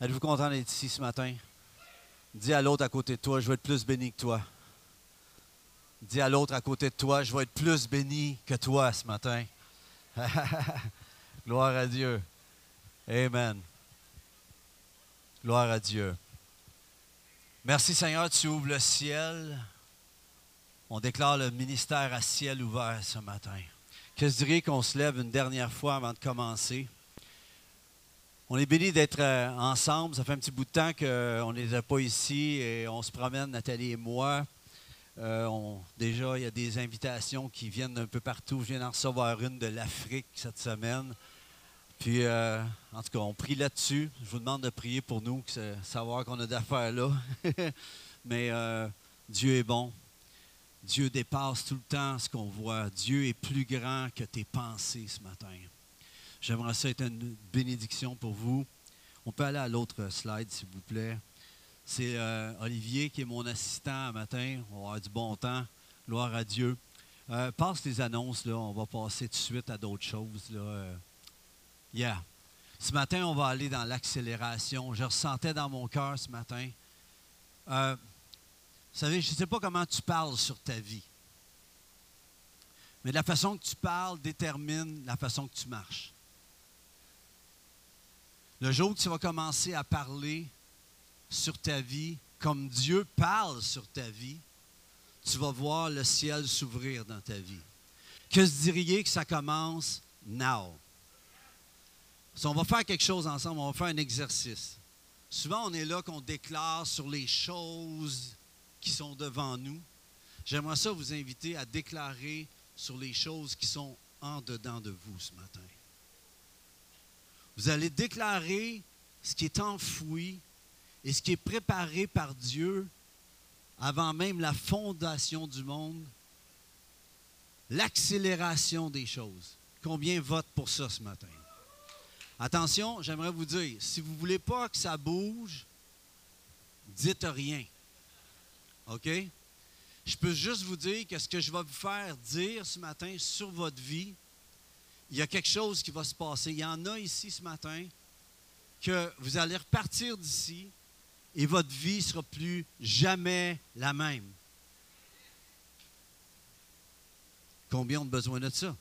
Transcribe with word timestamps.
Êtes-vous 0.00 0.20
content 0.20 0.50
d'être 0.50 0.70
ici 0.70 0.88
ce 0.88 1.00
matin? 1.00 1.34
Dis 2.34 2.52
à 2.52 2.60
l'autre 2.60 2.84
à 2.84 2.88
côté 2.88 3.16
de 3.16 3.22
toi, 3.22 3.40
je 3.40 3.46
vais 3.46 3.54
être 3.54 3.62
plus 3.62 3.86
béni 3.86 4.12
que 4.12 4.20
toi. 4.20 4.40
Dis 6.02 6.20
à 6.20 6.28
l'autre 6.28 6.52
à 6.52 6.60
côté 6.60 6.90
de 6.90 6.94
toi, 6.94 7.22
je 7.22 7.34
vais 7.34 7.44
être 7.44 7.52
plus 7.52 7.88
béni 7.88 8.36
que 8.44 8.54
toi 8.54 8.92
ce 8.92 9.06
matin. 9.06 9.44
Gloire 11.46 11.76
à 11.76 11.86
Dieu. 11.86 12.20
Amen. 13.08 13.60
Gloire 15.44 15.70
à 15.70 15.78
Dieu. 15.78 16.16
Merci 17.64 17.94
Seigneur, 17.94 18.28
tu 18.28 18.48
ouvres 18.48 18.66
le 18.66 18.80
ciel. 18.80 19.58
On 20.90 21.00
déclare 21.00 21.38
le 21.38 21.50
ministère 21.50 22.12
à 22.12 22.20
ciel 22.20 22.62
ouvert 22.62 22.98
ce 23.02 23.20
matin. 23.20 23.58
Que 24.16 24.28
je 24.28 24.34
dirais 24.34 24.60
qu'on 24.60 24.82
se 24.82 24.98
lève 24.98 25.18
une 25.18 25.30
dernière 25.30 25.72
fois 25.72 25.96
avant 25.96 26.12
de 26.12 26.18
commencer? 26.18 26.88
On 28.54 28.56
est 28.56 28.66
béni 28.66 28.92
d'être 28.92 29.18
euh, 29.18 29.50
ensemble. 29.58 30.14
Ça 30.14 30.22
fait 30.22 30.30
un 30.30 30.38
petit 30.38 30.52
bout 30.52 30.64
de 30.64 30.70
temps 30.70 30.92
qu'on 30.92 31.52
n'est 31.52 31.82
pas 31.82 31.98
ici 31.98 32.60
et 32.60 32.86
on 32.86 33.02
se 33.02 33.10
promène, 33.10 33.50
Nathalie 33.50 33.90
et 33.90 33.96
moi. 33.96 34.46
Euh, 35.18 35.74
déjà, 35.98 36.38
il 36.38 36.42
y 36.42 36.46
a 36.46 36.52
des 36.52 36.78
invitations 36.78 37.48
qui 37.48 37.68
viennent 37.68 37.94
d'un 37.94 38.06
peu 38.06 38.20
partout. 38.20 38.60
Je 38.60 38.66
viens 38.66 38.78
d'en 38.78 38.90
recevoir 38.90 39.42
une 39.42 39.58
de 39.58 39.66
l'Afrique 39.66 40.26
cette 40.34 40.60
semaine. 40.60 41.16
Puis, 41.98 42.22
euh, 42.22 42.62
en 42.92 43.02
tout 43.02 43.10
cas, 43.10 43.18
on 43.18 43.34
prie 43.34 43.56
là-dessus. 43.56 44.08
Je 44.22 44.30
vous 44.30 44.38
demande 44.38 44.62
de 44.62 44.70
prier 44.70 45.00
pour 45.00 45.20
nous, 45.20 45.42
savoir 45.82 46.24
qu'on 46.24 46.38
a 46.38 46.46
d'affaires 46.46 46.92
là. 46.92 47.10
Mais 48.24 48.52
Dieu 49.28 49.56
est 49.56 49.64
bon. 49.64 49.92
Dieu 50.84 51.10
dépasse 51.10 51.64
tout 51.64 51.74
le 51.74 51.88
temps 51.88 52.20
ce 52.20 52.28
qu'on 52.28 52.44
voit. 52.50 52.88
Dieu 52.90 53.26
est 53.26 53.34
plus 53.34 53.64
grand 53.64 54.10
que 54.14 54.22
tes 54.22 54.44
pensées 54.44 55.06
ce 55.08 55.20
matin. 55.22 55.48
J'aimerais 56.46 56.74
ça 56.74 56.90
être 56.90 57.00
une 57.00 57.38
bénédiction 57.54 58.14
pour 58.16 58.34
vous. 58.34 58.66
On 59.24 59.32
peut 59.32 59.44
aller 59.44 59.56
à 59.56 59.66
l'autre 59.66 60.10
slide, 60.10 60.50
s'il 60.50 60.68
vous 60.68 60.82
plaît. 60.82 61.18
C'est 61.86 62.18
euh, 62.18 62.52
Olivier 62.60 63.08
qui 63.08 63.22
est 63.22 63.24
mon 63.24 63.46
assistant 63.46 64.08
à 64.08 64.12
matin. 64.12 64.62
On 64.70 64.74
va 64.74 64.80
avoir 64.80 65.00
du 65.00 65.08
bon 65.08 65.36
temps. 65.36 65.64
Gloire 66.06 66.34
à 66.34 66.44
Dieu. 66.44 66.76
Euh, 67.30 67.50
passe 67.50 67.82
les 67.86 67.98
annonces, 68.02 68.44
là. 68.44 68.58
On 68.58 68.74
va 68.74 68.84
passer 68.84 69.26
tout 69.26 69.32
de 69.32 69.38
suite 69.38 69.70
à 69.70 69.78
d'autres 69.78 70.04
choses. 70.04 70.50
Euh, 70.52 70.94
yeah. 71.94 72.22
Ce 72.78 72.92
matin, 72.92 73.24
on 73.24 73.34
va 73.34 73.46
aller 73.46 73.70
dans 73.70 73.84
l'accélération. 73.84 74.92
Je 74.92 75.04
ressentais 75.04 75.54
dans 75.54 75.70
mon 75.70 75.88
cœur 75.88 76.18
ce 76.18 76.28
matin. 76.28 76.68
vous 77.66 77.96
savez, 78.92 79.22
je 79.22 79.30
ne 79.30 79.34
sais 79.34 79.46
pas 79.46 79.60
comment 79.60 79.86
tu 79.86 80.02
parles 80.02 80.36
sur 80.36 80.58
ta 80.58 80.78
vie. 80.78 81.04
Mais 83.02 83.12
la 83.12 83.22
façon 83.22 83.56
que 83.56 83.64
tu 83.64 83.76
parles 83.76 84.20
détermine 84.20 85.06
la 85.06 85.16
façon 85.16 85.48
que 85.48 85.54
tu 85.54 85.68
marches. 85.70 86.13
Le 88.64 88.72
jour 88.72 88.92
où 88.92 88.94
tu 88.94 89.10
vas 89.10 89.18
commencer 89.18 89.74
à 89.74 89.84
parler 89.84 90.46
sur 91.28 91.58
ta 91.58 91.82
vie 91.82 92.16
comme 92.38 92.66
Dieu 92.70 93.06
parle 93.14 93.60
sur 93.60 93.86
ta 93.88 94.08
vie, 94.08 94.38
tu 95.22 95.36
vas 95.36 95.50
voir 95.50 95.90
le 95.90 96.02
ciel 96.02 96.48
s'ouvrir 96.48 97.04
dans 97.04 97.20
ta 97.20 97.34
vie. 97.34 97.60
Que 98.30 98.46
se 98.46 98.62
diriez 98.62 99.04
que 99.04 99.10
ça 99.10 99.26
commence 99.26 100.00
now? 100.24 100.74
Si 102.34 102.46
on 102.46 102.54
va 102.54 102.64
faire 102.64 102.86
quelque 102.86 103.04
chose 103.04 103.26
ensemble, 103.26 103.60
on 103.60 103.70
va 103.70 103.76
faire 103.76 103.88
un 103.88 103.98
exercice. 103.98 104.78
Souvent, 105.28 105.66
on 105.66 105.74
est 105.74 105.84
là 105.84 106.00
qu'on 106.00 106.22
déclare 106.22 106.86
sur 106.86 107.06
les 107.06 107.26
choses 107.26 108.34
qui 108.80 108.88
sont 108.88 109.14
devant 109.14 109.58
nous. 109.58 109.82
J'aimerais 110.46 110.76
ça 110.76 110.90
vous 110.90 111.12
inviter 111.12 111.54
à 111.54 111.66
déclarer 111.66 112.48
sur 112.74 112.96
les 112.96 113.12
choses 113.12 113.56
qui 113.56 113.66
sont 113.66 113.94
en 114.22 114.40
dedans 114.40 114.80
de 114.80 114.96
vous 115.04 115.20
ce 115.20 115.34
matin. 115.34 115.60
Vous 117.56 117.68
allez 117.68 117.90
déclarer 117.90 118.82
ce 119.22 119.34
qui 119.34 119.44
est 119.44 119.60
enfoui 119.60 120.38
et 121.04 121.12
ce 121.12 121.22
qui 121.22 121.32
est 121.32 121.36
préparé 121.36 122.06
par 122.06 122.34
Dieu 122.34 122.86
avant 123.78 124.12
même 124.12 124.40
la 124.40 124.52
fondation 124.52 125.46
du 125.46 125.62
monde, 125.62 126.04
l'accélération 127.70 128.90
des 128.90 129.06
choses. 129.06 129.56
Combien 129.82 130.20
votent 130.20 130.50
pour 130.54 130.68
ça 130.68 130.88
ce 130.88 131.02
matin? 131.02 131.28
Attention, 132.38 133.02
j'aimerais 133.02 133.30
vous 133.30 133.44
dire, 133.44 133.76
si 133.80 134.00
vous 134.00 134.12
ne 134.12 134.18
voulez 134.18 134.38
pas 134.38 134.68
que 134.68 134.76
ça 134.76 134.96
bouge, 134.96 135.64
dites 136.88 137.24
rien. 137.24 137.64
OK? 138.86 139.08
Je 140.06 140.16
peux 140.16 140.34
juste 140.34 140.62
vous 140.62 140.76
dire 140.76 141.06
que 141.06 141.18
ce 141.18 141.28
que 141.28 141.40
je 141.40 141.50
vais 141.50 141.62
vous 141.62 141.68
faire 141.68 142.16
dire 142.16 142.66
ce 142.66 142.78
matin 142.78 143.14
sur 143.18 143.50
votre 143.50 143.80
vie, 143.80 144.14
il 145.10 145.18
y 145.18 145.22
a 145.22 145.26
quelque 145.26 145.48
chose 145.48 145.82
qui 145.82 145.90
va 145.90 146.04
se 146.04 146.14
passer. 146.14 146.50
Il 146.50 146.58
y 146.58 146.64
en 146.64 146.84
a 146.86 146.98
ici 146.98 147.30
ce 147.30 147.42
matin 147.42 147.86
que 148.80 149.12
vous 149.18 149.36
allez 149.36 149.56
repartir 149.56 150.16
d'ici 150.16 150.70
et 151.34 151.46
votre 151.46 151.70
vie 151.70 151.96
ne 151.96 152.02
sera 152.02 152.22
plus 152.22 152.64
jamais 152.80 153.60
la 153.76 153.92
même. 153.92 154.30
Combien 157.70 158.00
ont 158.00 158.04
besoin 158.04 158.38
de 158.38 158.50
ça? 158.50 158.76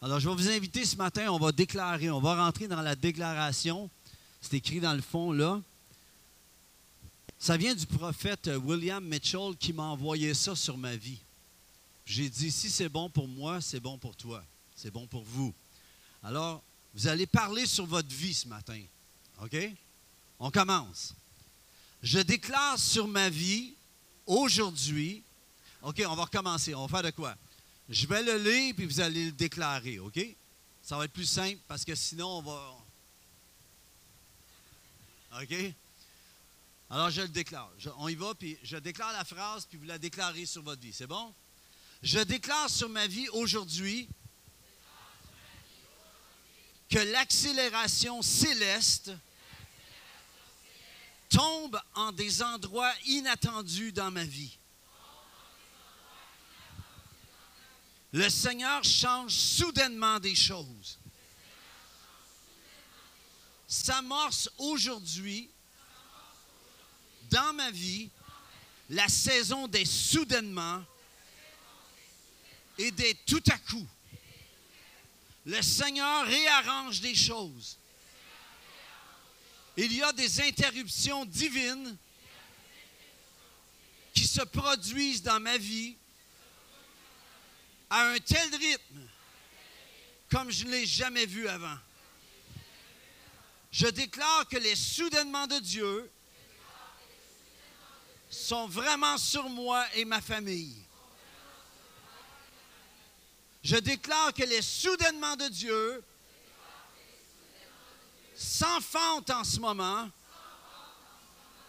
Alors, 0.00 0.20
je 0.20 0.28
vais 0.28 0.34
vous 0.34 0.48
inviter 0.48 0.84
ce 0.84 0.96
matin, 0.96 1.30
on 1.30 1.38
va 1.38 1.50
déclarer, 1.50 2.10
on 2.10 2.20
va 2.20 2.36
rentrer 2.36 2.68
dans 2.68 2.82
la 2.82 2.94
déclaration. 2.94 3.90
C'est 4.40 4.54
écrit 4.54 4.80
dans 4.80 4.94
le 4.94 5.00
fond 5.00 5.32
là. 5.32 5.62
Ça 7.38 7.56
vient 7.56 7.74
du 7.74 7.86
prophète 7.86 8.50
William 8.62 9.04
Mitchell 9.04 9.56
qui 9.58 9.72
m'a 9.72 9.84
envoyé 9.84 10.32
ça 10.34 10.54
sur 10.54 10.78
ma 10.78 10.96
vie. 10.96 11.18
J'ai 12.06 12.28
dit, 12.28 12.50
si 12.50 12.70
c'est 12.70 12.88
bon 12.88 13.08
pour 13.08 13.28
moi, 13.28 13.60
c'est 13.60 13.80
bon 13.80 13.98
pour 13.98 14.14
toi. 14.14 14.44
C'est 14.74 14.90
bon 14.90 15.06
pour 15.06 15.24
vous. 15.24 15.54
Alors, 16.22 16.62
vous 16.94 17.06
allez 17.06 17.26
parler 17.26 17.66
sur 17.66 17.86
votre 17.86 18.14
vie 18.14 18.34
ce 18.34 18.48
matin. 18.48 18.80
OK? 19.42 19.56
On 20.38 20.50
commence. 20.50 21.14
Je 22.02 22.18
déclare 22.20 22.78
sur 22.78 23.08
ma 23.08 23.28
vie 23.28 23.74
aujourd'hui. 24.26 25.22
OK, 25.82 26.02
on 26.06 26.14
va 26.14 26.24
recommencer. 26.24 26.74
On 26.74 26.86
va 26.86 26.98
faire 26.98 27.10
de 27.10 27.14
quoi? 27.14 27.36
Je 27.88 28.06
vais 28.06 28.22
le 28.22 28.38
lire 28.38 28.74
puis 28.74 28.86
vous 28.86 29.00
allez 29.00 29.26
le 29.26 29.32
déclarer. 29.32 29.98
OK? 29.98 30.20
Ça 30.82 30.96
va 30.96 31.04
être 31.04 31.12
plus 31.12 31.26
simple 31.26 31.60
parce 31.66 31.84
que 31.84 31.94
sinon, 31.94 32.38
on 32.38 32.42
va. 32.42 32.74
OK? 35.42 35.54
Alors, 36.90 37.10
je 37.10 37.22
le 37.22 37.28
déclare. 37.28 37.70
on 37.98 38.08
y 38.08 38.14
va, 38.14 38.34
puis 38.34 38.58
je 38.62 38.76
déclare 38.76 39.12
la 39.12 39.24
phrase, 39.24 39.66
puis 39.66 39.78
vous 39.78 39.86
la 39.86 39.98
déclarez 39.98 40.46
sur 40.46 40.62
votre 40.62 40.80
vie. 40.80 40.92
C'est 40.92 41.06
bon? 41.06 41.34
Je 42.02 42.20
déclare 42.20 42.70
sur 42.70 42.88
ma 42.88 43.06
vie 43.06 43.28
aujourd'hui 43.30 44.08
que 46.88 46.98
l'accélération 46.98 48.22
céleste 48.22 49.12
tombe 51.28 51.80
en 51.94 52.12
des 52.12 52.42
endroits 52.42 52.92
inattendus 53.06 53.92
dans 53.92 54.10
ma 54.10 54.24
vie. 54.24 54.56
Le 58.12 58.28
Seigneur 58.28 58.84
change 58.84 59.32
soudainement 59.32 60.20
des 60.20 60.36
choses. 60.36 60.98
S'amorce 63.66 64.48
aujourd'hui 64.58 65.50
dans 67.30 67.52
ma 67.54 67.72
vie 67.72 68.08
la 68.90 69.08
saison 69.08 69.66
des 69.66 69.84
soudainements 69.84 70.84
et 72.78 72.92
des 72.92 73.14
tout 73.26 73.42
à 73.50 73.58
coup. 73.58 73.86
Le 75.46 75.60
Seigneur 75.62 76.26
réarrange 76.26 77.00
des 77.00 77.14
choses. 77.14 77.78
Il 79.76 79.92
y 79.92 80.02
a 80.02 80.12
des 80.12 80.40
interruptions 80.40 81.24
divines 81.24 81.96
qui 84.14 84.26
se 84.26 84.42
produisent 84.42 85.22
dans 85.22 85.40
ma 85.40 85.58
vie 85.58 85.96
à 87.90 88.08
un 88.10 88.18
tel 88.18 88.54
rythme 88.54 89.08
comme 90.30 90.50
je 90.50 90.64
ne 90.64 90.70
l'ai 90.70 90.86
jamais 90.86 91.26
vu 91.26 91.46
avant. 91.46 91.76
Je 93.70 93.86
déclare 93.86 94.48
que 94.48 94.56
les 94.56 94.74
soudainements 94.74 95.46
de 95.46 95.58
Dieu 95.58 96.10
sont 98.30 98.66
vraiment 98.66 99.16
sur 99.18 99.48
moi 99.48 99.86
et 99.94 100.04
ma 100.04 100.20
famille. 100.20 100.74
Je 103.64 103.76
déclare 103.76 104.34
que 104.34 104.42
les 104.42 104.60
soudainements 104.60 105.36
de 105.36 105.48
Dieu 105.48 106.04
s'enfantent 108.36 109.30
en 109.30 109.42
ce 109.42 109.58
moment 109.58 110.10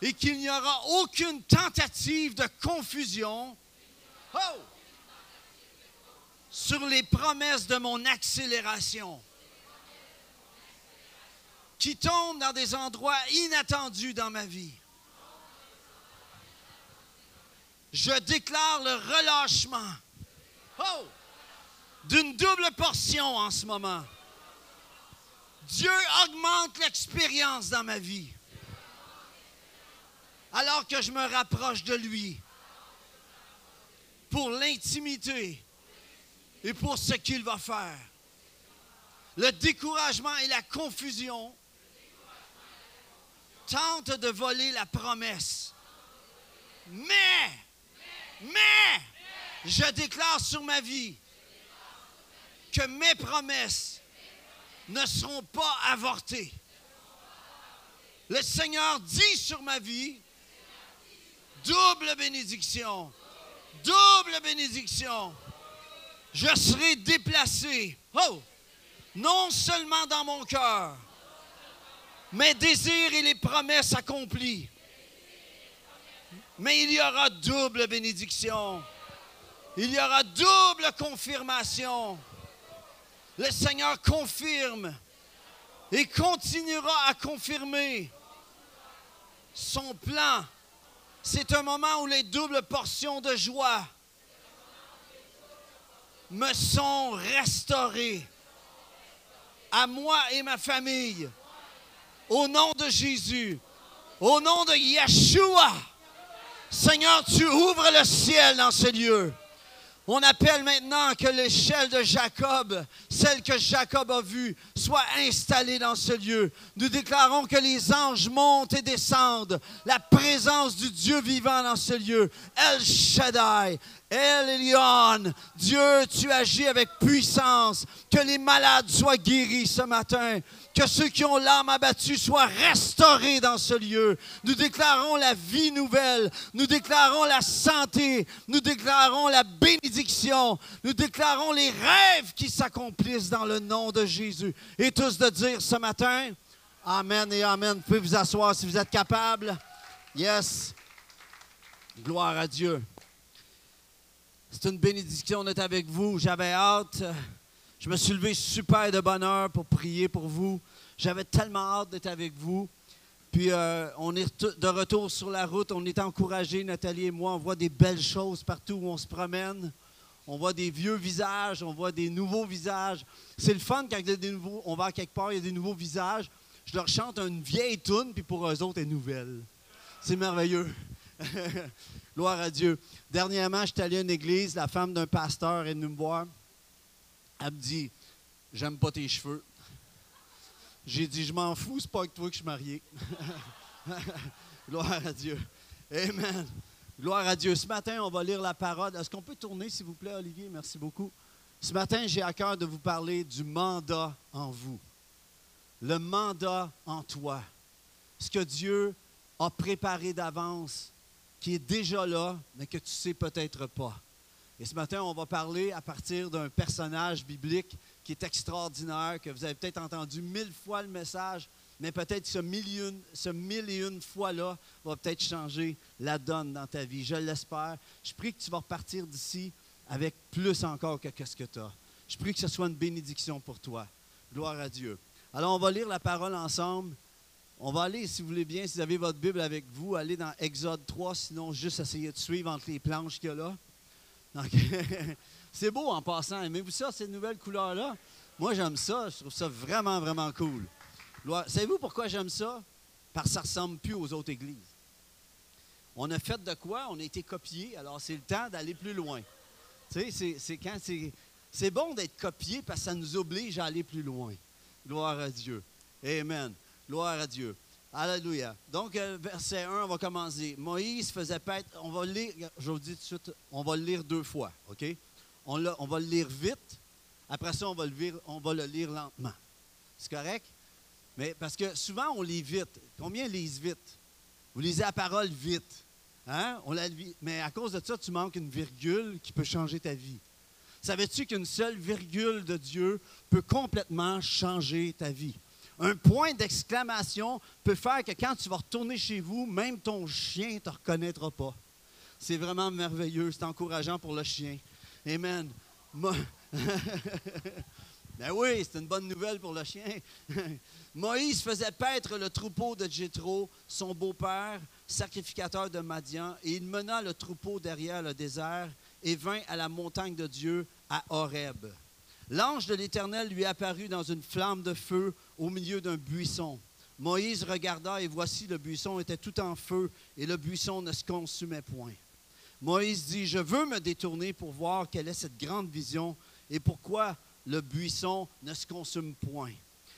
et 0.02 0.12
qu'il 0.12 0.38
n'y 0.38 0.50
aura 0.50 0.86
aucune 0.88 1.42
tentative 1.44 2.36
de 2.36 2.46
confusion 2.62 3.56
oh, 4.34 4.40
sur 6.50 6.86
les 6.86 7.04
promesses 7.04 7.66
de 7.66 7.78
mon 7.78 8.04
accélération 8.06 9.24
qui 11.80 11.96
tombent 11.96 12.40
dans 12.40 12.52
des 12.52 12.76
endroits 12.76 13.18
inattendus 13.32 14.14
dans 14.14 14.30
ma 14.30 14.46
vie. 14.46 14.74
Je 17.94 18.20
déclare 18.20 18.84
le 18.84 18.96
relâchement. 18.96 19.94
Oh! 20.80 21.06
D'une 22.08 22.36
double 22.36 22.72
portion 22.78 23.38
en 23.38 23.52
ce 23.52 23.66
moment. 23.66 24.04
Dieu 25.64 25.92
augmente 26.24 26.78
l'expérience 26.80 27.70
dans 27.70 27.84
ma 27.84 27.98
vie. 27.98 28.30
Alors 30.54 30.88
que 30.88 31.02
je 31.02 31.12
me 31.12 31.26
rapproche 31.28 31.84
de 31.84 31.96
lui 31.96 32.40
pour 34.30 34.50
l'intimité 34.50 35.64
et 36.64 36.74
pour 36.74 36.98
ce 36.98 37.14
qu'il 37.14 37.44
va 37.44 37.58
faire. 37.58 37.98
Le 39.38 39.52
découragement 39.52 40.36
et 40.38 40.48
la 40.48 40.62
confusion 40.62 41.56
tentent 43.68 44.12
de 44.12 44.30
voler 44.30 44.72
la 44.72 44.86
promesse. 44.86 45.74
Mais, 46.88 47.50
mais, 48.42 49.02
je 49.66 49.92
déclare 49.92 50.40
sur 50.40 50.64
ma 50.64 50.80
vie 50.80 51.18
que 52.76 52.88
mes 52.88 53.16
promesses 53.16 54.02
ne 54.90 55.06
seront 55.06 55.44
pas 55.44 55.78
avortées. 55.88 56.54
Le 58.28 58.42
Seigneur 58.42 59.00
dit 59.00 59.38
sur 59.38 59.62
ma 59.62 59.80
vie, 59.80 60.20
double 61.64 62.16
bénédiction, 62.18 63.14
double 63.84 64.42
bénédiction. 64.44 65.34
Je 66.34 66.54
serai 66.56 66.98
déplacé. 66.98 67.98
Oh! 68.14 68.42
Non 69.16 69.50
seulement 69.50 70.06
dans 70.08 70.26
mon 70.26 70.44
cœur, 70.44 70.98
mes 72.34 72.54
désirs 72.56 73.14
et 73.14 73.22
les 73.22 73.36
promesses 73.36 73.96
accomplies. 73.96 74.68
Mais 76.60 76.84
il 76.84 76.92
y 76.92 77.00
aura 77.00 77.30
double 77.30 77.88
bénédiction. 77.88 78.84
Il 79.78 79.94
y 79.94 79.98
aura 79.98 80.24
double 80.24 80.92
confirmation. 80.98 82.20
Le 83.38 83.52
Seigneur 83.52 84.02
confirme 84.02 84.94
et 85.92 86.06
continuera 86.08 87.08
à 87.08 87.14
confirmer 87.14 88.10
son 89.54 89.94
plan. 89.96 90.46
C'est 91.22 91.54
un 91.54 91.64
moment 91.64 92.02
où 92.02 92.08
les 92.08 92.24
doubles 92.24 92.62
portions 92.64 93.20
de 93.20 93.36
joie 93.36 93.86
me 96.32 96.54
sont 96.54 97.12
restaurées 97.12 98.26
à 99.72 99.88
moi 99.88 100.20
et 100.32 100.42
ma 100.42 100.58
famille. 100.58 101.30
Au 102.30 102.48
nom 102.48 102.72
de 102.78 102.90
Jésus, 102.90 103.60
au 104.20 104.40
nom 104.40 104.66
de 104.66 104.76
Yeshua, 104.76 105.74
Seigneur, 106.70 107.24
tu 107.26 107.46
ouvres 107.46 107.90
le 107.92 108.04
ciel 108.04 108.58
dans 108.58 108.72
ce 108.72 108.88
lieu. 108.92 109.34
On 110.08 110.22
appelle 110.22 110.64
maintenant 110.64 111.16
que 111.16 111.28
l'échelle 111.28 111.90
de 111.90 112.04
Jacob, 112.04 112.86
celle 113.10 113.42
que 113.42 113.58
Jacob 113.58 114.12
a 114.12 114.22
vue, 114.22 114.56
soit 114.78 115.04
installée 115.18 115.80
dans 115.80 115.96
ce 115.96 116.14
lieu. 116.14 116.52
Nous 116.76 116.90
déclarons 116.90 117.46
que 117.46 117.58
les 117.58 117.92
anges 117.92 118.30
montent 118.30 118.74
et 118.74 118.84
descendent. 118.84 119.60
La 119.84 119.98
présence 119.98 120.76
du 120.76 120.92
Dieu 120.92 121.22
vivant 121.22 121.64
dans 121.64 121.76
ce 121.76 121.94
lieu. 121.94 122.30
El 122.56 122.82
Shaddai, 122.86 123.80
El 124.08 124.50
Elyon, 124.50 125.34
Dieu, 125.56 126.06
tu 126.08 126.32
agis 126.32 126.68
avec 126.68 126.88
puissance. 127.00 127.86
Que 128.12 128.20
les 128.20 128.38
malades 128.38 128.88
soient 128.88 129.18
guéris 129.18 129.66
ce 129.66 129.82
matin. 129.82 130.40
Que 130.76 130.86
ceux 130.86 131.10
qui 131.10 131.26
ont 131.26 131.38
l'âme 131.38 131.70
abattue 131.70 132.16
soient 132.16 132.46
restaurés 132.46 133.40
dans 133.40 133.58
ce 133.58 133.74
lieu. 133.74 134.16
Nous 134.44 134.54
déclarons 134.54 135.16
la 135.16 135.34
vie 135.34 135.72
nouvelle. 135.72 136.30
Nous 136.54 136.68
déclarons 136.68 137.26
la 137.26 137.42
santé. 137.42 138.28
Nous 138.48 138.62
déclarons 138.62 139.28
la 139.30 139.44
bénédiction. 139.44 140.60
Nous 140.84 140.94
déclarons 140.94 141.52
les 141.54 141.72
rêves 141.72 142.34
qui 142.36 142.50
s'accomplissent 142.50 143.32
dans 143.32 143.46
le 143.46 143.58
nom 143.58 143.92
de 143.92 144.06
Jésus. 144.06 144.54
Et 144.78 144.92
tous 144.92 145.18
de 145.18 145.30
dire 145.30 145.62
ce 145.62 145.78
matin, 145.78 146.30
Amen 146.86 147.34
et 147.34 147.42
Amen. 147.42 147.78
Vous 147.78 147.82
pouvez 147.82 148.00
vous 148.00 148.16
asseoir 148.16 148.54
si 148.54 148.68
vous 148.68 148.78
êtes 148.78 148.92
capable. 148.92 149.58
Yes. 150.16 150.76
Gloire 152.04 152.38
à 152.38 152.48
Dieu. 152.48 152.84
C'est 154.58 154.70
une 154.70 154.78
bénédiction 154.78 155.44
d'être 155.44 155.60
avec 155.60 155.86
vous. 155.88 156.18
J'avais 156.18 156.54
hâte. 156.54 157.04
Je 157.78 157.90
me 157.90 157.98
suis 157.98 158.14
levé 158.14 158.34
super 158.34 158.90
de 158.90 159.02
bonheur 159.02 159.50
pour 159.50 159.66
prier 159.66 160.08
pour 160.08 160.30
vous. 160.30 160.62
J'avais 160.98 161.26
tellement 161.26 161.82
hâte 161.82 161.90
d'être 161.90 162.06
avec 162.06 162.32
vous. 162.38 162.70
Puis 163.34 163.52
euh, 163.52 163.90
on 163.98 164.16
est 164.16 164.46
de 164.46 164.68
retour 164.68 165.12
sur 165.12 165.30
la 165.30 165.46
route. 165.46 165.74
On 165.74 165.84
est 165.84 166.00
encouragés, 166.00 166.64
Nathalie 166.64 167.08
et 167.08 167.12
moi. 167.12 167.34
On 167.34 167.38
voit 167.38 167.58
des 167.58 167.68
belles 167.68 168.02
choses 168.02 168.46
partout 168.46 168.76
où 168.76 168.88
on 168.88 168.96
se 168.96 169.06
promène. 169.06 169.74
On 170.26 170.38
voit 170.38 170.54
des 170.54 170.72
vieux 170.72 170.96
visages, 170.96 171.62
on 171.62 171.74
voit 171.74 171.92
des 171.92 172.10
nouveaux 172.10 172.46
visages. 172.46 173.06
C'est 173.38 173.54
le 173.54 173.60
fun 173.60 173.86
quand 173.92 173.98
il 173.98 174.08
y 174.08 174.12
a 174.14 174.16
des 174.16 174.32
nouveaux, 174.32 174.62
on 174.66 174.76
va 174.76 174.94
quelque 174.94 175.14
part, 175.14 175.34
il 175.34 175.36
y 175.36 175.40
a 175.40 175.44
des 175.44 175.52
nouveaux 175.52 175.76
visages. 175.76 176.32
Je 176.64 176.78
leur 176.78 176.88
chante 176.88 177.20
une 177.20 177.42
vieille 177.42 177.78
tune, 177.78 178.14
puis 178.14 178.24
pour 178.24 178.48
eux 178.48 178.64
autres, 178.64 178.78
elle 178.78 178.84
est 178.84 178.90
nouvelle. 178.90 179.42
C'est 180.02 180.16
merveilleux. 180.16 180.74
Gloire 182.16 182.40
à 182.40 182.50
Dieu. 182.50 182.80
Dernièrement, 183.10 183.62
je 183.62 183.74
suis 183.74 183.82
allé 183.82 183.98
à 183.98 184.02
une 184.02 184.10
église, 184.10 184.56
la 184.56 184.68
femme 184.68 184.94
d'un 184.94 185.08
pasteur 185.08 185.66
est 185.66 185.74
venue 185.74 185.88
me 185.88 185.96
voir. 185.96 186.26
Elle 187.40 187.52
me 187.52 187.60
dit 187.60 187.92
J'aime 188.54 188.78
pas 188.78 188.92
tes 188.92 189.08
cheveux. 189.08 189.44
J'ai 190.86 191.08
dit 191.08 191.26
Je 191.26 191.34
m'en 191.34 191.56
fous, 191.56 191.80
c'est 191.80 191.92
pas 191.92 192.00
avec 192.00 192.14
toi 192.14 192.28
que 192.28 192.34
je 192.34 192.38
suis 192.38 192.46
marié. 192.46 192.82
Gloire 194.70 195.06
à 195.06 195.14
Dieu. 195.14 195.40
Amen. 195.92 196.48
Gloire 197.00 197.28
à 197.28 197.36
Dieu. 197.36 197.56
Ce 197.56 197.68
matin, 197.68 198.02
on 198.02 198.10
va 198.10 198.24
lire 198.24 198.42
la 198.42 198.54
parole. 198.54 198.96
Est-ce 198.96 199.10
qu'on 199.10 199.22
peut 199.22 199.36
tourner, 199.36 199.70
s'il 199.70 199.86
vous 199.86 199.94
plaît, 199.94 200.16
Olivier? 200.16 200.50
Merci 200.50 200.78
beaucoup. 200.78 201.12
Ce 201.60 201.74
matin, 201.74 202.08
j'ai 202.08 202.22
à 202.22 202.34
cœur 202.34 202.56
de 202.58 202.66
vous 202.66 202.80
parler 202.80 203.24
du 203.24 203.44
mandat 203.44 204.16
en 204.32 204.52
vous. 204.52 204.80
Le 205.82 206.00
mandat 206.00 206.72
en 206.86 207.04
toi. 207.04 207.44
Ce 208.18 208.30
que 208.30 208.40
Dieu 208.40 208.96
a 209.40 209.50
préparé 209.50 210.14
d'avance, 210.14 210.94
qui 211.46 211.54
est 211.54 211.60
déjà 211.60 212.08
là, 212.08 212.40
mais 212.56 212.66
que 212.66 212.80
tu 212.80 212.90
sais 212.90 213.14
peut-être 213.14 213.68
pas. 213.68 214.02
Et 214.60 214.66
ce 214.66 214.74
matin, 214.74 215.04
on 215.04 215.14
va 215.14 215.28
parler 215.28 215.72
à 215.72 215.80
partir 215.80 216.32
d'un 216.32 216.50
personnage 216.50 217.24
biblique 217.24 217.78
qui 218.04 218.14
est 218.14 218.24
extraordinaire, 218.24 219.22
que 219.22 219.30
vous 219.30 219.46
avez 219.46 219.54
peut-être 219.54 219.78
entendu 219.78 220.24
mille 220.24 220.52
fois 220.52 220.82
le 220.82 220.88
message, 220.88 221.48
mais 221.80 221.92
peut-être 221.92 222.26
ce, 222.26 222.40
ce 223.14 223.30
mille 223.30 223.70
et 223.70 223.78
une 223.78 224.02
fois-là 224.02 224.58
va 224.84 224.96
peut-être 224.96 225.22
changer 225.22 225.78
la 226.00 226.18
donne 226.18 226.52
dans 226.52 226.66
ta 226.66 226.84
vie. 226.84 227.06
Je 227.06 227.14
l'espère. 227.14 227.78
Je 228.04 228.16
prie 228.16 228.34
que 228.34 228.42
tu 228.42 228.50
vas 228.50 228.58
repartir 228.58 229.06
d'ici 229.06 229.54
avec 229.88 230.16
plus 230.32 230.64
encore 230.64 231.00
que 231.00 231.26
ce 231.26 231.36
que 231.36 231.44
tu 231.44 231.60
as. 231.60 231.72
Je 232.08 232.18
prie 232.18 232.34
que 232.34 232.40
ce 232.40 232.48
soit 232.48 232.66
une 232.66 232.74
bénédiction 232.74 233.40
pour 233.40 233.60
toi. 233.60 233.86
Gloire 234.34 234.60
à 234.60 234.68
Dieu. 234.68 234.98
Alors, 235.32 235.54
on 235.54 235.60
va 235.60 235.70
lire 235.70 235.88
la 235.88 236.00
parole 236.00 236.34
ensemble. 236.34 236.96
On 237.58 237.72
va 237.72 237.84
aller, 237.84 238.06
si 238.06 238.22
vous 238.22 238.28
voulez 238.28 238.46
bien, 238.46 238.68
si 238.68 238.76
vous 238.76 238.82
avez 238.82 238.98
votre 238.98 239.18
Bible 239.18 239.40
avec 239.40 239.66
vous, 239.72 239.96
aller 239.96 240.18
dans 240.18 240.34
Exode 240.40 240.86
3, 240.86 241.16
sinon 241.16 241.54
juste 241.54 241.80
essayer 241.80 242.12
de 242.12 242.18
suivre 242.18 242.52
entre 242.52 242.70
les 242.70 242.80
planches 242.80 243.20
qu'il 243.20 243.30
y 243.30 243.32
a 243.32 243.36
là. 243.36 243.58
c'est 245.54 245.72
beau 245.72 245.88
en 245.88 246.02
passant. 246.02 246.42
Aimez-vous 246.44 246.72
ça, 246.72 246.92
ces 246.92 247.08
nouvelles 247.08 247.38
couleurs-là? 247.38 247.96
Moi, 248.38 248.54
j'aime 248.54 248.76
ça. 248.76 249.08
Je 249.10 249.20
trouve 249.20 249.32
ça 249.32 249.48
vraiment, 249.48 250.02
vraiment 250.02 250.32
cool. 250.34 250.66
Savez-vous 251.48 251.78
pourquoi 251.80 252.08
j'aime 252.08 252.30
ça? 252.30 252.62
Parce 253.14 253.28
que 253.28 253.34
ça 253.34 253.40
ne 253.40 253.46
ressemble 253.46 253.78
plus 253.80 253.94
aux 253.94 254.12
autres 254.12 254.32
églises. 254.32 254.76
On 255.96 256.12
a 256.12 256.20
fait 256.20 256.44
de 256.44 256.54
quoi? 256.56 256.88
On 256.90 257.00
a 257.00 257.04
été 257.04 257.24
copié, 257.24 257.78
alors 257.78 258.02
c'est 258.02 258.16
le 258.16 258.22
temps 258.22 258.50
d'aller 258.50 258.74
plus 258.74 258.94
loin. 258.94 259.22
Tu 259.90 260.12
sais, 260.12 260.36
c'est 260.38 260.58
quand 260.58 260.78
c'est 261.52 261.72
bon 261.72 261.94
d'être 261.94 262.18
copié 262.18 262.62
parce 262.62 262.80
que 262.80 262.86
ça 262.86 262.94
nous 262.94 263.16
oblige 263.16 263.58
à 263.60 263.66
aller 263.66 263.84
plus 263.84 264.04
loin. 264.04 264.34
Gloire 264.86 265.18
à 265.18 265.30
Dieu. 265.30 265.64
Amen. 266.04 266.54
Gloire 266.88 267.20
à 267.20 267.28
Dieu. 267.28 267.56
Alléluia. 267.92 268.56
Donc, 268.68 268.96
euh, 268.96 269.18
verset 269.22 269.64
1, 269.64 269.84
on 269.84 269.88
va 269.88 269.98
commencer. 269.98 270.56
Moïse 270.58 271.12
faisait 271.12 271.40
paître, 271.40 271.70
on 271.82 271.92
va 271.92 272.06
lire, 272.06 272.34
je 272.58 272.72
vous 272.72 272.80
dis 272.80 272.92
tout 272.92 273.00
de 273.00 273.02
suite, 273.02 273.32
on 273.52 273.64
va 273.64 273.78
le 273.78 273.84
lire 273.84 274.04
deux 274.04 274.24
fois, 274.24 274.52
OK? 274.70 274.86
On, 275.46 275.58
va 275.88 276.00
le 276.00 276.06
lire 276.06 276.28
vite, 276.28 276.80
après 277.30 277.54
ça, 277.54 277.70
on 277.70 277.76
va 277.76 277.86
le 277.86 277.96
lire, 277.96 278.20
on 278.26 278.40
va 278.40 278.54
le 278.54 278.66
lire 278.66 278.92
lentement. 278.92 279.34
C'est 279.98 280.12
correct? 280.12 280.46
Mais 281.18 281.34
parce 281.34 281.56
que 281.56 281.74
souvent, 281.76 282.10
on 282.18 282.22
lit 282.22 282.42
vite. 282.42 282.82
Combien 282.98 283.28
lisent 283.28 283.60
vite? 283.60 284.00
Vous 284.54 284.62
lisez 284.62 284.82
la 284.82 284.92
parole 284.92 285.30
vite. 285.30 285.86
Hein? 286.28 286.62
On 286.66 286.74
la 286.74 286.88
Mais 287.22 287.40
à 287.42 287.52
cause 287.52 287.72
de 287.72 287.82
ça, 287.84 287.98
tu 287.98 288.12
manques 288.12 288.36
une 288.36 288.50
virgule 288.50 289.20
qui 289.22 289.32
peut 289.32 289.44
changer 289.44 289.80
ta 289.80 289.94
vie. 289.94 290.20
Savais-tu 290.82 291.26
qu'une 291.26 291.46
seule 291.46 291.78
virgule 291.78 292.44
de 292.44 292.58
Dieu 292.58 293.00
peut 293.30 293.42
complètement 293.42 294.20
changer 294.22 294.94
ta 294.94 295.12
vie? 295.12 295.40
Un 295.80 295.96
point 295.96 296.34
d'exclamation 296.34 297.42
peut 297.64 297.76
faire 297.76 298.04
que 298.04 298.12
quand 298.12 298.36
tu 298.36 298.48
vas 298.48 298.58
retourner 298.58 298.98
chez 298.98 299.20
vous, 299.20 299.46
même 299.46 299.80
ton 299.80 300.08
chien 300.08 300.54
ne 300.54 300.60
te 300.60 300.70
reconnaîtra 300.70 301.32
pas. 301.32 301.54
C'est 302.18 302.38
vraiment 302.38 302.72
merveilleux, 302.72 303.32
c'est 303.32 303.44
encourageant 303.44 304.00
pour 304.00 304.16
le 304.16 304.24
chien. 304.24 304.58
Amen. 305.06 305.52
ben 308.18 308.32
oui, 308.34 308.64
c'est 308.64 308.80
une 308.80 308.88
bonne 308.88 309.08
nouvelle 309.08 309.40
pour 309.40 309.54
le 309.54 309.64
chien. 309.64 309.84
Moïse 310.96 311.42
faisait 311.42 311.72
paître 311.72 312.18
le 312.18 312.30
troupeau 312.30 312.76
de 312.76 312.90
Jéthro, 312.90 313.50
son 313.68 313.94
beau-père, 313.94 314.62
sacrificateur 314.88 315.70
de 315.70 315.80
Madian, 315.80 316.36
et 316.44 316.54
il 316.54 316.64
mena 316.64 317.02
le 317.02 317.14
troupeau 317.14 317.60
derrière 317.60 318.02
le 318.02 318.14
désert 318.14 318.70
et 319.04 319.16
vint 319.16 319.42
à 319.48 319.56
la 319.56 319.70
montagne 319.70 320.16
de 320.16 320.28
Dieu 320.28 320.68
à 320.90 321.04
Horeb. 321.10 321.66
L'ange 322.30 322.66
de 322.66 322.76
l'Éternel 322.76 323.30
lui 323.30 323.46
apparut 323.46 323.88
dans 323.88 324.04
une 324.04 324.24
flamme 324.24 324.64
de 324.64 324.74
feu 324.74 325.14
au 325.38 325.50
milieu 325.50 325.82
d'un 325.82 325.98
buisson. 325.98 326.60
Moïse 326.98 327.44
regarda 327.44 328.02
et 328.02 328.08
voici 328.08 328.48
le 328.48 328.58
buisson 328.58 329.00
était 329.00 329.18
tout 329.18 329.40
en 329.40 329.56
feu 329.56 329.92
et 330.18 330.26
le 330.26 330.38
buisson 330.38 330.82
ne 330.82 330.92
se 330.92 331.04
consumait 331.04 331.62
point. 331.62 331.94
Moïse 332.62 333.06
dit, 333.08 333.28
je 333.28 333.40
veux 333.40 333.66
me 333.66 333.80
détourner 333.80 334.32
pour 334.32 334.52
voir 334.52 334.90
quelle 334.90 335.08
est 335.08 335.14
cette 335.14 335.38
grande 335.38 335.70
vision 335.70 336.16
et 336.50 336.60
pourquoi 336.60 337.18
le 337.46 337.62
buisson 337.62 338.28
ne 338.42 338.54
se 338.54 338.66
consume 338.66 339.14
point. 339.16 339.52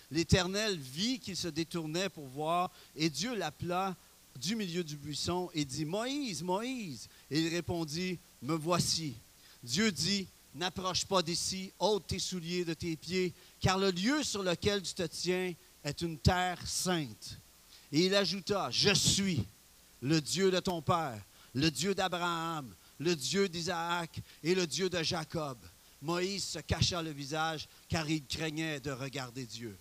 L'Éternel 0.09 0.77
vit 0.77 1.19
qu'il 1.19 1.37
se 1.37 1.47
détournait 1.47 2.09
pour 2.09 2.27
voir 2.27 2.71
et 2.95 3.09
Dieu 3.09 3.35
l'appela 3.35 3.95
du 4.37 4.55
milieu 4.55 4.83
du 4.83 4.95
buisson 4.95 5.49
et 5.53 5.65
dit, 5.65 5.85
Moïse, 5.85 6.43
Moïse. 6.43 7.07
Et 7.29 7.41
il 7.41 7.49
répondit, 7.49 8.19
me 8.41 8.53
voici. 8.55 9.15
Dieu 9.63 9.91
dit, 9.91 10.27
n'approche 10.57 11.05
pas 11.05 11.21
d'ici, 11.21 11.71
ôte 11.79 12.07
tes 12.07 12.19
souliers 12.19 12.65
de 12.65 12.73
tes 12.73 12.95
pieds, 12.95 13.33
car 13.59 13.77
le 13.77 13.91
lieu 13.91 14.23
sur 14.23 14.43
lequel 14.43 14.81
tu 14.81 14.93
te 14.93 15.03
tiens 15.03 15.53
est 15.83 16.01
une 16.01 16.17
terre 16.17 16.59
sainte. 16.65 17.39
Et 17.91 18.05
il 18.07 18.15
ajouta, 18.15 18.69
je 18.71 18.93
suis 18.93 19.45
le 20.01 20.19
Dieu 20.19 20.51
de 20.51 20.59
ton 20.59 20.81
père, 20.81 21.21
le 21.53 21.69
Dieu 21.69 21.95
d'Abraham, 21.95 22.73
le 22.99 23.15
Dieu 23.15 23.47
d'Isaac 23.47 24.19
et 24.43 24.55
le 24.55 24.67
Dieu 24.67 24.89
de 24.89 25.01
Jacob. 25.03 25.57
Moïse 26.01 26.43
se 26.43 26.59
cacha 26.59 27.01
le 27.01 27.11
visage 27.11 27.67
car 27.87 28.09
il 28.09 28.25
craignait 28.25 28.79
de 28.79 28.91
regarder 28.91 29.45
Dieu. 29.45 29.77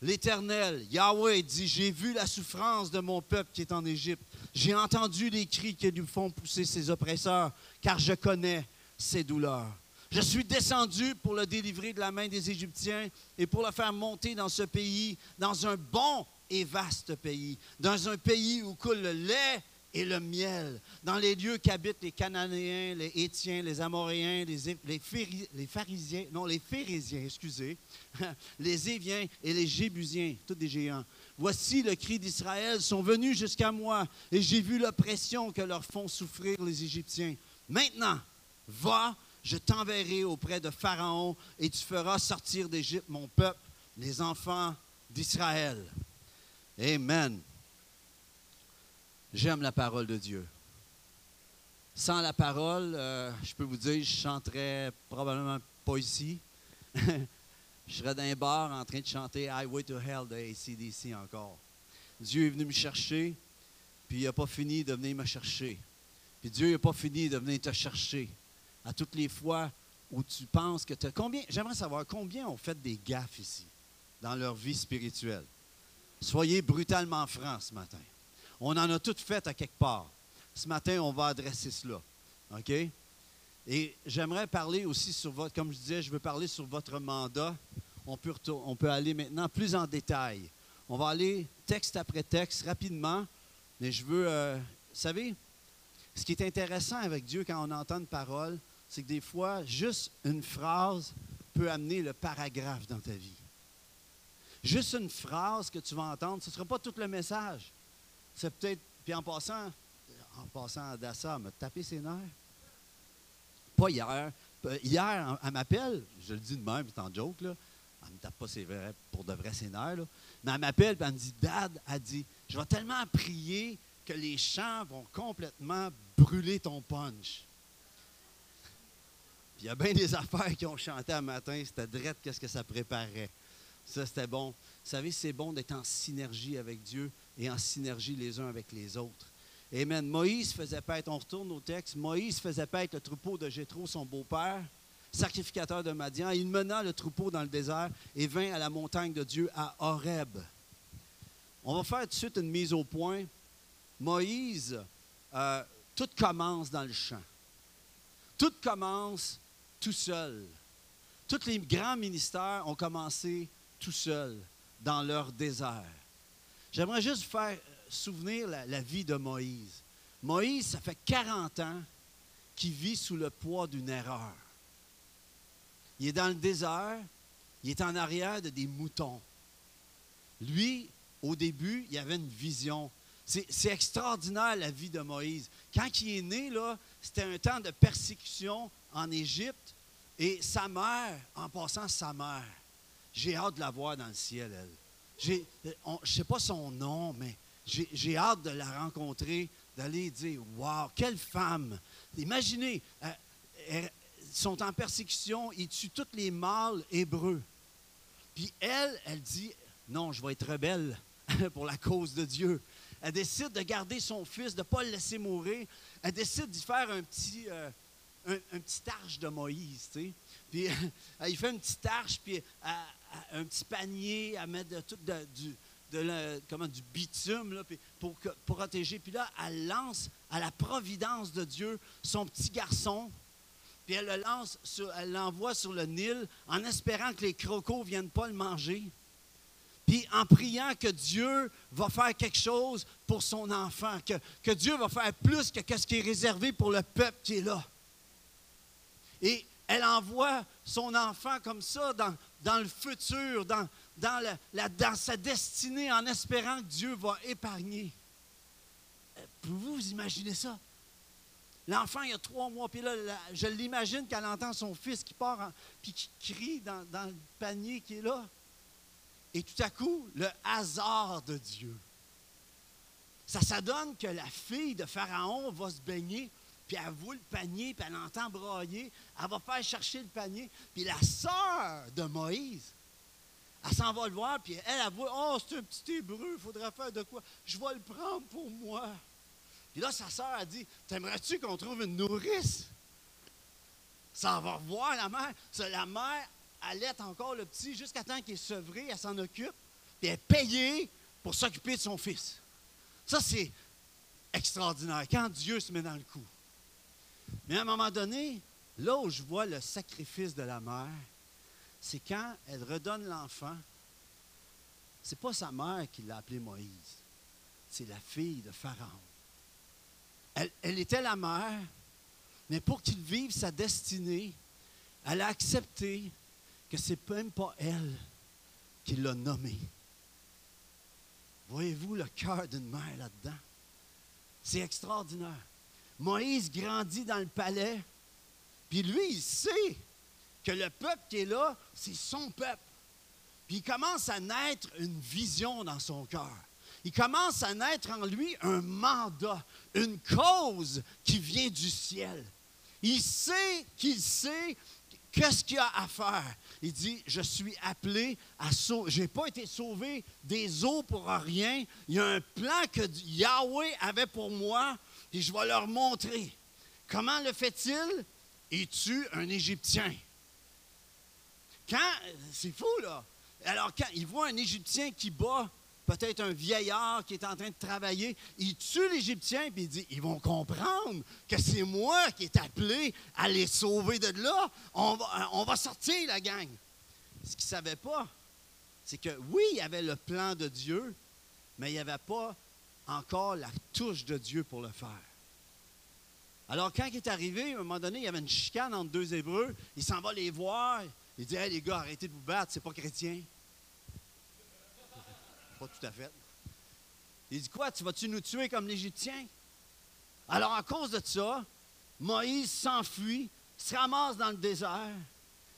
L'Éternel, 0.00 0.84
Yahweh, 0.90 1.42
dit, 1.42 1.68
j'ai 1.68 1.92
vu 1.92 2.12
la 2.12 2.26
souffrance 2.26 2.90
de 2.90 2.98
mon 2.98 3.22
peuple 3.22 3.50
qui 3.52 3.60
est 3.60 3.70
en 3.70 3.84
Égypte. 3.84 4.22
J'ai 4.52 4.74
entendu 4.74 5.30
les 5.30 5.46
cris 5.46 5.76
qui 5.76 5.88
lui 5.92 6.04
font 6.04 6.28
pousser 6.28 6.64
ses 6.64 6.90
oppresseurs, 6.90 7.52
car 7.80 8.00
je 8.00 8.14
connais 8.14 8.66
ses 8.98 9.22
douleurs. 9.22 9.72
Je 10.12 10.20
suis 10.20 10.44
descendu 10.44 11.14
pour 11.14 11.32
le 11.32 11.46
délivrer 11.46 11.94
de 11.94 12.00
la 12.00 12.12
main 12.12 12.28
des 12.28 12.50
Égyptiens 12.50 13.08
et 13.38 13.46
pour 13.46 13.64
le 13.64 13.72
faire 13.72 13.94
monter 13.94 14.34
dans 14.34 14.50
ce 14.50 14.64
pays, 14.64 15.16
dans 15.38 15.66
un 15.66 15.74
bon 15.74 16.26
et 16.50 16.64
vaste 16.64 17.16
pays, 17.16 17.58
dans 17.80 18.10
un 18.10 18.18
pays 18.18 18.60
où 18.60 18.74
coule 18.74 19.00
le 19.00 19.12
lait 19.12 19.62
et 19.94 20.04
le 20.04 20.20
miel, 20.20 20.82
dans 21.02 21.16
les 21.16 21.34
lieux 21.34 21.56
qu'habitent 21.56 22.02
les 22.02 22.12
Cananéens, 22.12 22.94
les 22.94 23.10
Étiens, 23.14 23.62
les 23.62 23.80
Amoréens, 23.80 24.44
les, 24.44 24.76
les, 24.84 25.66
Pharisiens, 25.66 26.26
non, 26.30 26.44
les 26.44 26.58
Phérésiens, 26.58 27.22
excusez, 27.24 27.78
les 28.58 28.90
Éviens 28.90 29.24
et 29.42 29.54
les 29.54 29.66
Jébusiens, 29.66 30.36
tous 30.46 30.54
des 30.54 30.68
géants. 30.68 31.06
Voici 31.38 31.82
le 31.82 31.94
cri 31.94 32.18
d'Israël 32.18 32.82
sont 32.82 33.02
venus 33.02 33.38
jusqu'à 33.38 33.72
moi, 33.72 34.06
et 34.30 34.42
j'ai 34.42 34.60
vu 34.60 34.78
l'oppression 34.78 35.50
que 35.52 35.62
leur 35.62 35.86
font 35.86 36.06
souffrir 36.06 36.62
les 36.62 36.84
Égyptiens. 36.84 37.34
Maintenant, 37.66 38.20
va, 38.68 39.16
je 39.42 39.56
t'enverrai 39.56 40.24
auprès 40.24 40.60
de 40.60 40.70
Pharaon, 40.70 41.36
et 41.58 41.68
tu 41.68 41.78
feras 41.78 42.18
sortir 42.18 42.68
d'Égypte 42.68 43.08
mon 43.08 43.26
peuple, 43.28 43.60
les 43.96 44.20
enfants 44.20 44.74
d'Israël. 45.10 45.84
Amen. 46.78 47.40
J'aime 49.34 49.62
la 49.62 49.72
parole 49.72 50.06
de 50.06 50.16
Dieu. 50.16 50.46
Sans 51.94 52.20
la 52.20 52.32
parole, 52.32 52.94
euh, 52.94 53.30
je 53.42 53.54
peux 53.54 53.64
vous 53.64 53.76
dire, 53.76 54.02
je 54.02 54.10
chanterais 54.10 54.90
probablement 55.08 55.58
pas 55.84 55.98
ici. 55.98 56.40
je 56.94 57.94
serais 57.94 58.14
dans 58.14 58.22
un 58.22 58.34
bar 58.34 58.72
en 58.72 58.84
train 58.84 59.00
de 59.00 59.06
chanter 59.06 59.48
Highway 59.48 59.82
to 59.82 59.98
Hell 59.98 60.26
de 60.28 60.36
ACDC 60.36 61.14
encore. 61.14 61.58
Dieu 62.20 62.46
est 62.46 62.50
venu 62.50 62.64
me 62.64 62.72
chercher, 62.72 63.34
puis 64.08 64.20
il 64.20 64.24
n'a 64.24 64.32
pas 64.32 64.46
fini 64.46 64.84
de 64.84 64.94
venir 64.94 65.16
me 65.16 65.24
chercher. 65.24 65.78
Puis 66.40 66.50
Dieu 66.50 66.72
n'a 66.72 66.78
pas 66.78 66.92
fini 66.92 67.28
de 67.28 67.38
venir 67.38 67.60
te 67.60 67.72
chercher. 67.72 68.28
À 68.84 68.92
toutes 68.92 69.14
les 69.14 69.28
fois 69.28 69.70
où 70.10 70.22
tu 70.22 70.46
penses 70.46 70.84
que 70.84 70.94
tu 70.94 71.06
as. 71.06 71.12
Combien, 71.12 71.42
j'aimerais 71.48 71.74
savoir 71.74 72.06
combien 72.06 72.46
ont 72.46 72.56
fait 72.56 72.80
des 72.80 72.98
gaffes 73.04 73.38
ici 73.38 73.66
dans 74.20 74.34
leur 74.34 74.54
vie 74.54 74.74
spirituelle. 74.74 75.44
Soyez 76.20 76.62
brutalement 76.62 77.26
francs 77.26 77.62
ce 77.62 77.74
matin. 77.74 77.98
On 78.60 78.76
en 78.76 78.90
a 78.90 78.98
toutes 78.98 79.20
fait 79.20 79.44
à 79.46 79.54
quelque 79.54 79.78
part. 79.78 80.08
Ce 80.54 80.68
matin, 80.68 81.00
on 81.00 81.12
va 81.12 81.26
adresser 81.26 81.70
cela. 81.70 82.00
OK? 82.56 82.70
Et 83.66 83.96
j'aimerais 84.04 84.46
parler 84.46 84.84
aussi 84.84 85.12
sur 85.12 85.32
votre, 85.32 85.54
comme 85.54 85.72
je 85.72 85.78
disais, 85.78 86.02
je 86.02 86.10
veux 86.10 86.18
parler 86.18 86.46
sur 86.46 86.66
votre 86.66 86.98
mandat. 87.00 87.56
On 88.06 88.16
peut, 88.16 88.34
on 88.48 88.76
peut 88.76 88.90
aller 88.90 89.14
maintenant 89.14 89.48
plus 89.48 89.74
en 89.74 89.86
détail. 89.86 90.50
On 90.88 90.96
va 90.96 91.08
aller 91.08 91.48
texte 91.64 91.96
après 91.96 92.22
texte 92.22 92.66
rapidement, 92.66 93.26
mais 93.80 93.90
je 93.90 94.04
veux, 94.04 94.28
euh, 94.28 94.56
vous 94.56 95.00
savez, 95.00 95.34
ce 96.14 96.24
qui 96.24 96.32
est 96.32 96.42
intéressant 96.42 96.96
avec 96.96 97.24
Dieu 97.24 97.44
quand 97.44 97.66
on 97.66 97.70
entend 97.70 97.98
une 97.98 98.06
parole, 98.06 98.58
c'est 98.92 99.02
que 99.02 99.08
des 99.08 99.22
fois, 99.22 99.64
juste 99.64 100.12
une 100.22 100.42
phrase 100.42 101.14
peut 101.54 101.70
amener 101.70 102.02
le 102.02 102.12
paragraphe 102.12 102.86
dans 102.86 103.00
ta 103.00 103.12
vie. 103.12 103.40
Juste 104.62 104.92
une 104.92 105.08
phrase 105.08 105.70
que 105.70 105.78
tu 105.78 105.94
vas 105.94 106.12
entendre, 106.12 106.42
ce 106.42 106.50
ne 106.50 106.52
sera 106.52 106.66
pas 106.66 106.78
tout 106.78 106.92
le 106.98 107.08
message. 107.08 107.72
C'est 108.34 108.50
peut-être. 108.50 108.82
Puis 109.02 109.14
en 109.14 109.22
passant, 109.22 109.72
en 110.36 110.46
passant 110.52 110.94
Dassa 110.98 111.38
m'a 111.38 111.50
tapé 111.52 111.82
ses 111.82 112.00
nerfs. 112.00 112.20
Pas 113.74 113.88
hier. 113.88 114.30
Euh, 114.66 114.78
hier, 114.82 115.38
elle 115.42 115.52
m'appelle, 115.52 116.04
je 116.20 116.34
le 116.34 116.40
dis 116.40 116.58
de 116.58 116.62
même, 116.62 116.86
c'est 116.86 117.00
en 117.00 117.12
joke, 117.12 117.40
là. 117.40 117.56
Elle 118.02 118.08
ne 118.08 118.12
me 118.12 118.18
tape 118.18 118.34
pas 118.34 118.46
ses 118.46 118.66
vrais, 118.66 118.94
pour 119.10 119.24
de 119.24 119.32
vrai 119.32 119.54
ses 119.54 119.70
nerfs, 119.70 119.96
là. 119.96 120.04
Mais 120.44 120.52
elle 120.52 120.60
m'appelle 120.60 120.96
elle 121.00 121.12
me 121.12 121.18
dit 121.18 121.34
Dad, 121.40 121.80
elle 121.88 121.98
dit 121.98 122.26
Je 122.46 122.58
vais 122.58 122.66
tellement 122.66 123.06
prier 123.10 123.78
que 124.04 124.12
les 124.12 124.36
chants 124.36 124.84
vont 124.84 125.06
complètement 125.14 125.88
brûler 126.14 126.60
ton 126.60 126.82
punch. 126.82 127.46
Il 129.62 129.66
y 129.66 129.68
a 129.68 129.76
bien 129.76 129.92
des 129.92 130.12
affaires 130.12 130.56
qui 130.56 130.66
ont 130.66 130.76
chanté 130.76 131.12
un 131.12 131.20
matin, 131.20 131.62
c'était 131.64 131.86
drette 131.86 132.18
qu'est-ce 132.20 132.40
que 132.40 132.48
ça 132.48 132.64
préparait. 132.64 133.30
Ça, 133.84 134.04
c'était 134.04 134.26
bon. 134.26 134.48
Vous 134.48 134.56
savez, 134.82 135.12
c'est 135.12 135.32
bon 135.32 135.52
d'être 135.52 135.70
en 135.70 135.84
synergie 135.84 136.58
avec 136.58 136.82
Dieu 136.82 137.12
et 137.38 137.48
en 137.48 137.56
synergie 137.56 138.16
les 138.16 138.40
uns 138.40 138.48
avec 138.48 138.72
les 138.72 138.96
autres. 138.96 139.30
Amen. 139.72 140.04
Moïse 140.04 140.52
faisait 140.52 140.80
paître, 140.80 141.12
on 141.12 141.18
retourne 141.18 141.52
au 141.52 141.60
texte, 141.60 141.94
Moïse 141.94 142.40
faisait 142.40 142.66
paître 142.66 142.96
le 142.96 143.00
troupeau 143.00 143.38
de 143.38 143.48
Jétro, 143.48 143.86
son 143.86 144.04
beau-père, 144.04 144.64
sacrificateur 145.12 145.84
de 145.84 145.92
Madian. 145.92 146.30
Il 146.30 146.48
mena 146.48 146.82
le 146.82 146.92
troupeau 146.92 147.30
dans 147.30 147.42
le 147.42 147.48
désert 147.48 147.88
et 148.16 148.26
vint 148.26 148.52
à 148.52 148.58
la 148.58 148.68
montagne 148.68 149.12
de 149.12 149.22
Dieu 149.22 149.48
à 149.54 149.76
Horeb. 149.78 150.38
On 151.62 151.76
va 151.76 151.84
faire 151.84 152.00
tout 152.00 152.08
de 152.08 152.14
suite 152.14 152.36
une 152.36 152.50
mise 152.50 152.72
au 152.72 152.82
point. 152.82 153.26
Moïse, 154.00 154.84
euh, 155.32 155.62
tout 155.94 156.08
commence 156.18 156.68
dans 156.68 156.82
le 156.82 156.92
champ. 156.92 157.22
Tout 158.36 158.52
commence 158.60 159.38
tout 159.82 159.92
seul. 159.92 160.46
Tous 161.26 161.44
les 161.46 161.58
grands 161.58 161.96
ministères 161.96 162.66
ont 162.66 162.76
commencé 162.76 163.48
tout 163.80 163.92
seuls 163.92 164.40
dans 164.80 165.02
leur 165.02 165.32
désert. 165.32 165.92
J'aimerais 166.70 167.02
juste 167.02 167.24
faire 167.24 167.58
souvenir 167.88 168.48
la, 168.48 168.80
vie 168.80 169.04
de 169.04 169.16
Moïse. 169.16 169.82
Moïse, 170.22 170.68
ça 170.68 170.80
fait 170.80 170.96
40 171.04 171.58
ans 171.60 171.82
qu'il 172.54 172.72
vit 172.72 172.96
sous 172.96 173.16
le 173.16 173.28
poids 173.28 173.66
d'une 173.66 173.88
erreur. 173.88 174.32
Il 175.98 176.06
est 176.06 176.12
dans 176.12 176.28
le 176.28 176.34
désert, 176.34 176.98
il 177.64 177.70
est 177.70 177.80
en 177.80 177.96
arrière 177.96 178.40
de 178.40 178.50
des 178.50 178.66
moutons. 178.66 179.20
Lui, 180.40 180.88
au 181.22 181.34
début, 181.34 181.86
il 181.90 181.98
avait 181.98 182.16
une 182.16 182.28
vision. 182.28 182.90
C'est 183.24 183.70
extraordinaire 183.70 184.56
la 184.56 184.70
vie 184.70 184.90
de 184.90 185.00
Moïse. 185.00 185.48
Quand 185.74 186.00
il 186.02 186.18
est 186.18 186.22
né, 186.22 186.50
c'était 187.00 187.22
un 187.22 187.38
temps 187.38 187.60
de 187.60 187.70
persécution 187.70 188.70
en 188.92 189.10
Égypte. 189.10 189.74
Et 190.18 190.40
sa 190.42 190.68
mère, 190.68 191.20
en 191.34 191.48
passant 191.48 191.88
sa 191.88 192.12
mère, 192.12 192.44
j'ai 193.12 193.34
hâte 193.34 193.54
de 193.54 193.60
la 193.60 193.70
voir 193.70 193.96
dans 193.96 194.06
le 194.06 194.14
ciel, 194.14 194.52
elle 194.52 194.70
je 195.22 195.32
ne 195.34 195.96
sais 196.04 196.24
pas 196.24 196.38
son 196.38 196.70
nom, 196.70 197.12
mais 197.12 197.36
j'ai 197.64 198.16
hâte 198.16 198.42
de 198.42 198.50
la 198.50 198.80
rencontrer, 198.80 199.48
d'aller 199.76 200.10
dire 200.10 200.42
Waouh, 200.56 200.88
quelle 200.94 201.16
femme 201.16 201.78
Imaginez, 202.16 202.82
euh, 203.04 203.88
ils 204.20 204.36
sont 204.36 204.60
en 204.62 204.72
persécution, 204.72 205.52
ils 205.52 205.68
tuent 205.68 205.90
tous 205.90 206.08
les 206.14 206.30
mâles 206.30 206.82
hébreux. 206.90 207.42
Puis 208.34 208.52
elle, 208.58 209.00
elle 209.04 209.22
dit 209.22 209.52
Non, 209.88 210.12
je 210.12 210.22
vais 210.22 210.32
être 210.32 210.50
rebelle 210.50 210.98
pour 211.54 211.66
la 211.66 211.76
cause 211.76 212.14
de 212.14 212.24
Dieu. 212.24 212.60
Elle 213.00 213.12
décide 213.12 213.52
de 213.52 213.62
garder 213.62 214.00
son 214.00 214.24
fils, 214.24 214.54
de 214.54 214.60
ne 214.60 214.64
pas 214.64 214.82
le 214.82 214.90
laisser 214.90 215.18
mourir. 215.18 215.66
Elle 216.02 216.12
décide 216.12 216.50
d'y 216.50 216.62
faire 216.62 216.90
un 216.90 217.02
petit, 217.02 217.46
euh, 217.48 217.70
un, 218.26 218.60
petit 218.60 218.82
arche 218.88 219.18
de 219.18 219.28
Moïse. 219.28 219.88
Tu 219.92 220.12
Puis 220.50 220.68
il 221.28 221.36
fait 221.36 221.50
une 221.50 221.60
petite 221.60 221.86
arche, 221.86 222.20
puis 222.22 222.42
un 223.32 223.44
petit 223.44 223.64
panier 223.64 224.36
à 224.36 224.46
mettre 224.46 224.70
de, 224.70 224.80
tout 224.80 224.98
du, 225.34 225.56
comment, 226.48 226.68
du 226.68 226.82
bitume 226.82 227.62
pour, 227.98 228.14
pour 228.46 228.56
protéger. 228.56 228.98
Puis 228.98 229.12
là, 229.12 229.28
elle 229.44 229.66
lance 229.66 230.10
à 230.30 230.40
la 230.40 230.50
providence 230.50 231.32
de 231.32 231.44
Dieu 231.44 231.78
son 232.02 232.26
petit 232.26 232.50
garçon. 232.50 233.10
Puis 233.84 233.96
elle 233.96 234.06
le 234.06 234.22
lance, 234.22 234.58
elle 234.96 235.12
l'envoie 235.12 235.54
sur 235.54 235.72
le 235.72 235.84
Nil 235.84 236.28
en 236.46 236.62
espérant 236.64 237.12
que 237.12 237.22
les 237.22 237.34
crocos 237.34 237.80
ne 237.80 237.84
viennent 237.84 238.10
pas 238.10 238.28
le 238.28 238.34
manger. 238.34 238.90
Puis 239.86 240.06
en 240.12 240.24
priant 240.24 240.72
que 240.78 240.88
Dieu 240.88 241.50
va 241.72 241.88
faire 241.88 242.16
quelque 242.16 242.38
chose 242.38 242.86
pour 243.06 243.22
son 243.22 243.50
enfant, 243.50 243.98
que, 244.06 244.14
que 244.42 244.52
Dieu 244.52 244.76
va 244.76 244.88
faire 244.88 245.12
plus 245.12 245.50
que 245.50 245.76
ce 245.76 245.86
qui 245.86 245.98
est 245.98 246.02
réservé 246.02 246.52
pour 246.52 246.70
le 246.70 246.82
peuple 246.82 247.18
qui 247.22 247.38
est 247.38 247.42
là. 247.42 247.66
Et 249.22 249.46
elle 249.66 249.84
envoie 249.84 250.44
son 250.64 250.94
enfant 250.94 251.38
comme 251.42 251.62
ça 251.62 251.94
dans, 251.94 252.58
le 252.58 252.68
futur, 252.68 253.46
dans, 253.46 253.68
sa 254.94 255.16
destinée, 255.16 255.90
en 255.90 256.04
espérant 256.06 256.58
que 256.58 256.66
Dieu 256.66 256.94
va 256.96 257.16
épargner. 257.24 257.92
Euh, 259.16 259.26
pouvez-vous 259.40 259.74
vous 259.74 259.90
imaginer 259.90 260.34
ça? 260.34 260.58
L'enfant, 261.68 262.02
il 262.02 262.10
y 262.10 262.12
a 262.12 262.18
trois 262.18 262.50
mois, 262.50 262.68
puis 262.68 262.80
là, 262.80 262.92
je 263.32 263.46
l'imagine 263.46 264.06
qu'elle 264.06 264.26
entend 264.26 264.52
son 264.52 264.74
fils 264.74 265.04
qui 265.04 265.14
part, 265.14 265.52
puis 265.80 265.92
qui 265.92 266.10
crie 266.34 266.60
dans, 266.60 266.84
dans 266.90 267.06
le 267.06 267.16
panier 267.38 267.80
qui 267.80 267.94
est 267.94 268.02
là. 268.02 268.28
Et 269.32 269.42
tout 269.42 269.62
à 269.62 269.70
coup, 269.70 270.08
le 270.14 270.28
hasard 270.44 271.22
de 271.22 271.38
Dieu. 271.38 271.78
Ça, 273.24 273.40
ça 273.40 273.60
donne 273.60 273.96
que 273.96 274.08
la 274.08 274.26
fille 274.26 274.74
de 274.74 274.84
Pharaon 274.84 275.50
va 275.52 275.70
se 275.70 275.80
baigner, 275.80 276.30
puis 276.72 276.82
elle 276.82 276.94
voit 276.94 277.14
le 277.14 277.20
panier, 277.20 277.74
puis 277.74 277.84
elle 277.86 277.96
entend 277.96 278.30
brailler. 278.30 278.90
Elle 279.22 279.28
va 279.28 279.38
faire 279.40 279.62
chercher 279.62 279.98
le 279.98 280.08
panier. 280.08 280.50
Puis 280.72 280.84
la 280.84 280.98
sœur 281.02 281.84
de 281.94 282.04
Moïse, 282.04 282.72
elle 283.62 283.76
s'en 283.76 283.92
va 283.92 284.08
le 284.08 284.14
voir, 284.14 284.42
puis 284.42 284.54
elle, 284.54 284.80
elle 284.86 284.92
voit, 284.94 285.10
oh, 285.12 285.38
c'est 285.46 285.58
un 285.58 285.62
petit 285.62 285.96
hébreu, 285.96 286.32
il 286.34 286.40
faudrait 286.40 286.70
faire 286.70 286.90
de 286.90 287.02
quoi? 287.02 287.22
Je 287.44 287.58
vais 287.58 287.74
le 287.74 287.80
prendre 287.80 288.26
pour 288.28 288.50
moi. 288.50 288.88
Puis 289.70 289.82
là, 289.82 289.92
sa 289.92 290.08
sœur 290.08 290.32
a 290.32 290.46
dit 290.46 290.66
T'aimerais-tu 290.86 291.38
qu'on 291.38 291.58
trouve 291.58 291.82
une 291.82 291.94
nourrice? 291.94 292.68
Ça 294.14 294.40
va 294.40 294.54
revoir 294.54 294.96
la 294.96 295.10
mère. 295.10 295.32
la 295.58 295.84
mère 295.84 296.26
allait 296.62 297.02
encore 297.02 297.34
le 297.34 297.44
petit 297.44 297.74
jusqu'à 297.74 298.02
temps 298.02 298.20
qu'il 298.22 298.32
est 298.32 298.36
sevré, 298.38 298.86
elle 298.88 298.98
s'en 298.98 299.18
occupe, 299.18 299.54
puis 300.00 300.08
elle 300.08 300.14
est 300.14 300.16
payée 300.16 300.88
pour 301.22 301.34
s'occuper 301.34 301.76
de 301.76 301.82
son 301.82 301.98
fils. 301.98 302.40
Ça, 303.04 303.20
c'est 303.20 303.52
extraordinaire, 304.32 305.04
quand 305.10 305.28
Dieu 305.28 305.60
se 305.60 305.70
met 305.70 305.82
dans 305.82 305.94
le 305.96 306.04
coup. 306.04 306.24
Mais 307.48 307.58
à 307.58 307.62
un 307.62 307.64
moment 307.64 307.90
donné, 307.90 308.40
là 308.78 308.98
où 308.98 309.10
je 309.10 309.22
vois 309.22 309.46
le 309.46 309.60
sacrifice 309.60 310.34
de 310.34 310.42
la 310.42 310.60
mère, 310.60 310.88
c'est 311.80 312.00
quand 312.00 312.36
elle 312.46 312.62
redonne 312.62 313.04
l'enfant. 313.06 313.56
C'est 315.02 315.18
pas 315.18 315.32
sa 315.32 315.50
mère 315.50 315.90
qui 315.90 316.02
l'a 316.02 316.18
appelé 316.18 316.38
Moïse, 316.38 317.02
c'est 317.68 317.88
la 317.88 317.98
fille 317.98 318.40
de 318.42 318.52
Pharaon. 318.52 319.00
Elle, 320.34 320.78
était 320.78 321.02
la 321.02 321.16
mère, 321.16 321.60
mais 322.48 322.60
pour 322.60 322.80
qu'il 322.80 323.00
vive 323.00 323.32
sa 323.32 323.50
destinée, 323.50 324.32
elle 325.04 325.20
a 325.20 325.26
accepté 325.26 326.10
que 326.70 326.76
ce 326.76 326.92
n'est 326.92 326.98
même 327.10 327.32
pas 327.32 327.54
elle 327.58 327.98
qui 328.84 328.96
l'a 328.96 329.14
nommé. 329.14 329.58
Voyez-vous 331.48 331.96
le 331.96 332.04
cœur 332.04 332.48
d'une 332.48 332.70
mère 332.70 332.96
là-dedans? 332.96 333.36
C'est 334.42 334.60
extraordinaire. 334.60 335.46
Moïse 335.98 336.50
grandit 336.50 337.04
dans 337.04 337.18
le 337.18 337.26
palais, 337.26 337.82
puis 338.68 338.82
lui, 338.82 339.10
il 339.10 339.22
sait 339.22 339.76
que 340.42 340.52
le 340.52 340.68
peuple 340.70 341.02
qui 341.08 341.18
est 341.18 341.24
là, 341.24 341.56
c'est 341.74 341.94
son 341.94 342.30
peuple. 342.30 342.58
Puis 343.46 343.56
il 343.56 343.62
commence 343.62 344.08
à 344.08 344.18
naître 344.18 344.68
une 344.78 344.98
vision 345.00 345.62
dans 345.62 345.78
son 345.78 346.04
cœur 346.06 346.36
il 346.84 346.92
commence 346.92 347.42
à 347.42 347.54
naître 347.54 347.90
en 347.90 348.04
lui 348.06 348.36
un 348.40 348.60
mandat, 348.60 349.44
une 349.74 349.98
cause 350.00 350.82
qui 351.04 351.18
vient 351.18 351.48
du 351.48 351.70
ciel. 351.70 352.24
Il 352.82 353.00
sait 353.00 353.66
qu'il 353.76 354.00
sait 354.00 354.56
qu'est-ce 355.12 355.44
qu'il 355.44 355.58
a 355.58 355.70
à 355.76 355.86
faire. 355.86 356.24
Il 356.60 356.72
dit, 356.72 357.02
je 357.06 357.20
suis 357.20 357.54
appelé 357.62 358.18
à 358.38 358.50
sauver. 358.50 358.90
Je 358.90 359.02
n'ai 359.02 359.08
pas 359.08 359.26
été 359.26 359.46
sauvé 359.46 360.04
des 360.24 360.64
eaux 360.64 360.82
pour 360.82 361.06
rien. 361.06 361.64
Il 361.86 361.94
y 361.94 362.00
a 362.00 362.06
un 362.06 362.20
plan 362.20 362.62
que 362.72 362.82
Yahweh 363.04 363.76
avait 363.80 364.06
pour 364.06 364.30
moi 364.30 364.76
et 365.12 365.20
je 365.20 365.32
vais 365.32 365.46
leur 365.46 365.66
montrer. 365.66 366.36
Comment 366.86 367.20
le 367.20 367.32
fait-il? 367.32 368.04
Il 368.50 368.68
tue 368.68 369.06
un 369.12 369.28
Égyptien. 369.28 369.94
Quand, 371.68 371.92
c'est 372.32 372.52
fou 372.52 372.66
là. 372.82 373.04
Alors 373.44 373.74
quand 373.74 373.88
il 373.94 374.06
voit 374.06 374.28
un 374.28 374.36
Égyptien 374.36 374.90
qui 374.90 375.10
bat 375.10 375.50
peut-être 375.86 376.20
un 376.20 376.32
vieillard 376.32 377.04
qui 377.04 377.14
est 377.14 377.24
en 377.24 377.34
train 377.34 377.48
de 377.48 377.54
travailler, 377.58 378.16
il 378.38 378.56
tue 378.56 378.88
l'Égyptien, 378.90 379.50
puis 379.50 379.64
il 379.64 379.68
dit, 379.68 379.86
ils 379.90 380.02
vont 380.02 380.20
comprendre 380.20 381.02
que 381.28 381.40
c'est 381.40 381.62
moi 381.62 382.10
qui 382.12 382.24
est 382.24 382.36
appelé 382.36 382.94
à 383.16 383.28
les 383.28 383.46
sauver 383.46 383.98
de 383.98 384.08
là. 384.22 384.50
On 384.74 384.96
va, 384.96 385.30
on 385.32 385.44
va 385.44 385.56
sortir 385.56 385.94
la 386.06 386.20
gang. 386.20 386.48
Ce 387.24 387.36
qu'il 387.36 387.46
ne 387.46 387.50
savait 387.50 387.76
pas, 387.76 388.08
c'est 388.84 388.98
que 388.98 389.16
oui, 389.30 389.42
il 389.52 389.58
y 389.58 389.60
avait 389.60 389.82
le 389.82 389.96
plan 389.96 390.34
de 390.34 390.48
Dieu, 390.48 390.94
mais 391.58 391.70
il 391.70 391.74
n'y 391.74 391.78
avait 391.78 391.98
pas 391.98 392.36
encore 392.86 393.36
la 393.36 393.50
touche 393.72 394.04
de 394.04 394.18
Dieu 394.18 394.44
pour 394.44 394.62
le 394.62 394.70
faire. 394.70 394.88
Alors, 396.48 396.72
quand 396.72 396.86
il 396.86 396.96
est 396.96 397.08
arrivé, 397.08 397.52
à 397.52 397.56
un 397.56 397.58
moment 397.58 397.80
donné, 397.80 398.00
il 398.00 398.04
y 398.04 398.08
avait 398.08 398.18
une 398.18 398.28
chicane 398.28 398.74
entre 398.74 398.90
deux 398.90 399.14
Hébreux. 399.14 399.54
Il 399.76 399.82
s'en 399.82 400.00
va 400.00 400.12
les 400.12 400.30
voir. 400.30 400.82
Il 401.16 401.24
dit 401.24 401.36
Hey, 401.36 401.50
les 401.50 401.62
gars, 401.62 401.78
arrêtez 401.78 402.08
de 402.08 402.12
vous 402.12 402.20
battre, 402.20 402.52
c'est 402.52 402.60
pas 402.60 402.72
chrétien 402.72 403.20
tout 405.58 405.86
à 405.86 405.92
fait. 405.92 406.10
Il 407.30 407.40
dit 407.40 407.48
quoi, 407.48 407.70
tu 407.72 407.82
vas-tu 407.84 408.08
nous 408.08 408.20
tuer 408.20 408.48
comme 408.48 408.68
l'Égyptien? 408.68 409.26
Alors, 410.28 410.52
à 410.52 410.62
cause 410.62 410.90
de 410.90 411.00
ça, 411.02 411.44
Moïse 411.98 412.50
s'enfuit, 412.50 413.30
se 413.56 413.74
ramasse 413.74 414.16
dans 414.16 414.30
le 414.30 414.36
désert, 414.36 414.90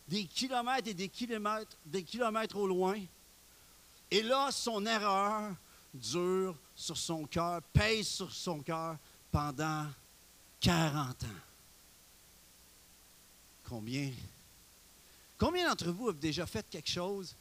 des 0.06 0.24
kilomètres 0.26 0.88
et 0.88 0.94
des 0.94 1.08
kilomètres, 1.08 1.76
des 1.86 2.04
kilomètres 2.04 2.56
au 2.56 2.66
loin. 2.66 3.00
Et 4.10 4.22
là, 4.22 4.50
son 4.52 4.84
erreur 4.86 5.52
dure 5.94 6.56
sur 6.74 6.96
son 6.96 7.24
cœur, 7.24 7.62
pèse 7.72 8.06
sur 8.06 8.32
son 8.32 8.60
cœur 8.60 8.96
pendant 9.30 9.86
40 10.60 11.24
ans. 11.24 11.26
Combien? 13.68 14.10
Combien 15.38 15.68
d'entre 15.68 15.90
vous 15.90 16.08
avez 16.08 16.18
déjà 16.18 16.46
fait 16.46 16.66
quelque 16.68 16.90
chose? 16.90 17.34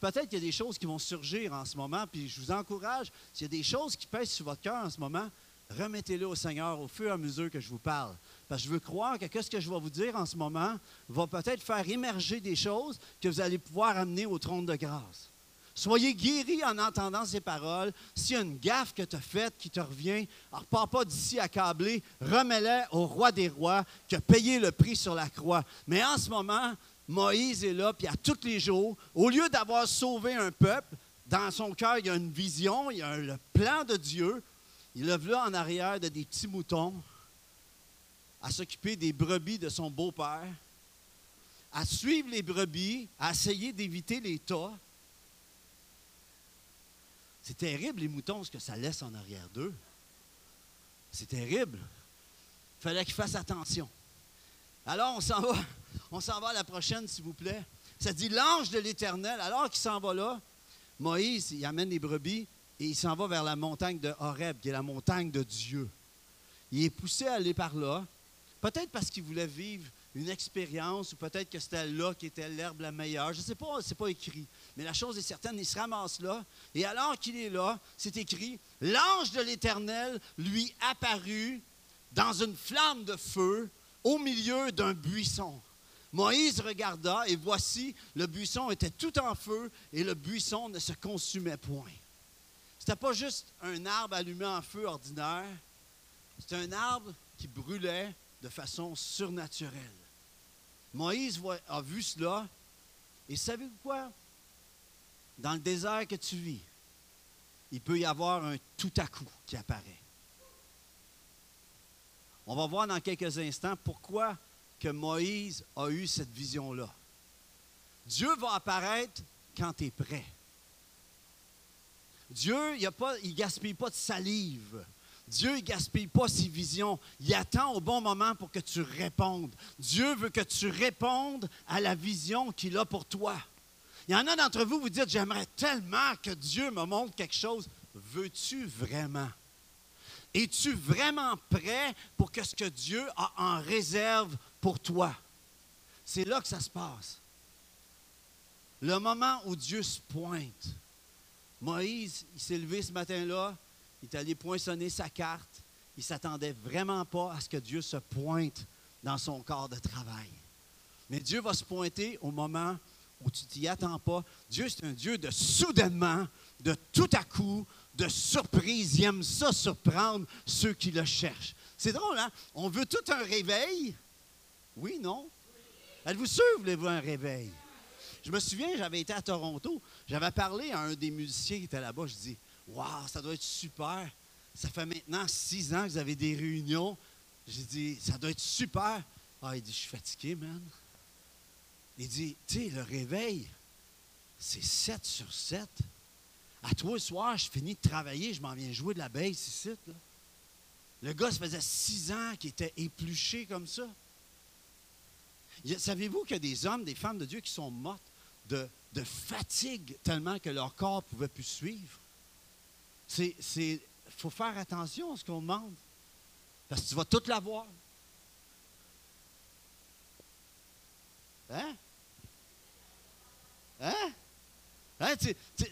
Peut-être 0.00 0.28
qu'il 0.28 0.38
y 0.38 0.42
a 0.42 0.44
des 0.44 0.52
choses 0.52 0.76
qui 0.76 0.86
vont 0.86 0.98
surgir 0.98 1.52
en 1.52 1.64
ce 1.64 1.76
moment, 1.76 2.06
puis 2.06 2.28
je 2.28 2.40
vous 2.40 2.50
encourage, 2.50 3.10
s'il 3.32 3.44
y 3.44 3.46
a 3.46 3.56
des 3.56 3.62
choses 3.62 3.96
qui 3.96 4.06
pèsent 4.06 4.30
sur 4.30 4.44
votre 4.44 4.60
cœur 4.60 4.84
en 4.84 4.90
ce 4.90 5.00
moment, 5.00 5.30
remettez-les 5.70 6.24
au 6.24 6.34
Seigneur 6.34 6.78
au 6.80 6.88
fur 6.88 7.08
et 7.08 7.12
à 7.12 7.16
mesure 7.16 7.50
que 7.50 7.60
je 7.60 7.68
vous 7.68 7.78
parle. 7.78 8.14
Parce 8.48 8.62
que 8.62 8.68
je 8.68 8.72
veux 8.72 8.80
croire 8.80 9.18
que 9.18 9.42
ce 9.42 9.48
que 9.48 9.60
je 9.60 9.70
vais 9.70 9.80
vous 9.80 9.90
dire 9.90 10.14
en 10.16 10.26
ce 10.26 10.36
moment 10.36 10.76
va 11.08 11.26
peut-être 11.26 11.62
faire 11.62 11.88
émerger 11.88 12.40
des 12.40 12.56
choses 12.56 12.98
que 13.20 13.28
vous 13.28 13.40
allez 13.40 13.58
pouvoir 13.58 13.96
amener 13.96 14.26
au 14.26 14.38
trône 14.38 14.66
de 14.66 14.76
grâce. 14.76 15.30
Soyez 15.74 16.14
guéris 16.14 16.62
en 16.64 16.78
entendant 16.78 17.24
ces 17.24 17.40
paroles. 17.40 17.92
S'il 18.14 18.36
y 18.36 18.38
a 18.38 18.42
une 18.42 18.58
gaffe 18.58 18.94
que 18.94 19.02
tu 19.02 19.16
as 19.16 19.20
faite 19.20 19.54
qui 19.58 19.70
te 19.70 19.80
revient, 19.80 20.28
alors 20.52 20.66
pars 20.66 20.88
pas 20.88 21.04
d'ici 21.04 21.40
accablé, 21.40 22.02
remets-les 22.20 22.84
au 22.92 23.06
roi 23.06 23.32
des 23.32 23.48
rois 23.48 23.84
qui 24.06 24.14
a 24.14 24.20
payé 24.20 24.60
le 24.60 24.70
prix 24.70 24.94
sur 24.94 25.14
la 25.14 25.28
croix. 25.28 25.64
Mais 25.86 26.04
en 26.04 26.16
ce 26.16 26.30
moment, 26.30 26.74
Moïse 27.08 27.64
est 27.64 27.72
là, 27.72 27.92
puis 27.92 28.06
à 28.06 28.14
tous 28.16 28.38
les 28.44 28.60
jours, 28.60 28.96
au 29.14 29.28
lieu 29.28 29.48
d'avoir 29.48 29.88
sauvé 29.88 30.34
un 30.34 30.52
peuple, 30.52 30.94
dans 31.26 31.50
son 31.50 31.72
cœur, 31.72 31.98
il 31.98 32.06
y 32.06 32.10
a 32.10 32.14
une 32.14 32.30
vision, 32.30 32.90
il 32.90 32.98
y 32.98 33.02
a 33.02 33.16
le 33.16 33.38
plan 33.52 33.84
de 33.84 33.96
Dieu. 33.96 34.42
Il 34.94 35.06
lève 35.06 35.28
là 35.28 35.44
en 35.46 35.54
arrière 35.54 35.98
de 35.98 36.08
des 36.08 36.24
petits 36.24 36.46
moutons, 36.46 36.94
à 38.40 38.50
s'occuper 38.50 38.94
des 38.94 39.12
brebis 39.12 39.58
de 39.58 39.68
son 39.68 39.90
beau-père, 39.90 40.46
à 41.72 41.84
suivre 41.84 42.28
les 42.30 42.42
brebis, 42.42 43.08
à 43.18 43.32
essayer 43.32 43.72
d'éviter 43.72 44.20
les 44.20 44.38
tas. 44.38 44.70
C'est 47.44 47.58
terrible, 47.58 48.00
les 48.00 48.08
moutons, 48.08 48.42
ce 48.42 48.50
que 48.50 48.58
ça 48.58 48.74
laisse 48.74 49.02
en 49.02 49.14
arrière 49.14 49.48
d'eux. 49.50 49.72
C'est 51.12 51.28
terrible. 51.28 51.78
Il 51.78 52.82
fallait 52.82 53.04
qu'ils 53.04 53.14
fassent 53.14 53.36
attention. 53.36 53.88
Alors, 54.86 55.14
on 55.16 55.20
s'en 55.20 55.40
va 55.40 55.54
on 56.10 56.20
s'en 56.20 56.40
va 56.40 56.48
à 56.48 56.52
la 56.52 56.64
prochaine, 56.64 57.06
s'il 57.08 57.24
vous 57.24 57.34
plaît. 57.34 57.62
Ça 57.98 58.12
dit 58.12 58.28
l'ange 58.28 58.70
de 58.70 58.78
l'Éternel. 58.78 59.40
Alors 59.40 59.68
qu'il 59.68 59.80
s'en 59.80 60.00
va 60.00 60.14
là, 60.14 60.40
Moïse, 60.98 61.52
il 61.52 61.64
amène 61.64 61.90
les 61.90 61.98
brebis 61.98 62.46
et 62.80 62.86
il 62.86 62.94
s'en 62.94 63.14
va 63.14 63.26
vers 63.26 63.42
la 63.42 63.56
montagne 63.56 63.98
de 63.98 64.14
Horeb, 64.18 64.58
qui 64.60 64.68
est 64.68 64.72
la 64.72 64.82
montagne 64.82 65.30
de 65.30 65.42
Dieu. 65.42 65.88
Il 66.72 66.84
est 66.84 66.90
poussé 66.90 67.26
à 67.26 67.34
aller 67.34 67.54
par 67.54 67.74
là, 67.74 68.04
peut-être 68.60 68.90
parce 68.90 69.10
qu'il 69.10 69.22
voulait 69.22 69.46
vivre 69.46 69.84
une 70.14 70.28
expérience, 70.28 71.12
ou 71.12 71.16
peut-être 71.16 71.50
que 71.50 71.58
c'était 71.58 71.86
là 71.86 72.14
qui 72.14 72.26
était 72.26 72.48
l'herbe 72.48 72.80
la 72.80 72.92
meilleure. 72.92 73.32
Je 73.32 73.40
ne 73.40 73.44
sais 73.44 73.54
pas, 73.54 73.82
c'est 73.82 73.96
pas 73.96 74.08
écrit. 74.08 74.46
Mais 74.76 74.84
la 74.84 74.92
chose 74.92 75.18
est 75.18 75.22
certaine, 75.22 75.58
il 75.58 75.66
se 75.66 75.78
ramasse 75.78 76.20
là. 76.20 76.44
Et 76.74 76.84
alors 76.84 77.18
qu'il 77.18 77.36
est 77.36 77.50
là, 77.50 77.80
c'est 77.96 78.16
écrit 78.16 78.60
L'ange 78.80 79.32
de 79.32 79.40
l'Éternel 79.40 80.20
lui 80.38 80.72
apparut 80.80 81.62
dans 82.12 82.32
une 82.32 82.56
flamme 82.56 83.04
de 83.04 83.16
feu 83.16 83.70
au 84.04 84.18
milieu 84.18 84.70
d'un 84.70 84.94
buisson. 84.94 85.60
Moïse 86.12 86.60
regarda 86.60 87.26
et 87.26 87.34
voici, 87.34 87.92
le 88.14 88.28
buisson 88.28 88.70
était 88.70 88.90
tout 88.90 89.18
en 89.18 89.34
feu 89.34 89.68
et 89.92 90.04
le 90.04 90.14
buisson 90.14 90.68
ne 90.68 90.78
se 90.78 90.92
consumait 90.92 91.56
point. 91.56 91.90
Ce 92.78 92.84
n'était 92.84 93.00
pas 93.00 93.12
juste 93.12 93.52
un 93.62 93.84
arbre 93.84 94.14
allumé 94.14 94.44
en 94.44 94.62
feu 94.62 94.84
ordinaire, 94.84 95.48
c'était 96.38 96.56
un 96.56 96.70
arbre 96.70 97.12
qui 97.36 97.48
brûlait 97.48 98.14
de 98.42 98.48
façon 98.48 98.94
surnaturelle. 98.94 100.03
Moïse 100.94 101.42
a 101.68 101.82
vu 101.82 102.02
cela 102.02 102.48
et 103.28 103.36
savez-vous 103.36 103.76
quoi? 103.82 104.10
Dans 105.36 105.54
le 105.54 105.58
désert 105.58 106.06
que 106.06 106.14
tu 106.14 106.36
vis, 106.36 106.60
il 107.72 107.80
peut 107.80 107.98
y 107.98 108.04
avoir 108.04 108.44
un 108.44 108.56
tout 108.76 108.92
à 108.98 109.06
coup 109.06 109.26
qui 109.44 109.56
apparaît. 109.56 110.00
On 112.46 112.54
va 112.54 112.66
voir 112.66 112.86
dans 112.86 113.00
quelques 113.00 113.36
instants 113.38 113.74
pourquoi 113.82 114.38
que 114.78 114.88
Moïse 114.88 115.64
a 115.74 115.88
eu 115.88 116.06
cette 116.06 116.30
vision-là. 116.30 116.92
Dieu 118.06 118.32
va 118.36 118.54
apparaître 118.54 119.22
quand 119.56 119.72
tu 119.72 119.86
es 119.86 119.90
prêt. 119.90 120.24
Dieu, 122.30 122.76
il 122.76 122.84
ne 122.84 123.32
gaspille 123.34 123.74
pas 123.74 123.90
de 123.90 123.94
salive. 123.94 124.84
Dieu 125.26 125.56
ne 125.56 125.60
gaspille 125.60 126.06
pas 126.06 126.28
ses 126.28 126.48
visions. 126.48 126.98
Il 127.20 127.34
attend 127.34 127.72
au 127.72 127.80
bon 127.80 128.00
moment 128.00 128.34
pour 128.34 128.50
que 128.50 128.58
tu 128.58 128.82
répondes. 128.82 129.54
Dieu 129.78 130.14
veut 130.14 130.28
que 130.28 130.42
tu 130.42 130.68
répondes 130.68 131.48
à 131.66 131.80
la 131.80 131.94
vision 131.94 132.52
qu'il 132.52 132.76
a 132.76 132.84
pour 132.84 133.04
toi. 133.06 133.36
Il 134.06 134.12
y 134.12 134.16
en 134.16 134.26
a 134.26 134.36
d'entre 134.36 134.64
vous, 134.64 134.80
vous 134.80 134.90
dites, 134.90 135.08
j'aimerais 135.08 135.46
tellement 135.56 136.14
que 136.22 136.30
Dieu 136.30 136.70
me 136.70 136.84
montre 136.84 137.14
quelque 137.14 137.34
chose. 137.34 137.68
Veux-tu 137.94 138.66
vraiment? 138.66 139.30
Es-tu 140.34 140.74
vraiment 140.74 141.36
prêt 141.48 141.94
pour 142.16 142.30
que 142.30 142.42
ce 142.42 142.54
que 142.54 142.68
Dieu 142.68 143.06
a 143.16 143.32
en 143.36 143.62
réserve 143.62 144.36
pour 144.60 144.78
toi? 144.78 145.14
C'est 146.04 146.24
là 146.24 146.40
que 146.40 146.48
ça 146.48 146.60
se 146.60 146.68
passe. 146.68 147.20
Le 148.80 148.98
moment 148.98 149.40
où 149.46 149.56
Dieu 149.56 149.82
se 149.82 150.00
pointe. 150.00 150.76
Moïse, 151.60 152.26
il 152.34 152.40
s'est 152.40 152.58
levé 152.58 152.82
ce 152.82 152.92
matin-là, 152.92 153.56
il 154.04 154.14
est 154.14 154.18
allé 154.18 154.34
poinçonner 154.34 154.90
sa 154.90 155.08
carte. 155.08 155.64
Il 155.96 156.00
ne 156.00 156.04
s'attendait 156.04 156.52
vraiment 156.52 157.04
pas 157.06 157.32
à 157.32 157.40
ce 157.40 157.48
que 157.48 157.56
Dieu 157.56 157.80
se 157.80 157.96
pointe 157.96 158.66
dans 159.02 159.16
son 159.16 159.42
corps 159.42 159.68
de 159.68 159.78
travail. 159.78 160.28
Mais 161.08 161.20
Dieu 161.20 161.40
va 161.40 161.54
se 161.54 161.64
pointer 161.64 162.18
au 162.20 162.30
moment 162.30 162.76
où 163.20 163.30
tu 163.30 163.46
t'y 163.46 163.66
attends 163.66 163.98
pas. 163.98 164.22
Dieu, 164.50 164.68
c'est 164.68 164.84
un 164.84 164.92
Dieu 164.92 165.16
de 165.16 165.30
soudainement, 165.30 166.26
de 166.60 166.76
tout 166.92 167.08
à 167.14 167.24
coup, 167.24 167.66
de 167.94 168.06
surprise. 168.08 168.98
Il 168.98 169.04
aime 169.04 169.22
ça 169.22 169.52
surprendre 169.52 170.26
ceux 170.44 170.74
qui 170.74 170.90
le 170.90 171.04
cherchent. 171.06 171.54
C'est 171.78 171.92
drôle, 171.92 172.18
hein? 172.18 172.30
On 172.54 172.68
veut 172.68 172.84
tout 172.84 173.10
un 173.10 173.24
réveil? 173.24 173.96
Oui, 174.76 174.98
non? 175.00 175.30
Êtes-vous 176.04 176.26
sûr 176.26 176.44
que 176.58 176.70
vous 176.72 176.80
voulez 176.80 176.92
un 176.92 177.00
réveil? 177.00 177.50
Je 178.22 178.30
me 178.30 178.40
souviens, 178.40 178.76
j'avais 178.76 179.00
été 179.00 179.14
à 179.14 179.22
Toronto. 179.22 179.80
J'avais 180.06 180.30
parlé 180.30 180.72
à 180.72 180.80
un 180.80 180.94
des 180.94 181.10
musiciens 181.10 181.58
qui 181.58 181.64
était 181.64 181.80
là-bas. 181.80 182.06
Je 182.06 182.14
dis 182.14 182.38
Waouh, 182.68 183.08
ça 183.08 183.20
doit 183.20 183.34
être 183.34 183.42
super. 183.42 184.10
Ça 184.54 184.68
fait 184.70 184.86
maintenant 184.86 185.26
six 185.28 185.74
ans 185.74 185.84
que 185.84 185.90
vous 185.90 185.98
avez 185.98 186.16
des 186.16 186.34
réunions. 186.34 186.96
J'ai 187.46 187.64
dit 187.64 187.98
Ça 188.00 188.18
doit 188.18 188.30
être 188.30 188.40
super. 188.40 189.02
Ah, 189.42 189.56
il 189.56 189.62
dit 189.62 189.72
Je 189.72 189.76
suis 189.76 189.88
fatigué, 189.88 190.34
man. 190.34 190.62
Il 191.98 192.08
dit 192.08 192.36
Tu 192.46 192.54
sais, 192.54 192.70
le 192.70 192.82
réveil, 192.82 193.48
c'est 194.38 194.62
7 194.62 195.04
sur 195.04 195.32
7. 195.32 195.68
À 196.62 196.74
toi, 196.74 196.92
le 196.92 196.98
soir, 196.98 197.36
je 197.36 197.50
finis 197.50 197.74
de 197.74 197.88
travailler, 197.88 198.32
je 198.32 198.40
m'en 198.40 198.54
viens 198.54 198.72
jouer 198.72 198.94
de 198.94 198.98
la 198.98 199.10
baisse 199.10 199.48
ici. 199.48 199.70
Le 201.02 201.12
gars, 201.12 201.30
ça 201.30 201.38
faisait 201.38 201.60
six 201.60 202.10
ans 202.10 202.34
qu'il 202.38 202.50
était 202.50 202.72
épluché 202.78 203.44
comme 203.44 203.66
ça. 203.66 203.86
Savez-vous 205.78 206.22
qu'il 206.22 206.32
y 206.32 206.36
a 206.36 206.38
des 206.38 206.66
hommes, 206.66 206.84
des 206.84 206.94
femmes 206.94 207.18
de 207.18 207.26
Dieu 207.26 207.40
qui 207.40 207.52
sont 207.52 207.70
mortes 207.70 208.10
de, 208.48 208.68
fatigue 209.04 209.96
tellement 210.02 210.38
que 210.38 210.50
leur 210.50 210.74
corps 210.74 211.02
ne 211.02 211.10
pouvait 211.10 211.28
plus 211.28 211.42
suivre? 211.42 212.00
Il 213.18 213.80
faut 214.16 214.30
faire 214.30 214.56
attention 214.58 215.12
à 215.12 215.16
ce 215.16 215.24
qu'on 215.24 215.40
demande. 215.40 215.74
Parce 216.68 216.82
que 216.82 216.88
tu 216.88 216.94
vas 216.94 217.04
tout 217.04 217.22
l'avoir. 217.26 217.66
Hein? 221.50 221.76
Hein? 223.80 224.12
hein? 225.00 225.14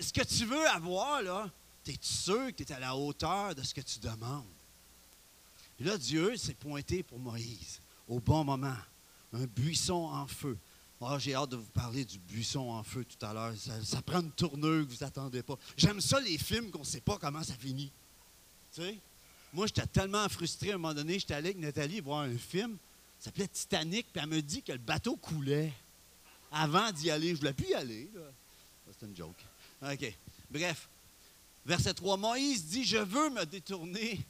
ce 0.01 0.13
que 0.13 0.23
tu 0.23 0.45
veux 0.45 0.69
avoir, 0.69 1.23
là, 1.23 1.51
es 1.87 1.97
sûr 2.01 2.55
que 2.55 2.63
tu 2.63 2.73
es 2.73 2.77
à 2.77 2.79
la 2.79 2.97
hauteur 2.97 3.55
de 3.55 3.63
ce 3.63 3.75
que 3.75 3.81
tu 3.81 3.99
demandes? 3.99 4.45
Puis 5.77 5.87
là, 5.87 5.97
Dieu 5.99 6.37
s'est 6.37 6.55
pointé 6.55 7.03
pour 7.03 7.19
Moïse 7.19 7.81
au 8.07 8.21
bon 8.21 8.45
moment. 8.45 8.77
Un 9.33 9.47
buisson 9.47 9.95
en 9.95 10.27
feu. 10.27 10.59
Oh, 11.05 11.19
J'ai 11.19 11.35
hâte 11.35 11.51
de 11.51 11.57
vous 11.57 11.71
parler 11.71 12.05
du 12.05 12.17
buisson 12.17 12.71
en 12.71 12.85
feu 12.85 13.05
tout 13.05 13.27
à 13.27 13.35
l'heure. 13.35 13.53
Ça, 13.83 14.01
prend 14.03 14.21
une 14.21 14.31
tournure 14.31 14.87
que 14.87 14.93
vous 14.93 15.05
n'attendez 15.05 15.43
pas. 15.43 15.59
J'aime 15.77 16.01
ça, 16.01 16.21
les 16.21 16.39
films 16.39 16.71
qu'on 16.71 16.81
ne 16.81 16.85
sait 16.85 17.01
pas 17.01 17.19
comment 17.19 17.43
ça 17.43 17.55
finit. 17.55 17.91
Tu 18.73 18.83
sais? 18.83 18.99
Moi, 19.53 19.67
j'étais 19.67 19.87
tellement 19.87 20.29
frustré 20.29 20.71
à 20.71 20.75
un 20.75 20.79
moment 20.79 20.95
donné. 20.95 21.19
J'étais 21.19 21.35
allé 21.35 21.49
avec 21.49 21.59
Nathalie 21.59 21.99
voir 21.99 22.21
un 22.21 22.39
film. 22.39 22.79
Ça 23.19 23.27
s'appelait 23.27 23.49
Titanic. 23.49 24.13
Puis 24.13 24.23
elle 24.23 24.29
me 24.29 24.41
dit 24.41 24.63
que 24.63 24.71
le 24.71 24.79
bateau 24.79 25.17
coulait. 25.17 25.73
Avant 26.53 26.93
d'y 26.93 27.11
aller, 27.11 27.29
je 27.29 27.33
ne 27.33 27.39
voulais 27.39 27.53
plus 27.53 27.71
y 27.71 27.75
aller. 27.75 28.09
C'est 28.99 29.07
une 29.07 29.17
joke. 29.17 29.45
OK. 29.83 30.17
Bref. 30.51 30.89
Verset 31.67 31.95
3. 31.95 32.17
Moïse 32.17 32.67
dit 32.67 32.85
Je 32.85 32.99
veux 32.99 33.31
me 33.31 33.45
détourner 33.45 34.25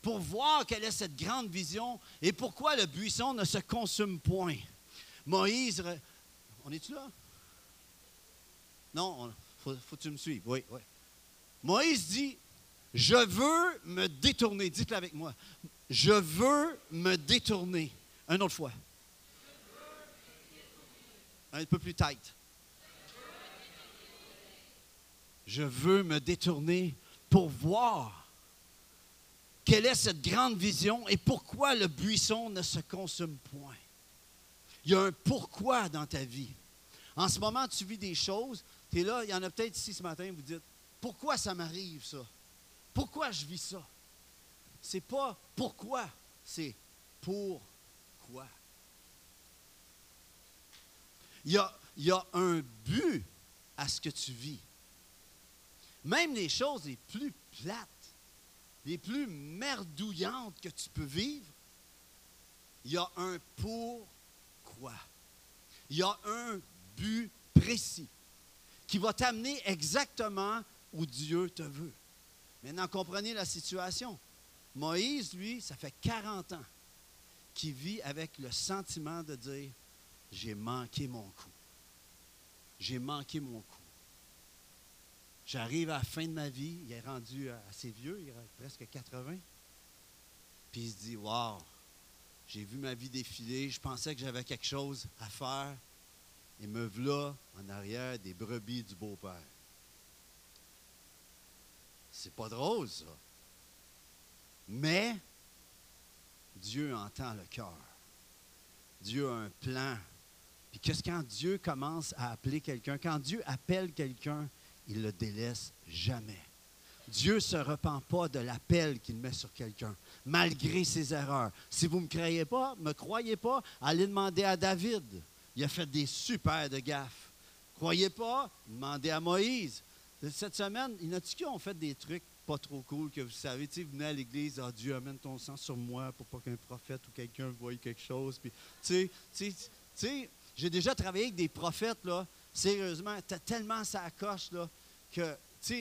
pour 0.00 0.20
voir 0.20 0.64
quelle 0.64 0.84
est 0.84 0.92
cette 0.92 1.16
grande 1.16 1.48
vision 1.48 1.98
et 2.22 2.32
pourquoi 2.32 2.76
le 2.76 2.86
buisson 2.86 3.34
ne 3.34 3.44
se 3.44 3.58
consume 3.58 4.20
point. 4.20 4.58
Moïse, 5.26 5.82
on 6.64 6.70
est-tu 6.70 6.92
là? 6.92 7.10
Non, 8.94 9.32
faut, 9.58 9.96
tu 9.98 10.10
me 10.10 10.16
suives. 10.16 10.42
Oui, 10.44 10.64
oui. 10.70 10.80
Moïse 11.62 12.08
dit, 12.08 12.36
je 12.92 13.16
veux 13.16 13.80
me 13.84 14.06
détourner. 14.06 14.70
Dites-le 14.70 14.96
avec 14.96 15.14
moi. 15.14 15.34
Je 15.90 16.12
veux 16.12 16.78
me 16.90 17.16
détourner. 17.16 17.92
Une 18.28 18.42
autre 18.42 18.54
fois. 18.54 18.72
Un 21.52 21.64
peu 21.64 21.78
plus 21.78 21.94
tight. 21.94 22.34
Je 25.46 25.62
veux 25.62 26.02
me 26.02 26.20
détourner 26.20 26.94
pour 27.28 27.48
voir 27.48 28.28
quelle 29.64 29.86
est 29.86 29.94
cette 29.94 30.22
grande 30.22 30.56
vision 30.56 31.06
et 31.08 31.16
pourquoi 31.16 31.74
le 31.74 31.86
buisson 31.86 32.50
ne 32.50 32.62
se 32.62 32.80
consume 32.80 33.36
point. 33.50 33.76
Il 34.84 34.92
y 34.92 34.94
a 34.94 35.00
un 35.00 35.12
pourquoi 35.12 35.88
dans 35.88 36.06
ta 36.06 36.24
vie. 36.24 36.52
En 37.16 37.28
ce 37.28 37.38
moment, 37.38 37.66
tu 37.68 37.84
vis 37.84 37.98
des 37.98 38.14
choses, 38.14 38.62
tu 38.90 39.00
es 39.00 39.04
là, 39.04 39.24
il 39.24 39.30
y 39.30 39.34
en 39.34 39.42
a 39.42 39.50
peut-être 39.50 39.76
ici 39.76 39.94
ce 39.94 40.02
matin, 40.02 40.30
vous 40.32 40.42
dites, 40.42 40.62
pourquoi 41.00 41.36
ça 41.36 41.54
m'arrive 41.54 42.04
ça? 42.04 42.24
Pourquoi 42.92 43.30
je 43.30 43.44
vis 43.44 43.62
ça? 43.62 43.82
C'est 44.82 45.00
pas 45.00 45.36
pourquoi, 45.56 46.08
c'est 46.44 46.74
pourquoi. 47.20 48.46
Il 51.44 51.52
y, 51.52 51.58
a, 51.58 51.78
il 51.96 52.04
y 52.04 52.10
a 52.10 52.24
un 52.32 52.60
but 52.84 53.24
à 53.76 53.86
ce 53.88 54.00
que 54.00 54.08
tu 54.08 54.32
vis. 54.32 54.58
Même 56.04 56.34
les 56.34 56.48
choses 56.48 56.84
les 56.84 56.96
plus 56.96 57.32
plates, 57.62 57.88
les 58.84 58.98
plus 58.98 59.26
merdouillantes 59.26 60.60
que 60.60 60.68
tu 60.68 60.88
peux 60.90 61.04
vivre, 61.04 61.46
il 62.84 62.92
y 62.92 62.96
a 62.96 63.10
un 63.16 63.38
pourquoi. 63.56 64.13
Il 65.90 65.98
y 65.98 66.02
a 66.02 66.18
un 66.24 66.60
but 66.96 67.30
précis 67.52 68.08
qui 68.86 68.98
va 68.98 69.12
t'amener 69.12 69.60
exactement 69.64 70.62
où 70.92 71.06
Dieu 71.06 71.50
te 71.50 71.62
veut. 71.62 71.92
Maintenant, 72.62 72.88
comprenez 72.88 73.34
la 73.34 73.44
situation. 73.44 74.18
Moïse, 74.74 75.34
lui, 75.34 75.60
ça 75.60 75.76
fait 75.76 75.94
40 76.00 76.52
ans 76.52 76.64
qu'il 77.54 77.72
vit 77.72 78.02
avec 78.02 78.38
le 78.38 78.50
sentiment 78.50 79.22
de 79.22 79.36
dire, 79.36 79.70
j'ai 80.32 80.54
manqué 80.54 81.06
mon 81.06 81.22
coup. 81.22 81.50
J'ai 82.80 82.98
manqué 82.98 83.38
mon 83.40 83.60
coup. 83.60 83.78
J'arrive 85.46 85.90
à 85.90 85.98
la 85.98 86.02
fin 86.02 86.26
de 86.26 86.32
ma 86.32 86.48
vie, 86.48 86.80
il 86.84 86.92
est 86.92 87.00
rendu 87.00 87.50
assez 87.68 87.90
vieux, 87.90 88.18
il 88.20 88.30
a 88.30 88.34
presque 88.58 88.88
80. 88.90 89.36
Puis 90.72 90.80
il 90.80 90.90
se 90.90 90.96
dit 90.96 91.16
Waouh, 91.16 91.60
j'ai 92.46 92.64
vu 92.64 92.78
ma 92.78 92.94
vie 92.94 93.08
défiler, 93.08 93.70
je 93.70 93.80
pensais 93.80 94.14
que 94.14 94.20
j'avais 94.20 94.44
quelque 94.44 94.66
chose 94.66 95.06
à 95.20 95.28
faire. 95.28 95.76
Et 96.60 96.66
me 96.66 96.86
voilà 96.86 97.36
en 97.58 97.68
arrière 97.68 98.18
des 98.18 98.32
brebis 98.32 98.84
du 98.84 98.94
beau-père. 98.94 99.42
C'est 102.12 102.32
pas 102.32 102.48
drôle, 102.48 102.88
ça. 102.88 103.04
Mais 104.68 105.16
Dieu 106.56 106.94
entend 106.94 107.34
le 107.34 107.44
cœur. 107.50 107.76
Dieu 109.00 109.28
a 109.28 109.34
un 109.34 109.50
plan. 109.60 109.98
Puis 110.70 110.80
qu'est-ce 110.80 111.02
quand 111.02 111.22
Dieu 111.22 111.58
commence 111.58 112.14
à 112.16 112.30
appeler 112.32 112.60
quelqu'un, 112.60 112.98
quand 112.98 113.18
Dieu 113.18 113.42
appelle 113.46 113.92
quelqu'un, 113.92 114.48
il 114.86 115.02
le 115.02 115.12
délaisse 115.12 115.72
jamais. 115.88 116.40
Dieu 117.08 117.34
ne 117.34 117.40
se 117.40 117.56
repent 117.56 118.00
pas 118.08 118.28
de 118.28 118.38
l'appel 118.38 119.00
qu'il 119.00 119.16
met 119.16 119.32
sur 119.32 119.52
quelqu'un, 119.52 119.94
malgré 120.24 120.84
ses 120.84 121.12
erreurs. 121.12 121.50
Si 121.70 121.86
vous 121.86 121.98
ne 121.98 122.02
me 122.02 122.08
croyez 122.08 122.44
pas, 122.44 122.74
me 122.78 122.92
croyez 122.92 123.36
pas, 123.36 123.62
allez 123.80 124.06
demander 124.06 124.44
à 124.44 124.56
David. 124.56 125.04
Il 125.56 125.64
a 125.64 125.68
fait 125.68 125.86
des 125.86 126.06
super 126.06 126.68
de 126.68 126.78
gaffes. 126.78 127.30
Croyez 127.74 128.10
pas, 128.10 128.50
demandez 128.66 129.10
à 129.10 129.20
Moïse. 129.20 129.82
Cette 130.30 130.54
semaine, 130.54 130.96
il 131.00 131.10
y 131.10 131.14
en 131.14 131.18
a 131.18 131.20
qui 131.20 131.44
ont 131.44 131.58
fait 131.58 131.78
des 131.78 131.94
trucs 131.94 132.22
pas 132.46 132.58
trop 132.58 132.82
cool 132.82 133.10
que 133.10 133.20
vous 133.20 133.30
savez? 133.30 133.66
Tu 133.66 133.80
sais, 133.80 133.84
venez 133.84 134.04
à 134.04 134.12
l'église, 134.12 134.60
ah, 134.60 134.70
Dieu 134.70 134.94
amène 134.94 135.18
ton 135.18 135.38
sang 135.38 135.56
sur 135.56 135.76
moi 135.76 136.12
pour 136.12 136.26
pas 136.26 136.40
qu'un 136.40 136.56
prophète 136.56 137.00
ou 137.08 137.10
quelqu'un 137.10 137.50
voie 137.50 137.74
quelque 137.76 138.00
chose. 138.00 138.38
Puis, 138.38 139.10
j'ai 140.56 140.70
déjà 140.70 140.94
travaillé 140.94 141.24
avec 141.24 141.34
des 141.34 141.48
prophètes, 141.48 142.04
là, 142.04 142.26
Sérieusement, 142.54 143.16
tu 143.26 143.34
as 143.34 143.40
tellement 143.40 143.82
ça 143.82 144.08
coche 144.12 144.52
là, 144.52 144.70
que, 145.10 145.36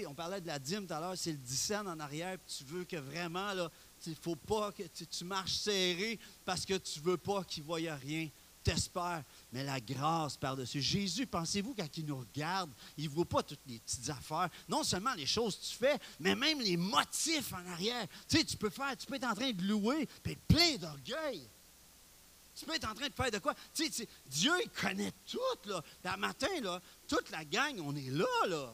on 0.08 0.14
parlait 0.14 0.42
de 0.42 0.48
la 0.48 0.60
dîme 0.60 0.88
tout 0.88 0.94
à 0.94 1.00
l'heure, 1.00 1.18
c'est 1.18 1.32
le 1.32 1.38
10 1.38 1.74
en 1.86 2.00
arrière, 2.00 2.38
puis 2.38 2.56
tu 2.58 2.64
veux 2.64 2.86
que 2.86 2.98
vraiment, 2.98 3.54
là, 3.54 3.70
il 4.06 4.16
faut 4.16 4.36
pas 4.36 4.72
que 4.72 4.84
tu, 4.84 5.26
marches 5.26 5.54
serré 5.54 6.20
parce 6.46 6.66
que 6.66 6.78
tu 6.78 7.00
veux 7.00 7.18
pas 7.18 7.44
qu'il 7.44 7.64
voie 7.64 7.78
rien. 7.78 8.30
T'espères, 8.64 9.24
mais 9.52 9.62
la 9.66 9.82
grâce 9.82 10.38
par-dessus. 10.38 10.82
Jésus, 10.82 11.28
pensez-vous, 11.28 11.76
quand 11.78 11.98
il 11.98 12.06
nous 12.06 12.20
regarde, 12.20 12.72
il 12.98 13.06
ne 13.06 13.10
voit 13.10 13.26
pas 13.26 13.44
toutes 13.44 13.60
les 13.68 13.78
petites 13.78 14.10
affaires. 14.10 14.50
Non 14.70 14.86
seulement 14.86 15.14
les 15.16 15.26
choses 15.26 15.58
que 15.58 15.66
tu 15.66 15.76
fais, 15.76 16.00
mais 16.18 16.34
même 16.34 16.62
les 16.62 16.78
motifs 16.78 17.52
en 17.52 17.68
arrière. 17.74 18.08
Tu 18.30 18.46
tu 18.46 18.56
peux 18.56 18.70
faire, 18.70 18.96
tu 18.96 19.06
peux 19.06 19.16
être 19.16 19.28
en 19.28 19.36
train 19.36 19.52
de 19.52 19.62
louer, 19.64 20.08
puis 20.24 20.32
être 20.32 20.48
plein 20.48 20.78
d'orgueil. 20.78 21.46
Tu 22.56 22.66
peux 22.66 22.76
être 22.76 22.90
en 22.90 22.94
train 22.94 23.10
de 23.10 23.14
faire 23.14 23.32
de 23.32 23.40
quoi? 23.40 23.54
Tu 23.74 23.90
Dieu, 24.28 24.54
il 24.64 24.70
connaît 24.70 25.12
tout, 25.30 25.40
là. 25.66 25.84
Puis 26.02 26.18
matin, 26.18 26.80
toute 27.06 27.32
la 27.32 27.44
gang, 27.44 27.78
on 27.82 27.94
est 27.98 28.12
là, 28.12 28.48
là. 28.48 28.74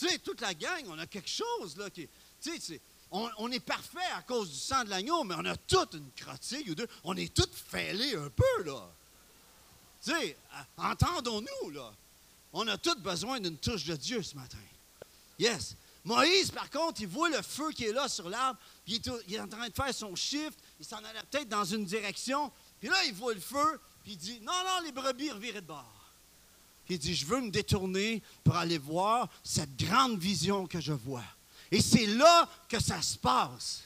Tu 0.00 0.08
sais, 0.08 0.18
toute 0.18 0.40
la 0.40 0.54
gang, 0.54 0.82
on 0.88 0.98
a 0.98 1.06
quelque 1.06 1.28
chose, 1.28 1.76
là, 1.76 1.90
qui. 1.90 2.08
Tu 2.40 2.80
on, 3.10 3.50
est 3.52 3.60
parfait 3.60 3.98
à 4.16 4.22
cause 4.22 4.50
du 4.50 4.56
sang 4.56 4.82
de 4.84 4.88
l'agneau, 4.88 5.24
mais 5.24 5.34
on 5.36 5.44
a 5.44 5.56
toute 5.56 5.92
une 5.92 6.10
crotille 6.12 6.70
ou 6.70 6.74
deux. 6.74 6.88
On 7.04 7.14
est 7.18 7.34
tous 7.34 7.50
fêlés 7.52 8.16
un 8.16 8.30
peu, 8.30 8.62
là. 8.64 8.88
Tu 10.02 10.10
sais, 10.10 10.38
entendons-nous, 10.78 11.70
là. 11.70 11.92
On 12.54 12.66
a 12.68 12.78
tous 12.78 12.94
besoin 12.94 13.40
d'une 13.40 13.58
touche 13.58 13.84
de 13.84 13.94
Dieu 13.94 14.22
ce 14.22 14.36
matin. 14.36 14.56
Yes. 15.38 15.76
Moïse, 16.02 16.50
par 16.50 16.70
contre, 16.70 17.02
il 17.02 17.06
voit 17.06 17.28
le 17.28 17.42
feu 17.42 17.70
qui 17.72 17.84
est 17.84 17.92
là 17.92 18.08
sur 18.08 18.30
l'arbre, 18.30 18.58
puis 18.86 19.02
il 19.28 19.34
est, 19.34 19.40
en 19.40 19.48
train 19.48 19.68
de 19.68 19.74
faire 19.74 19.94
son 19.94 20.16
shift, 20.16 20.58
il 20.78 20.86
s'en 20.86 21.04
allait 21.04 21.20
peut-être 21.30 21.48
dans 21.50 21.66
une 21.66 21.84
direction, 21.84 22.50
puis 22.78 22.88
là, 22.88 23.04
il 23.04 23.12
voit 23.12 23.34
le 23.34 23.40
feu, 23.40 23.78
puis 24.02 24.12
il 24.12 24.16
dit 24.16 24.40
Non, 24.40 24.64
non, 24.64 24.80
les 24.82 24.92
brebis 24.92 25.30
revirent 25.30 25.56
de 25.56 25.60
bord. 25.60 25.99
Il 26.90 26.98
dit 26.98 27.14
Je 27.14 27.24
veux 27.24 27.40
me 27.40 27.50
détourner 27.50 28.20
pour 28.42 28.56
aller 28.56 28.78
voir 28.78 29.28
cette 29.44 29.76
grande 29.76 30.18
vision 30.18 30.66
que 30.66 30.80
je 30.80 30.92
vois. 30.92 31.24
Et 31.70 31.80
c'est 31.80 32.06
là 32.06 32.48
que 32.68 32.82
ça 32.82 33.00
se 33.00 33.16
passe. 33.16 33.84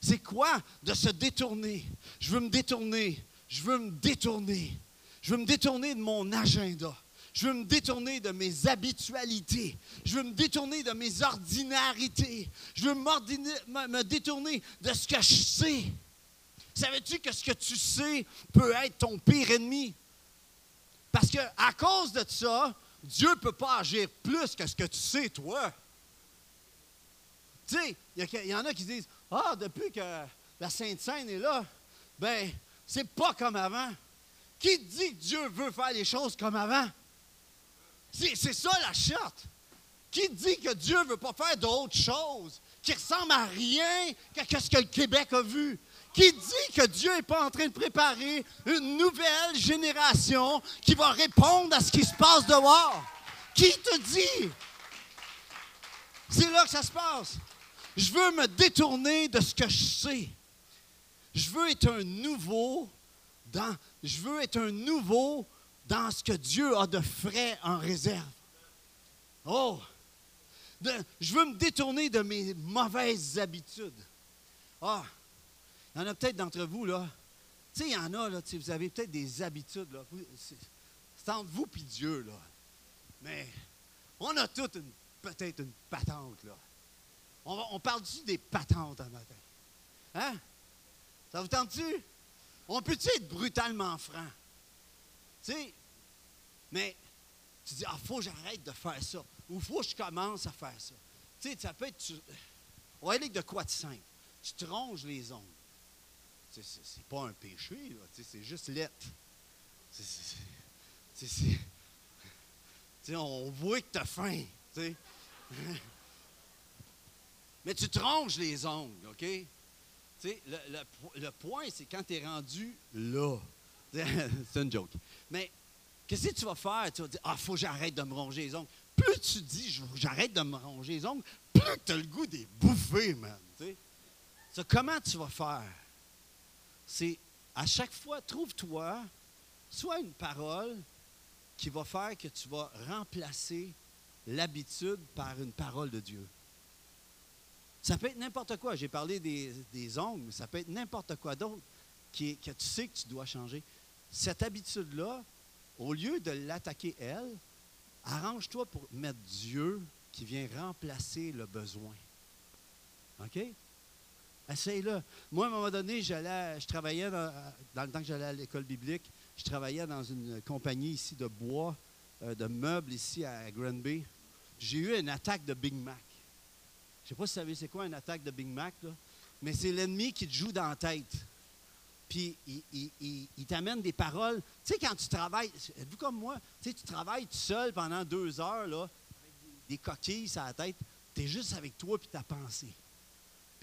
C'est 0.00 0.18
quoi 0.18 0.60
de 0.82 0.92
se 0.94 1.10
détourner? 1.10 1.86
Je 2.18 2.32
veux 2.32 2.40
me 2.40 2.48
détourner. 2.48 3.24
Je 3.48 3.62
veux 3.62 3.78
me 3.78 3.90
détourner. 3.92 4.76
Je 5.22 5.30
veux 5.30 5.36
me 5.36 5.46
détourner 5.46 5.94
de 5.94 6.00
mon 6.00 6.30
agenda. 6.32 6.94
Je 7.32 7.46
veux 7.46 7.54
me 7.54 7.64
détourner 7.64 8.18
de 8.18 8.30
mes 8.32 8.66
habitualités. 8.66 9.76
Je 10.04 10.16
veux 10.16 10.24
me 10.24 10.32
détourner 10.32 10.82
de 10.82 10.92
mes 10.92 11.22
ordinarités. 11.22 12.50
Je 12.74 12.84
veux 12.86 12.94
me 12.94 14.02
détourner 14.02 14.60
de 14.80 14.92
ce 14.92 15.06
que 15.06 15.22
je 15.22 15.34
sais. 15.34 15.84
Savais-tu 16.74 17.20
que 17.20 17.32
ce 17.32 17.44
que 17.44 17.52
tu 17.52 17.76
sais 17.76 18.26
peut 18.52 18.72
être 18.84 18.98
ton 18.98 19.18
pire 19.18 19.52
ennemi? 19.52 19.94
Parce 21.14 21.30
que 21.30 21.38
à 21.56 21.72
cause 21.72 22.10
de 22.10 22.24
ça, 22.28 22.74
Dieu 23.00 23.30
ne 23.30 23.36
peut 23.36 23.52
pas 23.52 23.78
agir 23.78 24.08
plus 24.20 24.56
que 24.56 24.66
ce 24.66 24.74
que 24.74 24.82
tu 24.82 24.98
sais, 24.98 25.28
toi. 25.28 25.72
Tu 27.68 27.76
sais, 27.76 27.96
il 28.16 28.46
y, 28.46 28.54
en 28.54 28.64
a 28.64 28.74
qui 28.74 28.84
disent 28.84 29.06
Ah, 29.30 29.54
depuis 29.54 29.92
que 29.92 30.00
la 30.58 30.68
Sainte 30.68 31.00
Seine 31.00 31.30
est 31.30 31.38
là, 31.38 31.64
ben, 32.18 32.50
c'est 32.84 33.08
pas 33.08 33.32
comme 33.32 33.54
avant. 33.54 33.92
Qui 34.58 34.76
dit 34.76 35.10
que 35.10 35.20
Dieu 35.22 35.48
veut 35.50 35.70
faire 35.70 35.92
les 35.92 36.04
choses 36.04 36.36
comme 36.36 36.56
avant? 36.56 36.88
C'est 38.10 38.34
ça 38.34 38.76
la 38.80 38.92
charte. 38.92 39.44
Qui 40.10 40.28
dit 40.30 40.58
que 40.58 40.74
Dieu 40.74 40.98
ne 40.98 41.10
veut 41.10 41.16
pas 41.16 41.32
faire 41.32 41.56
d'autres 41.56 41.96
choses 41.96 42.60
qui 42.82 42.92
ressemblent 42.92 43.30
à 43.30 43.46
rien 43.46 44.12
que 44.34 44.60
ce 44.60 44.68
que 44.68 44.78
le 44.78 44.88
Québec 44.88 45.32
a 45.32 45.42
vu? 45.42 45.78
Qui 46.14 46.32
dit 46.32 46.72
que 46.72 46.86
Dieu 46.86 47.12
n'est 47.12 47.22
pas 47.22 47.44
en 47.44 47.50
train 47.50 47.66
de 47.66 47.72
préparer 47.72 48.44
une 48.66 48.96
nouvelle 48.96 49.56
génération 49.56 50.62
qui 50.80 50.94
va 50.94 51.10
répondre 51.10 51.74
à 51.74 51.80
ce 51.80 51.90
qui 51.90 52.04
se 52.04 52.14
passe 52.14 52.46
dehors? 52.46 53.04
Qui 53.52 53.72
te 53.72 53.98
dit? 53.98 54.50
C'est 56.28 56.50
là 56.52 56.62
que 56.62 56.70
ça 56.70 56.84
se 56.84 56.92
passe. 56.92 57.36
Je 57.96 58.12
veux 58.12 58.30
me 58.30 58.46
détourner 58.46 59.26
de 59.26 59.40
ce 59.40 59.54
que 59.56 59.68
je 59.68 59.84
sais. 59.84 60.28
Je 61.34 61.50
veux 61.50 61.68
être 61.70 61.90
un 61.90 62.04
nouveau 62.04 62.88
dans, 63.46 63.76
je 64.02 64.20
veux 64.20 64.40
être 64.40 64.58
un 64.58 64.70
nouveau 64.70 65.44
dans 65.86 66.12
ce 66.12 66.22
que 66.22 66.32
Dieu 66.32 66.76
a 66.78 66.86
de 66.86 67.00
frais 67.00 67.58
en 67.64 67.78
réserve. 67.78 68.22
Oh! 69.44 69.80
je 71.20 71.34
veux 71.34 71.46
me 71.46 71.54
détourner 71.54 72.08
de 72.08 72.20
mes 72.20 72.54
mauvaises 72.54 73.38
habitudes. 73.38 74.00
Ah! 74.80 75.02
Il 75.94 76.00
y 76.00 76.04
en 76.04 76.06
a 76.08 76.14
peut-être 76.14 76.36
d'entre 76.36 76.64
vous, 76.64 76.84
là. 76.84 77.08
Tu 77.72 77.82
sais, 77.82 77.88
il 77.88 77.92
y 77.92 77.96
en 77.96 78.12
a, 78.14 78.28
là, 78.28 78.40
vous 78.52 78.70
avez 78.70 78.90
peut-être 78.90 79.10
des 79.10 79.42
habitudes, 79.42 79.92
là. 79.92 80.04
C'est 81.16 81.28
entre 81.28 81.50
vous 81.50 81.66
et 81.76 81.80
Dieu, 81.80 82.22
là. 82.22 82.40
Mais 83.22 83.48
on 84.20 84.36
a 84.36 84.48
toutes 84.48 84.78
peut-être 85.22 85.60
une 85.60 85.72
patente, 85.88 86.42
là. 86.44 86.56
On, 87.46 87.78
parle-tu 87.78 88.24
des 88.24 88.38
patentes 88.38 89.00
un 89.00 89.08
matin? 89.10 89.34
Hein? 90.14 90.34
Ça 91.30 91.42
vous 91.42 91.48
tente-tu? 91.48 92.02
On 92.66 92.80
peut-tu 92.80 93.08
être 93.08 93.28
brutalement 93.28 93.98
franc? 93.98 94.30
Tu 95.42 95.52
sais, 95.52 95.74
mais 96.72 96.96
tu 97.64 97.74
dis, 97.74 97.84
ah, 97.86 97.98
faut 98.04 98.16
que 98.16 98.22
j'arrête 98.22 98.62
de 98.62 98.72
faire 98.72 99.02
ça. 99.02 99.22
Ou 99.50 99.60
faut 99.60 99.80
que 99.80 99.88
je 99.88 99.96
commence 99.96 100.46
à 100.46 100.52
faire 100.52 100.80
ça. 100.80 100.94
Tu 101.38 101.50
sais, 101.50 101.58
ça 101.58 101.74
peut 101.74 101.86
être. 101.86 102.12
on 103.02 103.08
va 103.08 103.14
aller 103.14 103.28
de 103.28 103.42
quoi 103.42 103.64
de 103.64 103.70
simple? 103.70 104.00
Tu 104.42 104.54
te 104.54 104.64
ronges 104.64 105.04
les 105.04 105.30
ongles. 105.30 105.44
C'est 106.62 107.04
pas 107.04 107.22
un 107.22 107.32
péché. 107.32 107.96
C'est 108.12 108.42
juste 108.42 108.68
l'être. 108.68 109.06
On 113.10 113.50
voit 113.50 113.80
que 113.80 113.86
tu 113.92 113.98
as 113.98 114.04
faim. 114.04 114.44
Mais 117.64 117.74
tu 117.74 117.88
te 117.88 117.98
ronges 117.98 118.36
les 118.38 118.66
ongles, 118.66 119.06
OK? 119.08 119.24
Le, 120.24 120.58
le, 120.70 120.78
le, 121.20 121.30
point, 121.32 121.64
c'est 121.70 121.84
quand 121.84 122.02
tu 122.02 122.14
es 122.14 122.24
rendu 122.24 122.74
là. 122.94 123.36
c'est 123.92 124.62
une 124.62 124.72
joke. 124.72 124.90
Mais 125.30 125.50
qu'est-ce 126.06 126.28
que 126.28 126.34
tu 126.34 126.44
vas 126.46 126.54
faire? 126.54 126.90
Tu 126.92 127.02
vas 127.02 127.08
dire, 127.08 127.20
ah, 127.24 127.36
faut 127.36 127.52
que 127.52 127.58
j'arrête 127.58 127.94
de 127.94 128.02
me 128.02 128.14
ronger 128.14 128.44
les 128.44 128.54
ongles. 128.54 128.68
Plus 128.96 129.20
tu 129.20 129.42
dis, 129.42 129.82
j'arrête 129.96 130.32
de 130.32 130.40
me 130.42 130.56
ronger 130.56 130.94
les 130.94 131.04
ongles, 131.06 131.22
plus 131.52 131.62
tu 131.84 131.92
as 131.92 131.96
le 131.96 132.06
goût 132.06 132.26
des 132.26 132.46
bouffer, 132.58 133.14
man. 133.14 133.38
comment 134.68 135.00
tu 135.00 135.18
vas 135.18 135.28
faire? 135.28 135.83
C'est 136.86 137.18
à 137.54 137.66
chaque 137.66 137.92
fois, 137.92 138.20
trouve-toi 138.20 139.02
soit 139.70 140.00
une 140.00 140.12
parole 140.12 140.76
qui 141.56 141.70
va 141.70 141.84
faire 141.84 142.16
que 142.16 142.28
tu 142.28 142.48
vas 142.48 142.70
remplacer 142.88 143.72
l'habitude 144.26 145.00
par 145.14 145.40
une 145.40 145.52
parole 145.52 145.90
de 145.90 146.00
Dieu. 146.00 146.26
Ça 147.82 147.98
peut 147.98 148.06
être 148.06 148.18
n'importe 148.18 148.56
quoi. 148.56 148.76
J'ai 148.76 148.88
parlé 148.88 149.20
des, 149.20 149.98
ongles, 149.98 150.22
mais 150.22 150.32
ça 150.32 150.46
peut 150.46 150.58
être 150.58 150.68
n'importe 150.68 151.16
quoi 151.16 151.36
d'autre 151.36 151.62
que 152.12 152.34
tu 152.34 152.54
sais 152.58 152.88
que 152.88 152.96
tu 152.96 153.08
dois 153.08 153.26
changer. 153.26 153.62
Cette 154.10 154.42
habitude-là, 154.42 155.22
au 155.78 155.92
lieu 155.92 156.18
de 156.20 156.30
l'attaquer 156.30 156.94
elle, 156.98 157.36
arrange-toi 158.04 158.64
pour 158.66 158.88
mettre 158.90 159.18
Dieu 159.18 159.84
qui 160.12 160.24
vient 160.24 160.48
remplacer 160.56 161.32
le 161.32 161.46
besoin. 161.46 161.94
OK? 163.20 163.38
Essaye-le. 164.48 165.02
Moi, 165.32 165.46
à 165.46 165.48
un 165.48 165.52
moment 165.52 165.70
donné, 165.70 166.02
je 166.02 166.66
travaillais 166.66 167.10
dans, 167.10 167.32
le 167.76 167.90
temps 167.90 168.00
que 168.00 168.04
j'allais 168.04 168.24
à 168.24 168.32
l'école 168.32 168.64
biblique, 168.64 169.10
je 169.36 169.44
travaillais 169.44 169.86
dans 169.86 170.02
une 170.02 170.42
compagnie 170.42 170.90
ici 170.90 171.16
de 171.16 171.26
bois, 171.26 171.76
euh, 172.22 172.34
de 172.34 172.46
meubles 172.46 172.92
ici 172.92 173.24
à 173.24 173.50
Granby. 173.50 174.04
J'ai 174.58 174.78
eu 174.78 174.98
une 174.98 175.08
attaque 175.08 175.44
de 175.44 175.54
Big 175.54 175.74
Mac. 175.74 175.96
Je 177.04 177.06
ne 177.06 177.08
sais 177.08 177.14
pas 177.14 177.26
si 177.26 177.32
vous 177.32 177.40
savez 177.40 177.54
c'est 177.54 177.68
quoi 177.68 177.86
une 177.86 177.94
attaque 177.94 178.22
de 178.22 178.30
Big 178.30 178.46
Mac, 178.46 178.74
mais 179.40 179.52
c'est 179.52 179.72
l'ennemi 179.72 180.12
qui 180.12 180.26
te 180.26 180.32
joue 180.32 180.52
dans 180.52 180.68
la 180.68 180.76
tête. 180.76 181.26
Puis 182.08 182.36
il, 182.46 183.46
t'amène 183.46 183.80
des 183.80 183.92
paroles. 183.92 184.42
Tu 184.64 184.74
sais, 184.74 184.78
quand 184.78 184.94
tu 184.94 185.08
travailles, 185.08 185.50
êtes-vous 185.76 185.96
comme 185.96 186.16
moi? 186.16 186.36
Tu 186.60 186.74
travailles 186.74 187.26
tout 187.26 187.36
seul 187.36 187.72
pendant 187.72 188.04
deux 188.04 188.40
heures, 188.40 188.66
là, 188.66 188.82
avec 188.82 189.34
des 189.68 189.78
coquilles 189.78 190.28
sur 190.28 190.44
la 190.44 190.52
tête. 190.52 190.76
Tu 191.14 191.22
es 191.22 191.26
juste 191.26 191.54
avec 191.54 191.76
toi 191.78 191.98
et 192.02 192.06
ta 192.06 192.22
pensée. 192.22 192.74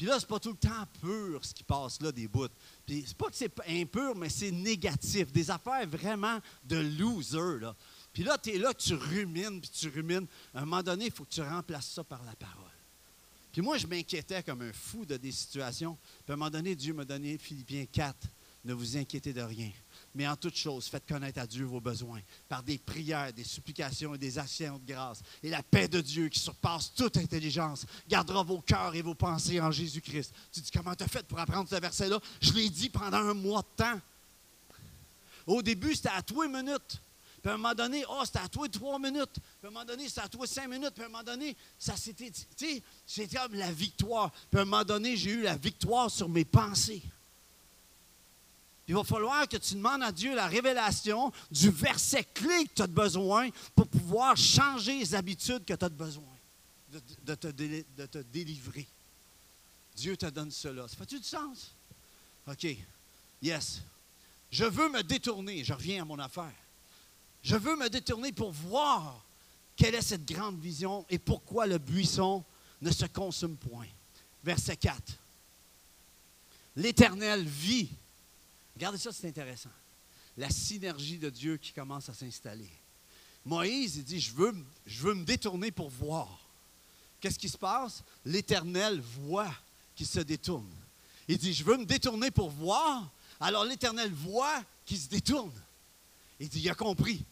Puis 0.02 0.10
là, 0.10 0.20
c'est 0.20 0.28
pas 0.28 0.40
tout 0.40 0.50
le 0.50 0.58
temps 0.58 0.88
pur 1.00 1.46
ce 1.46 1.54
qui 1.54 1.64
passe 1.64 2.02
là, 2.02 2.12
des 2.12 2.28
bouts. 2.28 2.48
Puis 2.88 3.04
c'est 3.06 3.16
pas 3.16 3.30
que 3.30 3.36
c'est 3.36 3.54
impur, 3.68 4.16
mais 4.16 4.30
c'est 4.30 4.50
négatif. 4.50 5.32
Des 5.32 5.52
affaires 5.52 5.88
vraiment 5.88 6.40
de 6.64 6.78
loser, 6.78 7.60
là. 7.60 7.76
Puis 8.12 8.24
là, 8.24 8.36
tu 8.40 8.50
es 8.50 8.58
là, 8.58 8.74
tu 8.74 8.96
rumines, 8.96 9.62
puis 9.62 9.70
tu 9.70 9.90
rumines. 9.90 10.26
À 10.56 10.62
un 10.62 10.66
moment 10.66 10.82
donné, 10.82 11.06
il 11.06 11.12
faut 11.12 11.24
que 11.24 11.30
tu 11.30 11.44
remplaces 11.44 11.92
ça 11.92 12.04
par 12.04 12.24
la 12.24 12.34
parole. 12.34 12.72
Puis 13.52 13.62
moi, 13.62 13.78
je 13.78 13.86
m'inquiétais 13.86 14.42
comme 14.42 14.64
un 14.64 14.74
fou 14.74 15.06
de 15.06 15.18
des 15.18 15.32
situations. 15.32 15.96
Puis 16.26 16.32
à 16.32 16.34
un 16.34 16.36
moment 16.36 16.50
donné, 16.50 16.74
Dieu 16.74 16.96
m'a 16.96 17.06
donné 17.06 17.38
Philippiens 17.38 17.86
4. 17.86 18.28
Ne 18.66 18.74
vous 18.74 18.98
inquiétez 18.98 19.34
de 19.34 19.42
rien. 19.44 19.70
Mais 20.14 20.28
en 20.28 20.36
toute 20.36 20.56
chose, 20.56 20.88
faites 20.88 21.08
connaître 21.08 21.40
à 21.40 21.48
Dieu 21.48 21.64
vos 21.64 21.80
besoins 21.80 22.20
par 22.50 22.62
des 22.64 22.78
prières, 22.78 23.32
des 23.32 23.46
supplications 23.46 24.14
et 24.16 24.18
des 24.18 24.38
actions 24.38 24.78
de 24.78 24.92
grâce. 24.92 25.22
Et 25.42 25.50
la 25.50 25.64
paix 25.64 25.88
de 25.88 26.02
Dieu 26.02 26.28
qui 26.28 26.40
surpasse 26.40 26.94
toute 26.94 27.16
intelligence 27.18 27.86
gardera 28.10 28.44
vos 28.44 28.60
cœurs 28.60 28.94
et 28.96 29.02
vos 29.02 29.16
pensées 29.16 29.62
en 29.62 29.72
Jésus-Christ. 29.72 30.34
Tu 30.52 30.60
dis, 30.60 30.72
comment 30.72 30.94
tu 30.96 31.04
as 31.04 31.08
fait 31.08 31.26
pour 31.26 31.40
apprendre 31.40 31.70
ce 31.70 31.76
verset-là? 31.76 32.20
Je 32.42 32.52
l'ai 32.52 32.70
dit 32.70 32.90
pendant 32.90 33.18
un 33.18 33.34
mois 33.34 33.62
de 33.62 33.84
temps. 33.84 34.00
Au 35.48 35.62
début, 35.62 35.96
c'était 35.96 36.10
à 36.10 36.22
toi 36.22 36.46
une 36.46 36.58
minute. 36.58 37.02
Puis 37.42 37.50
à 37.50 37.56
un 37.56 37.58
moment 37.58 37.74
donné, 37.74 38.04
oh, 38.08 38.22
c'était 38.24 38.40
à 38.40 38.48
toi 38.48 38.70
trois 38.70 39.00
minutes. 39.00 39.34
Puis 39.34 39.66
à 39.66 39.68
un 39.68 39.72
moment 39.72 39.86
donné, 39.86 40.08
c'était 40.08 40.22
à 40.22 40.28
toi 40.28 40.46
cinq 40.46 40.68
minutes. 40.68 40.92
Puis 40.94 41.04
à 41.04 41.08
un 41.08 41.10
moment 41.10 41.24
donné, 41.24 41.56
ça 41.80 41.96
c'était, 41.96 42.30
tu 42.30 42.46
sais, 42.56 42.84
c'était 43.08 43.38
comme 43.38 43.56
la 43.56 43.72
victoire. 43.72 44.32
Puis 44.52 44.60
à 44.60 44.62
un 44.62 44.66
moment 44.66 44.84
donné, 44.84 45.18
j'ai 45.18 45.32
eu 45.32 45.42
la 45.42 45.56
victoire 45.56 46.12
sur 46.12 46.30
mes 46.30 46.46
pensées. 46.46 47.02
Il 48.92 48.96
va 48.96 49.06
falloir 49.06 49.48
que 49.48 49.56
tu 49.56 49.76
demandes 49.76 50.04
à 50.04 50.12
Dieu 50.12 50.36
la 50.36 50.48
révélation 50.48 51.32
du 51.50 51.70
verset 51.70 52.26
clé 52.26 52.66
que 52.66 52.74
tu 52.76 52.82
as 52.82 52.88
besoin 52.88 53.50
pour 53.74 53.88
pouvoir 53.88 54.36
changer 54.36 55.00
les 55.00 55.16
habitudes 55.16 55.64
que 55.64 55.74
tu 55.74 55.86
as 55.86 55.88
besoin 55.88 56.26
de, 57.24 57.36
te, 57.36 58.18
délivrer. 58.18 58.86
Dieu 59.96 60.18
te 60.18 60.26
donne 60.26 60.52
cela. 60.52 60.90
Ça 60.90 60.98
fait-tu 60.98 61.20
du 61.20 61.26
sens? 61.26 61.74
OK. 62.46 62.68
Yes. 63.42 63.82
Je 64.52 64.66
veux 64.66 64.90
me 64.90 65.04
détourner. 65.04 65.64
Je 65.64 65.72
reviens 65.72 66.02
à 66.02 66.06
mon 66.06 66.20
affaire. 66.20 66.52
Je 67.44 67.56
veux 67.56 67.78
me 67.78 67.88
détourner 67.88 68.34
pour 68.34 68.52
voir 68.52 69.24
quelle 69.78 69.96
est 69.96 70.02
cette 70.02 70.26
grande 70.26 70.60
vision 70.60 71.06
et 71.10 71.18
pourquoi 71.18 71.66
le 71.66 71.78
buisson 71.78 72.44
ne 72.82 72.92
se 72.92 73.06
consume 73.06 73.56
point. 73.56 73.88
Verset 74.44 74.76
4. 74.76 75.02
L'Éternel 76.76 77.46
vit. 77.46 77.90
Regardez 78.82 78.98
ça, 78.98 79.12
c'est 79.12 79.28
intéressant. 79.28 79.70
La 80.38 80.50
synergie 80.50 81.20
de 81.20 81.30
Dieu 81.30 81.58
qui 81.58 81.72
commence 81.72 82.10
à 82.10 82.16
s'installer. 82.16 82.72
Moïse, 83.46 83.98
il 83.98 84.04
dit, 84.04 84.20
je 84.20 84.34
veux, 84.34 84.56
je 84.88 85.04
veux 85.04 85.14
me 85.14 85.24
détourner 85.24 85.70
pour 85.70 85.92
voir. 85.92 86.50
Qu'est-ce 87.20 87.38
qui 87.38 87.48
se 87.48 87.60
passe? 87.60 88.04
L'Éternel 88.26 89.00
voit 89.00 89.54
qu'il 89.94 90.08
se 90.08 90.22
détourne. 90.22 90.74
Il 91.28 91.38
dit, 91.38 91.54
je 91.54 91.64
veux 91.64 91.78
me 91.78 91.86
détourner 91.86 92.32
pour 92.32 92.50
voir. 92.50 93.08
Alors 93.40 93.66
l'Éternel 93.66 94.12
voit 94.12 94.64
qu'il 94.84 94.98
se 94.98 95.10
détourne. 95.10 95.54
Il 96.40 96.50
dit, 96.50 96.62
il 96.62 96.70
a 96.72 96.74
compris. 96.74 97.24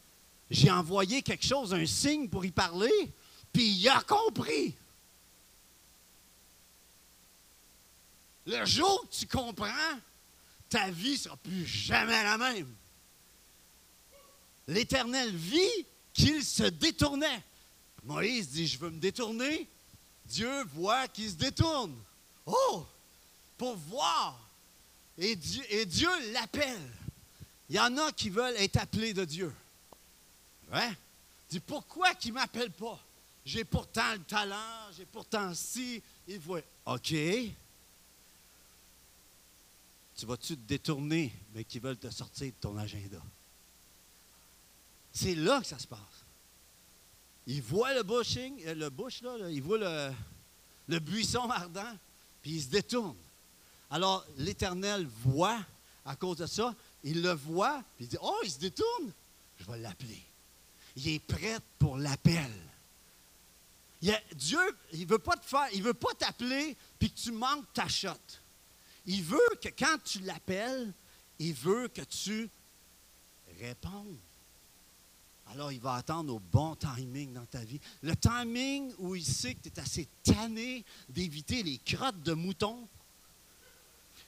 J'ai 0.52 0.70
envoyé 0.70 1.24
quelque 1.24 1.48
chose, 1.48 1.74
un 1.74 1.88
signe 1.88 2.30
pour 2.30 2.46
y 2.46 2.52
parler, 2.52 3.12
puis 3.52 3.72
il 3.72 3.90
a 3.90 4.04
compris. 4.04 4.76
Le 8.46 8.64
jour 8.66 9.04
que 9.10 9.16
tu 9.16 9.26
comprends, 9.26 9.98
ta 10.70 10.90
vie 10.90 11.14
ne 11.14 11.18
sera 11.18 11.38
plus 11.38 11.66
jamais 11.66 12.24
la 12.24 12.38
même. 12.38 12.74
L'Éternel 14.68 15.36
vit 15.36 15.86
qu'il 16.14 16.44
se 16.44 16.64
détournait. 16.64 17.44
Moïse 18.04 18.50
dit, 18.50 18.68
je 18.68 18.78
veux 18.78 18.92
me 18.92 19.00
détourner. 19.00 19.68
Dieu 20.26 20.64
voit 20.76 21.08
qu'il 21.08 21.30
se 21.30 21.36
détourne. 21.36 21.96
Oh, 22.46 22.86
pour 23.58 23.76
voir. 23.76 24.40
Et 25.18 25.36
Dieu, 25.36 26.10
l'appelle. 26.32 26.90
Il 27.70 27.76
y 27.76 27.80
en 27.80 27.98
a 27.98 28.12
qui 28.12 28.30
veulent 28.30 28.56
être 28.58 28.78
appelés 28.78 29.14
de 29.14 29.26
Dieu. 29.26 29.54
Ouais. 30.72 30.92
Dis 31.50 31.60
pourquoi 31.60 32.14
qu'il 32.14 32.34
ne 32.34 32.40
m'appelle 32.40 32.72
pas? 32.72 33.00
J'ai 33.44 33.64
pourtant 33.64 34.14
le 34.14 34.20
talent, 34.20 34.92
j'ai 34.96 35.06
pourtant 35.06 35.54
si. 35.56 36.02
Il 36.28 36.40
voit. 36.40 36.62
OK. 36.86 37.14
Tu 40.20 40.26
vas-tu 40.26 40.58
te 40.58 40.68
détourner, 40.68 41.34
mais 41.54 41.64
qui 41.64 41.80
veulent 41.80 41.98
te 41.98 42.10
sortir 42.10 42.48
de 42.48 42.58
ton 42.60 42.78
agenda? 42.78 43.22
C'est 45.12 45.36
là 45.36 45.62
que 45.62 45.68
ça 45.68 45.80
se 45.80 45.88
passe. 45.88 46.00
Il 47.48 47.62
voit 47.62 47.94
le 47.94 48.04
bushing, 48.04 48.62
euh, 48.66 48.76
le 48.76 48.90
bush, 48.90 49.22
là, 49.22 49.38
voit 49.62 49.78
le, 49.78 50.14
le 50.88 51.00
buisson 51.00 51.50
ardent, 51.50 51.98
puis 52.42 52.52
il 52.52 52.62
se 52.62 52.68
détourne. 52.68 53.18
Alors, 53.90 54.26
l'Éternel 54.38 55.08
voit, 55.24 55.60
à 56.06 56.16
cause 56.16 56.38
de 56.38 56.46
ça, 56.46 56.76
il 57.04 57.22
le 57.22 57.32
voit, 57.32 57.82
puis 57.96 58.06
il 58.06 58.10
dit 58.10 58.18
Oh, 58.22 58.40
il 58.44 58.52
se 58.52 58.60
détourne, 58.60 59.12
je 59.58 59.72
vais 59.72 59.80
l'appeler 59.80 60.24
il 60.96 61.16
est 61.16 61.20
prêt 61.20 61.58
pour 61.78 61.98
l'appel. 61.98 62.52
Dieu, 64.34 64.60
il 64.94 65.02
ne 65.02 65.06
veut 65.06 65.20
pas 65.20 65.36
te 65.36 65.46
faire, 65.46 65.68
il 65.74 65.84
veut 65.84 65.94
pas 65.94 66.14
t'appeler 66.18 66.78
puis 66.98 67.12
que 67.12 67.20
tu 67.20 67.32
manques 67.32 67.72
ta 67.74 67.88
shot. 67.88 68.12
Il 69.06 69.24
veut 69.24 69.58
que 69.62 69.70
quand 69.70 69.98
tu 70.04 70.20
l'appelles, 70.20 70.94
il 71.40 71.54
veut 71.54 71.88
que 71.88 72.02
tu 72.02 72.50
répondes. 73.60 74.18
Alors, 75.52 75.72
il 75.72 75.80
va 75.80 75.96
attendre 75.96 76.36
au 76.36 76.40
bon 76.40 76.76
timing 76.76 77.34
dans 77.34 77.46
ta 77.46 77.64
vie. 77.64 77.80
Le 78.04 78.16
timing 78.16 78.94
où 79.00 79.16
il 79.16 79.26
sait 79.26 79.56
que 79.56 79.68
tu 79.68 79.70
es 79.70 79.80
assez 79.80 80.08
tanné 80.24 80.86
d'éviter 81.08 81.64
les 81.64 81.80
crottes 81.80 82.22
de 82.22 82.34
mouton, 82.34 82.88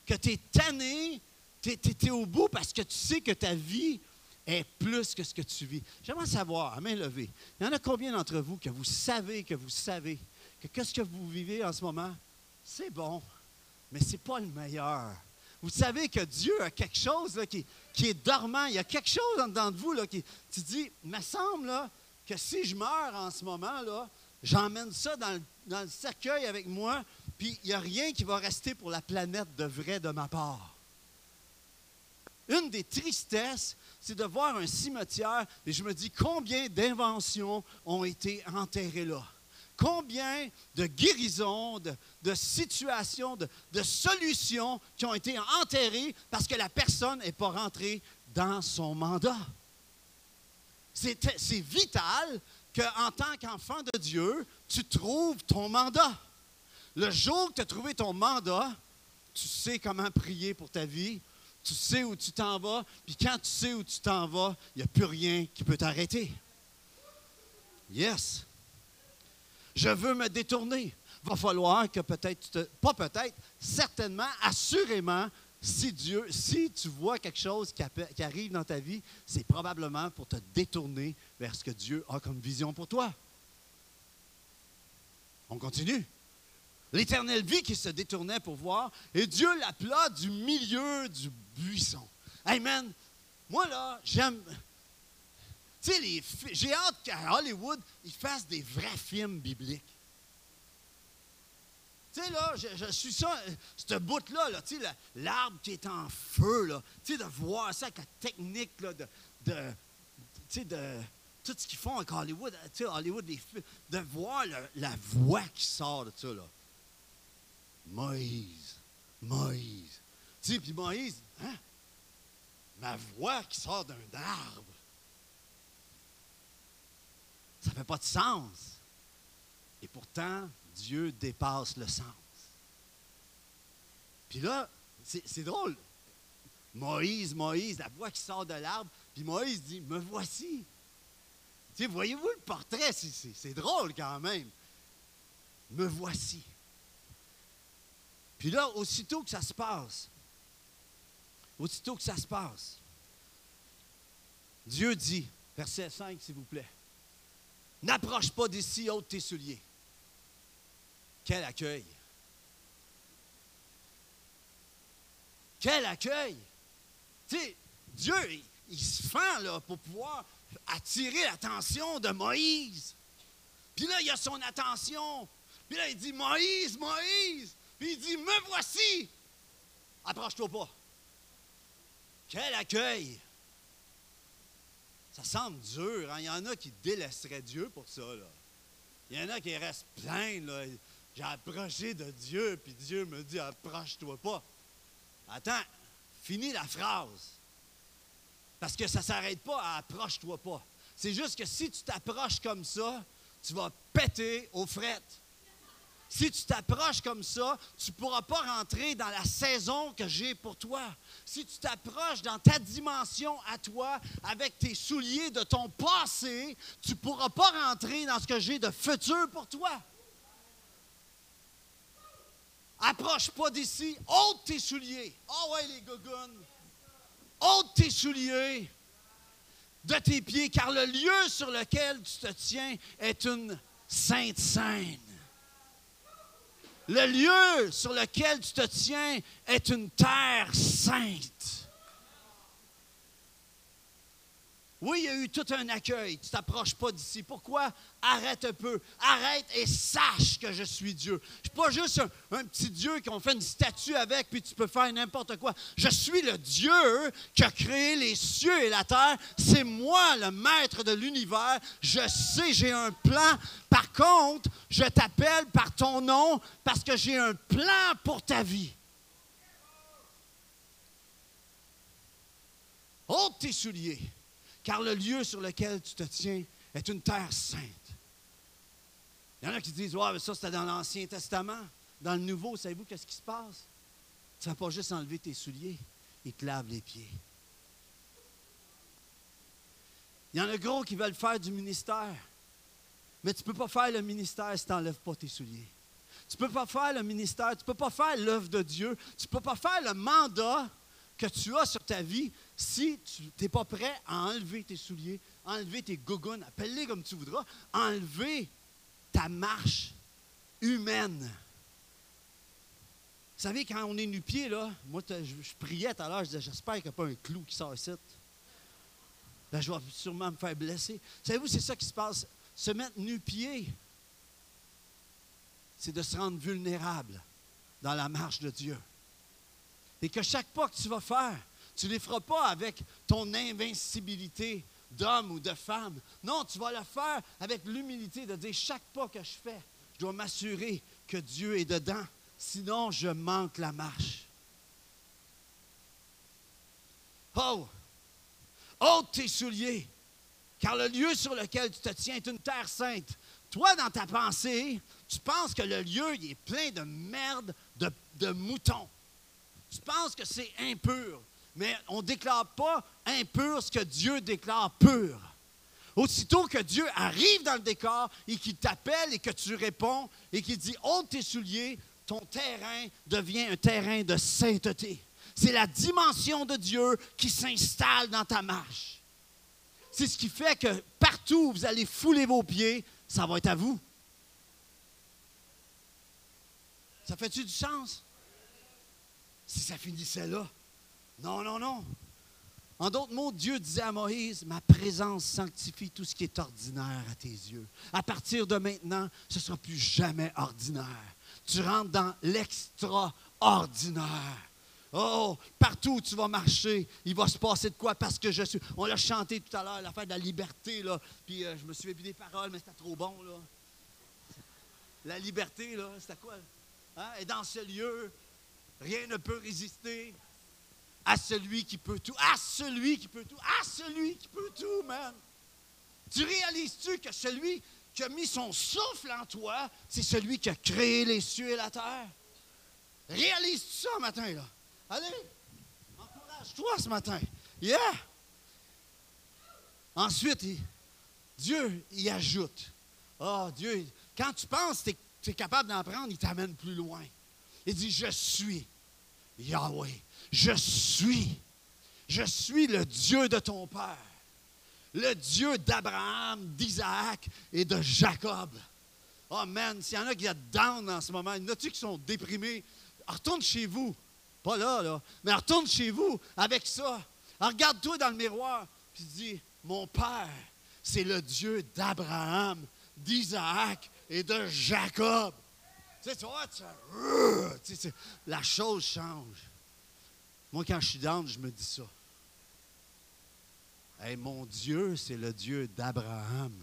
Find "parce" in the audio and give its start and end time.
2.49-2.73, 46.29-46.45, 198.59-198.75, 266.63-266.83, 407.93-408.17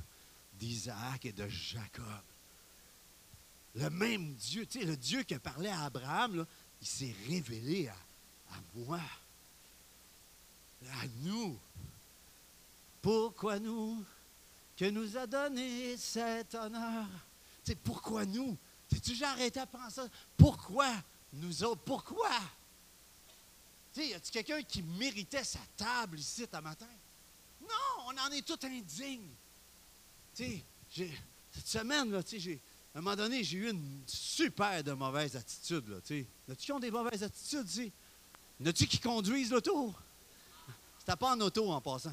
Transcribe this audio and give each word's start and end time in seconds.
d'Isaac 0.59 1.25
et 1.25 1.33
de 1.33 1.49
Jacob. 1.49 2.05
Le 3.77 3.89
même 3.91 4.35
Dieu, 4.35 4.67
tu 4.67 4.81
sais, 4.81 4.85
le 4.85 4.97
Dieu 4.97 5.23
qui 5.23 5.35
a 5.35 5.39
parlé 5.39 5.69
à 5.69 5.85
Abraham, 5.85 6.45
il 6.81 6.87
s'est 6.87 7.15
révélé 7.29 7.89
à, 7.89 7.93
à 7.93 8.57
moi, 8.75 9.01
à 11.01 11.07
nous. 11.23 11.57
Pourquoi 13.01 13.59
nous 13.59 14.05
que 14.77 14.91
nous 14.91 15.17
a 15.17 15.27
donné 15.27 15.97
cet 15.97 16.55
honneur? 16.55 17.07
Tu 17.65 17.73
sais, 17.73 17.75
pourquoi 17.77 18.25
nous? 18.27 18.57
T'es-tu 18.89 19.11
déjà 19.11 19.31
arrêté 19.31 19.61
à 19.61 19.67
penser 19.67 20.03
Pourquoi 20.37 20.89
nous 21.33 21.63
autres? 21.63 21.83
Pourquoi? 21.85 22.31
Tu 23.99 24.05
y 24.05 24.15
a-tu 24.15 24.31
quelqu'un 24.31 24.63
qui 24.63 24.81
méritait 24.81 25.43
sa 25.43 25.59
table 25.77 26.21
ici 26.21 26.47
ce 26.53 26.61
matin? 26.61 26.87
Non, 27.61 28.05
on 28.07 28.17
en 28.17 28.31
est 28.31 28.47
tout 28.47 28.59
indignes. 28.63 29.27
Tu 30.37 30.63
sais, 30.89 31.11
cette 31.51 31.67
semaine, 31.67 32.23
tu 32.23 32.61
à 32.95 32.99
un 32.99 33.01
moment 33.01 33.17
donné, 33.17 33.43
j'ai 33.43 33.59
eu 33.59 33.71
une 33.71 34.03
super 34.07 34.85
de 34.85 34.93
mauvaise 34.93 35.35
attitude. 35.35 35.89
Là, 35.89 35.97
tu 36.01 36.07
sais. 36.07 36.27
Y 36.49 36.53
a-tu 36.53 36.65
qui 36.65 36.73
ont 36.73 36.79
des 36.79 36.93
mauvaises 36.93 37.25
attitudes? 37.25 37.93
Y 38.61 38.69
a-tu 38.69 38.87
qui 38.87 39.01
conduisent 39.01 39.51
l'auto? 39.51 39.93
C'était 41.01 41.17
pas 41.17 41.35
en 41.35 41.41
auto 41.41 41.69
en 41.69 41.81
passant. 41.81 42.13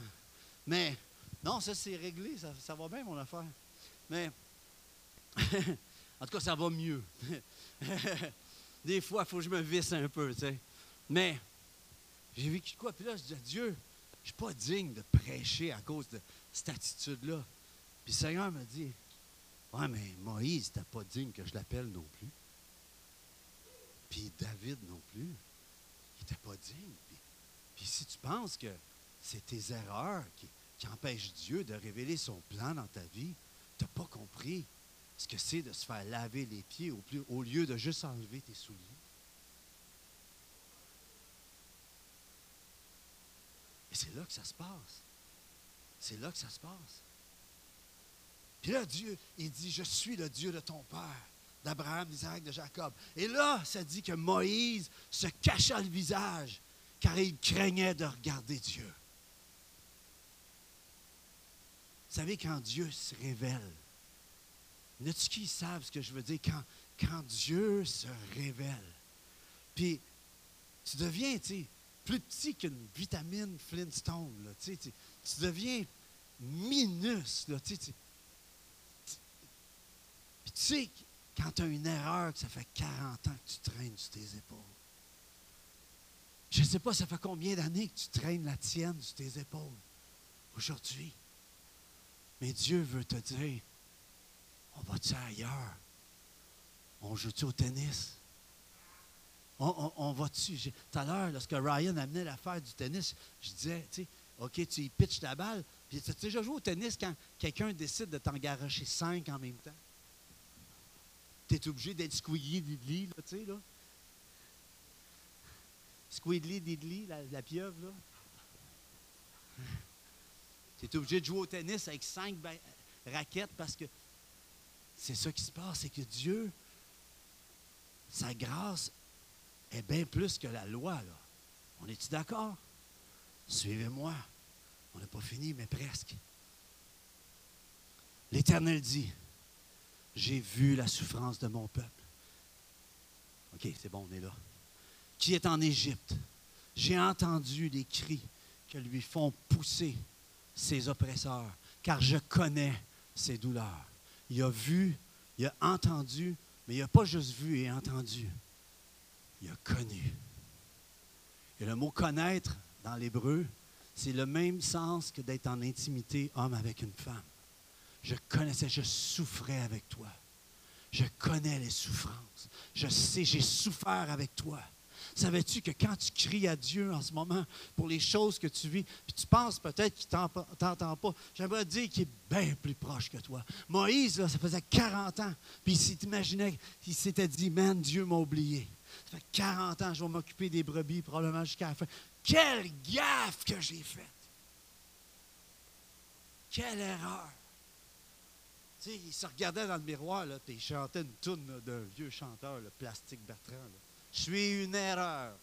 Mais, 0.66 0.98
non, 1.44 1.60
ça 1.60 1.76
c'est 1.76 1.98
réglé, 1.98 2.36
ça, 2.38 2.52
ça 2.60 2.74
va 2.74 2.90
bien 2.90 3.04
mon 3.04 3.18
affaire. 3.18 3.46
Mais, 4.10 4.32
en 6.20 6.26
tout 6.26 6.32
cas, 6.32 6.40
ça 6.40 6.56
va 6.56 6.68
mieux. 6.72 7.04
Des 8.84 9.02
fois, 9.02 9.24
il 9.24 9.30
faut 9.30 9.38
que 9.38 9.44
je 9.44 9.50
me 9.50 9.62
visse 9.62 9.94
un 9.94 10.10
peu, 10.10 10.34
tu. 10.34 10.60
Mais, 11.10 11.40
j'ai 12.36 12.50
vécu 12.50 12.76
quoi? 12.76 12.92
Puis 12.94 13.06
là, 13.06 13.16
je 13.16 13.24
dis 13.24 13.36
Dieu, 13.44 13.66
je 13.68 13.70
ne 13.70 14.26
suis 14.26 14.34
pas 14.34 14.54
digne 14.54 14.94
de 14.94 15.04
prêcher 15.12 15.72
à 15.72 15.82
cause 15.82 16.08
de 16.10 16.20
cette 16.52 16.70
attitude-là. 16.70 17.46
Puis 18.04 18.14
le 18.14 18.18
Seigneur 18.18 18.52
m'a 18.52 18.66
dit, 18.66 18.92
ouais, 19.74 19.88
mais 19.88 20.16
Moïse 20.20 20.68
n'était 20.68 20.90
pas 20.92 21.04
digne 21.04 21.32
que 21.32 21.46
je 21.46 21.54
l'appelle 21.54 21.88
non 21.88 22.06
plus. 22.20 22.30
Puis 24.10 24.32
David 24.38 24.80
non 24.88 25.02
plus. 25.12 25.34
Il 26.18 26.22
n'était 26.22 26.42
pas 26.44 26.56
digne. 26.58 26.94
Puis, 27.76 27.86
si 27.86 28.06
tu 28.06 28.18
penses 28.18 28.58
que 28.58 28.74
c'est 29.20 29.46
tes 29.46 29.74
erreurs 29.74 30.24
qui, 30.36 30.48
empêchent 30.92 31.34
Dieu 31.34 31.64
de 31.64 31.74
révéler 31.74 32.16
son 32.16 32.40
plan 32.42 32.76
dans 32.76 32.86
ta 32.88 33.02
vie, 33.08 33.34
tu 33.76 33.84
n'as 33.84 33.90
pas 33.90 34.06
compris 34.06 34.64
ce 35.18 35.28
que 35.28 35.38
c'est 35.38 35.64
de 35.64 35.74
se 35.74 35.84
faire 35.84 36.04
laver 36.06 36.46
les 36.46 36.62
pieds 36.62 36.92
au 36.92 37.42
lieu 37.42 37.66
de 37.66 37.76
juste 37.76 38.06
enlever 38.06 38.40
tes 38.42 38.54
souliers. 38.54 38.95
Et 43.92 43.96
c'est 43.96 44.14
là 44.16 44.24
que 44.24 44.34
ça 44.34 44.44
se 44.44 44.54
passe. 44.54 45.04
C'est 46.00 46.20
là 46.20 46.32
que 46.32 46.38
ça 46.38 46.50
se 46.50 46.60
passe. 46.60 47.04
Puis 48.62 48.72
là, 48.72 48.86
Dieu, 48.86 49.18
il 49.38 49.52
dit, 49.52 49.72
je 49.72 49.84
suis 49.84 50.16
le 50.16 50.30
Dieu 50.30 50.52
de 50.52 50.60
ton 50.60 50.82
père, 50.84 51.30
d'Abraham, 51.64 52.08
d'Isaac, 52.08 52.44
de 52.44 52.52
Jacob. 52.52 52.94
Et 53.16 53.28
là, 53.28 53.64
ça 53.64 53.84
dit 53.84 54.02
que 54.02 54.14
Moïse 54.14 54.90
se 55.12 55.28
cacha 55.28 55.80
le 55.80 55.90
visage, 55.90 56.62
car 57.00 57.18
il 57.18 57.38
craignait 57.38 57.94
de 57.94 58.06
regarder 58.06 58.60
Dieu. 58.60 58.92
Vous 62.10 62.16
savez, 62.16 62.38
quand 62.38 62.60
Dieu 62.60 62.90
se 62.92 63.14
révèle, 63.16 63.74
a-tu 65.06 65.30
qui 65.30 65.48
savent 65.48 65.84
ce 65.84 65.92
que 65.92 66.02
je 66.02 66.14
veux 66.14 66.24
dire? 66.24 66.40
Quand, 66.44 66.64
quand 67.00 67.24
Dieu 67.24 67.84
se 67.84 68.08
révèle, 68.34 68.94
puis 69.76 70.00
tu 70.86 70.98
deviens, 70.98 71.38
tu 71.38 71.48
sais, 71.48 71.68
plus 72.06 72.20
petit 72.20 72.56
qu'une 72.56 72.88
vitamine 72.96 73.58
Flintstone, 73.58 74.56
tu, 74.64 74.78
tu, 74.78 74.92
deviens 75.40 75.84
minus, 76.40 77.48
là, 77.48 77.60
tu 77.60 77.76
sais. 77.76 77.94
Puis 80.44 80.52
tu 80.54 80.62
sais, 80.62 80.90
quand 81.36 81.52
tu 81.52 81.64
as 81.64 81.66
une 81.66 81.88
erreur, 81.88 82.32
ça 82.36 82.48
fait 82.48 82.68
40 82.76 83.28
ans 83.28 83.32
que 83.32 83.52
tu 83.52 83.72
traînes 83.72 83.98
sur 83.98 84.12
tes 84.12 84.38
épaules. 84.38 84.60
Je 86.52 86.62
ne 86.62 86.66
sais 86.66 86.80
pas, 86.80 86.94
ça 86.94 87.08
fait 87.08 87.18
combien 87.18 87.56
d'années 87.56 87.88
que 87.88 88.00
tu 88.00 88.08
traînes 88.10 88.46
la 88.46 88.56
tienne 88.56 89.02
sur 89.02 89.16
tes 89.16 89.40
épaules 89.40 89.78
aujourd'hui. 90.56 91.12
Mais 92.40 92.54
Dieu 92.54 92.82
veut 92.82 93.04
te 93.04 93.16
dire, 93.16 93.62
on 94.76 94.82
va-tu 94.92 95.14
ailleurs? 95.16 95.76
On 97.02 97.16
joue-tu 97.16 97.46
au 97.46 97.52
tennis? 97.52 98.18
On, 99.58 100.12
va-tu? 100.12 100.58
Tout 100.92 101.00
à 101.00 101.06
l'heure, 101.06 101.32
lorsque 101.32 101.54
Ryan 101.54 101.96
amenait 101.96 102.26
l'affaire 102.26 102.62
du 102.62 102.74
tennis, 102.74 103.16
je 103.42 103.52
disais, 103.52 103.88
tu 103.90 104.02
sais, 104.02 104.08
OK, 104.40 104.68
tu 104.68 104.82
y 104.82 104.90
pitches 104.90 105.22
ta 105.22 105.34
balle. 105.34 105.64
Puis 105.88 106.02
tu 106.02 106.12
as 106.12 106.14
déjà 106.14 106.42
joué 106.42 106.56
au 106.56 106.60
tennis 106.60 106.98
quand 107.00 107.16
quelqu'un 107.40 107.72
décide 107.72 108.10
de 108.10 108.18
t'en 108.18 108.34
garocher 108.34 108.84
cinq 108.84 109.30
en 109.30 109.40
même 109.40 109.56
temps? 109.56 109.76
Tu 111.48 111.56
es 111.56 111.68
obligé 111.68 111.94
d'être 111.94 112.14
squeaky 112.14 113.08
là, 113.08 113.24
tu 113.26 113.38
sais, 113.38 113.46
là. 113.46 113.60
Squidly 116.10 116.60
diddly, 116.60 117.06
la, 117.08 117.24
la 117.26 117.42
pieuvre, 117.42 117.76
là. 117.82 117.92
Tu 120.80 120.86
es 120.86 120.96
obligé 120.98 121.22
de 121.22 121.26
jouer 121.26 121.40
au 121.40 121.46
tennis 121.46 121.88
avec 121.88 122.04
cinq 122.04 122.36
raquettes 123.06 123.52
parce 123.56 123.76
que 123.76 123.86
c'est 124.98 125.16
ça 125.16 125.32
qui 125.32 125.44
se 125.44 125.52
passe, 125.52 125.80
c'est 125.80 125.90
que 125.90 126.02
Dieu, 126.02 126.52
sa 128.10 128.34
grâce 128.34 128.92
est 129.72 129.82
bien 129.82 130.06
plus 130.06 130.38
que 130.38 130.48
la 130.48 130.66
loi. 130.66 130.94
Là. 130.94 131.20
On 131.82 131.88
est-tu 131.88 132.10
d'accord? 132.10 132.56
Suivez-moi. 133.48 134.14
On 134.94 135.00
n'a 135.00 135.08
pas 135.08 135.22
fini, 135.22 135.54
mais 135.54 135.68
presque. 135.68 136.16
L'Éternel 138.32 138.82
dit, 138.82 139.12
j'ai 140.16 140.40
vu 140.40 140.76
la 140.76 140.88
souffrance 140.88 141.40
de 141.40 141.48
mon 141.48 141.68
peuple. 141.68 141.90
OK, 143.54 143.68
c'est 143.82 143.90
bon, 143.90 144.08
on 144.10 144.14
est 144.14 144.20
là. 144.20 144.34
Qui 145.18 145.34
est 145.34 145.46
en 145.46 145.60
Égypte? 145.62 146.16
J'ai 146.76 147.00
entendu 147.00 147.70
les 147.70 147.86
cris 147.86 148.22
que 148.70 148.78
lui 148.78 149.02
font 149.02 149.34
pousser 149.48 149.96
ses 150.54 150.90
oppresseurs, 150.90 151.50
car 151.84 152.02
je 152.02 152.18
connais 152.18 152.74
ses 153.14 153.38
douleurs. 153.38 153.86
Il 154.30 154.42
a 154.42 154.50
vu, 154.50 154.98
il 155.38 155.46
a 155.46 155.56
entendu, 155.62 156.36
mais 156.68 156.76
il 156.76 156.80
n'a 156.80 156.88
pas 156.88 157.06
juste 157.06 157.34
vu 157.34 157.60
et 157.60 157.72
entendu. 157.72 158.28
Il 159.46 159.52
a 159.52 159.56
connu. 159.64 160.16
Et 161.60 161.66
le 161.66 161.76
mot 161.76 161.92
connaître 161.92 162.58
dans 162.84 162.96
l'hébreu, 162.96 163.46
c'est 163.94 164.12
le 164.12 164.26
même 164.26 164.60
sens 164.60 165.12
que 165.12 165.22
d'être 165.22 165.46
en 165.46 165.62
intimité 165.62 166.32
homme 166.34 166.56
avec 166.56 166.82
une 166.82 166.94
femme. 166.94 167.22
Je 168.02 168.16
connaissais, 168.28 168.68
je 168.70 168.82
souffrais 168.82 169.62
avec 169.62 169.88
toi. 169.88 170.08
Je 170.92 171.04
connais 171.20 171.60
les 171.60 171.70
souffrances. 171.70 172.50
Je 172.74 172.88
sais, 172.88 173.24
j'ai 173.24 173.42
souffert 173.42 174.10
avec 174.10 174.36
toi. 174.36 174.60
Savais-tu 175.14 175.62
que 175.62 175.72
quand 175.72 175.96
tu 175.96 176.12
cries 176.12 176.48
à 176.48 176.56
Dieu 176.56 176.92
en 176.92 177.02
ce 177.02 177.14
moment 177.14 177.46
pour 177.76 177.88
les 177.88 178.00
choses 178.00 178.40
que 178.40 178.48
tu 178.48 178.68
vis, 178.68 178.84
puis 178.84 179.14
tu 179.16 179.28
penses 179.28 179.60
peut-être 179.60 179.94
qu'il 179.94 180.08
ne 180.18 180.56
t'entend 180.56 180.98
pas, 180.98 181.14
j'aimerais 181.36 181.66
dire 181.66 181.88
qu'il 181.88 182.04
est 182.04 182.10
bien 182.30 182.56
plus 182.56 182.74
proche 182.74 183.10
que 183.10 183.18
toi. 183.18 183.46
Moïse, 183.68 184.26
ça 184.26 184.40
faisait 184.40 184.62
40 184.62 185.20
ans, 185.20 185.34
puis 185.64 185.74
il 185.74 185.78
s'imaginait, 185.78 186.58
il 186.88 186.96
s'était 186.96 187.28
dit, 187.28 187.52
man, 187.52 187.80
Dieu 187.80 188.06
m'a 188.06 188.16
oublié. 188.16 188.68
Ça 189.06 189.18
fait 189.18 189.26
40 189.32 189.82
ans, 189.82 189.94
je 189.94 190.04
vais 190.04 190.10
m'occuper 190.10 190.50
des 190.50 190.64
brebis 190.64 191.02
probablement 191.02 191.44
jusqu'à 191.44 191.70
la 191.70 191.76
fin. 191.76 191.86
Quelle 192.24 192.70
gaffe 192.82 193.44
que 193.46 193.60
j'ai 193.60 193.84
faite! 193.84 194.06
Quelle 196.50 196.80
erreur! 196.80 197.30
Il 198.88 199.14
se 199.14 199.26
regardait 199.26 199.68
dans 199.68 199.78
le 199.78 199.84
miroir, 199.84 200.26
là, 200.26 200.38
il 200.48 200.62
chantait 200.62 201.02
une 201.02 201.14
toune 201.14 201.60
d'un 201.62 201.82
vieux 201.96 202.12
chanteur, 202.12 202.60
le 202.60 202.70
Plastique 202.70 203.26
Bertrand. 203.26 203.56
Je 204.12 204.22
suis 204.22 204.64
une 204.64 204.76
erreur. 204.76 205.38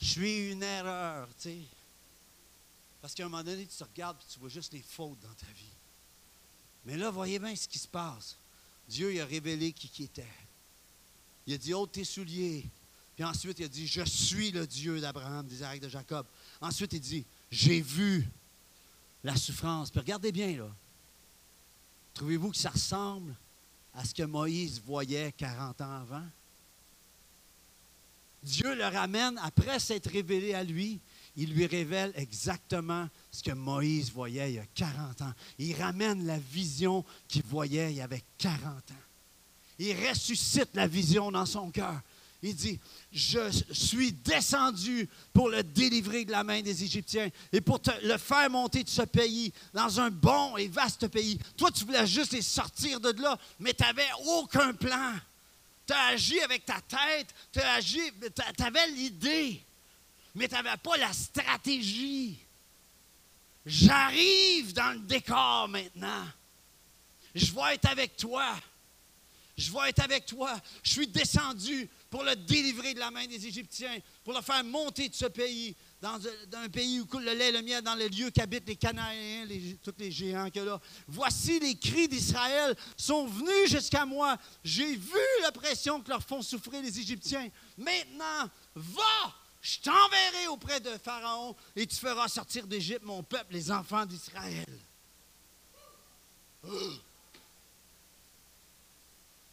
Je 0.00 0.06
suis 0.06 0.50
une 0.52 0.62
erreur, 0.62 1.28
tu 1.36 1.42
sais. 1.42 1.58
Parce 3.00 3.14
qu'à 3.14 3.24
un 3.24 3.28
moment 3.28 3.42
donné, 3.42 3.66
tu 3.66 3.76
te 3.76 3.84
regardes 3.84 4.18
et 4.20 4.32
tu 4.32 4.38
vois 4.38 4.48
juste 4.48 4.72
les 4.72 4.82
fautes 4.82 5.18
dans 5.20 5.34
ta 5.34 5.46
vie. 5.54 5.74
Mais 6.84 6.96
là, 6.96 7.10
voyez 7.10 7.38
bien 7.38 7.54
ce 7.56 7.66
qui 7.66 7.78
se 7.78 7.88
passe. 7.88 8.36
Dieu 8.88 9.12
il 9.14 9.20
a 9.20 9.26
révélé 9.26 9.72
qui 9.72 9.88
qui 9.88 10.04
était. 10.04 10.26
Il 11.46 11.54
a 11.54 11.58
dit, 11.58 11.74
ôte 11.74 11.92
tes 11.92 12.04
souliers. 12.04 12.68
Puis 13.14 13.24
ensuite, 13.24 13.58
il 13.58 13.64
a 13.64 13.68
dit, 13.68 13.86
je 13.86 14.02
suis 14.04 14.50
le 14.50 14.66
Dieu 14.66 15.00
d'Abraham, 15.00 15.46
d'Isaac, 15.46 15.80
de 15.80 15.88
Jacob. 15.88 16.26
Ensuite, 16.60 16.92
il 16.94 17.00
dit, 17.00 17.26
j'ai 17.50 17.80
vu 17.80 18.28
la 19.22 19.36
souffrance. 19.36 19.90
Puis 19.90 20.00
regardez 20.00 20.32
bien, 20.32 20.56
là. 20.56 20.70
Trouvez-vous 22.14 22.50
que 22.50 22.56
ça 22.56 22.70
ressemble 22.70 23.34
à 23.92 24.04
ce 24.04 24.14
que 24.14 24.22
Moïse 24.22 24.80
voyait 24.84 25.32
40 25.32 25.80
ans 25.80 26.00
avant? 26.02 26.26
Dieu 28.42 28.74
le 28.74 28.84
ramène, 28.84 29.38
après 29.42 29.78
s'être 29.80 30.10
révélé 30.10 30.52
à 30.52 30.62
lui, 30.62 31.00
il 31.36 31.52
lui 31.52 31.66
révèle 31.66 32.12
exactement 32.14 33.08
ce 33.30 33.42
que 33.42 33.52
Moïse 33.52 34.12
voyait 34.12 34.52
il 34.52 34.56
y 34.56 34.58
a 34.58 34.66
40 34.66 35.22
ans. 35.22 35.32
Il 35.58 35.74
ramène 35.80 36.26
la 36.26 36.38
vision 36.38 37.04
qu'il 37.26 37.42
voyait 37.42 37.92
il 37.92 37.96
y 37.96 38.02
avait 38.02 38.22
40 38.38 38.66
ans. 38.66 39.03
Il 39.78 39.96
ressuscite 40.08 40.70
la 40.74 40.86
vision 40.86 41.30
dans 41.30 41.46
son 41.46 41.70
cœur. 41.70 42.00
Il 42.46 42.54
dit, 42.54 42.78
je 43.10 43.50
suis 43.72 44.12
descendu 44.12 45.08
pour 45.32 45.48
le 45.48 45.62
délivrer 45.62 46.26
de 46.26 46.30
la 46.30 46.44
main 46.44 46.60
des 46.60 46.84
Égyptiens 46.84 47.30
et 47.50 47.60
pour 47.62 47.80
le 48.02 48.18
faire 48.18 48.50
monter 48.50 48.84
de 48.84 48.88
ce 48.90 49.00
pays 49.00 49.50
dans 49.72 49.98
un 49.98 50.10
bon 50.10 50.58
et 50.58 50.68
vaste 50.68 51.08
pays. 51.08 51.38
Toi, 51.56 51.70
tu 51.70 51.86
voulais 51.86 52.06
juste 52.06 52.32
les 52.32 52.42
sortir 52.42 53.00
de 53.00 53.10
là, 53.22 53.38
mais 53.58 53.72
tu 53.72 53.82
n'avais 53.82 54.10
aucun 54.26 54.74
plan. 54.74 55.14
Tu 55.86 55.94
as 55.94 56.06
agi 56.08 56.38
avec 56.40 56.66
ta 56.66 56.82
tête, 56.82 57.34
tu 57.50 57.60
as 57.60 57.72
agi, 57.72 58.00
tu 58.56 58.62
avais 58.62 58.88
l'idée, 58.88 59.62
mais 60.34 60.46
tu 60.46 60.54
n'avais 60.54 60.76
pas 60.76 60.98
la 60.98 61.14
stratégie. 61.14 62.38
J'arrive 63.64 64.74
dans 64.74 64.92
le 64.92 65.00
décor 65.00 65.68
maintenant. 65.68 66.26
Je 67.34 67.52
vais 67.52 67.74
être 67.74 67.88
avec 67.88 68.18
toi. 68.18 68.54
Je 69.56 69.70
vais 69.70 69.90
être 69.90 70.02
avec 70.02 70.26
toi. 70.26 70.52
Je 70.82 70.90
suis 70.90 71.06
descendu 71.06 71.88
pour 72.10 72.24
le 72.24 72.34
délivrer 72.34 72.92
de 72.92 72.98
la 72.98 73.10
main 73.10 73.24
des 73.26 73.46
Égyptiens, 73.46 73.98
pour 74.24 74.32
le 74.32 74.40
faire 74.40 74.64
monter 74.64 75.08
de 75.08 75.14
ce 75.14 75.26
pays, 75.26 75.76
dans, 76.00 76.18
un 76.54 76.68
pays 76.68 77.00
où 77.00 77.06
coule 77.06 77.24
le 77.24 77.34
lait 77.34 77.52
le 77.52 77.62
miel, 77.62 77.82
dans 77.82 77.94
le 77.94 78.08
lieu 78.08 78.30
qu'habitent 78.30 78.66
les 78.66 78.74
Cananéens, 78.74 79.46
tous 79.82 79.94
les 79.98 80.10
géants 80.10 80.50
que 80.50 80.58
là. 80.58 80.80
Voici 81.06 81.60
les 81.60 81.76
cris 81.76 82.08
d'Israël 82.08 82.74
sont 82.96 83.26
venus 83.26 83.70
jusqu'à 83.70 84.04
moi. 84.04 84.36
J'ai 84.64 84.96
vu 84.96 85.20
l'oppression 85.44 86.00
que 86.00 86.08
leur 86.08 86.22
font 86.22 86.42
souffrir 86.42 86.82
les 86.82 86.98
Égyptiens. 86.98 87.48
Maintenant, 87.78 88.50
va, 88.74 89.34
je 89.62 89.78
t'enverrai 89.78 90.48
auprès 90.48 90.80
de 90.80 90.90
Pharaon 90.98 91.54
et 91.76 91.86
tu 91.86 91.96
feras 91.96 92.26
sortir 92.26 92.66
d'Égypte 92.66 93.04
mon 93.04 93.22
peuple, 93.22 93.52
les 93.52 93.70
enfants 93.70 94.04
d'Israël. 94.04 94.66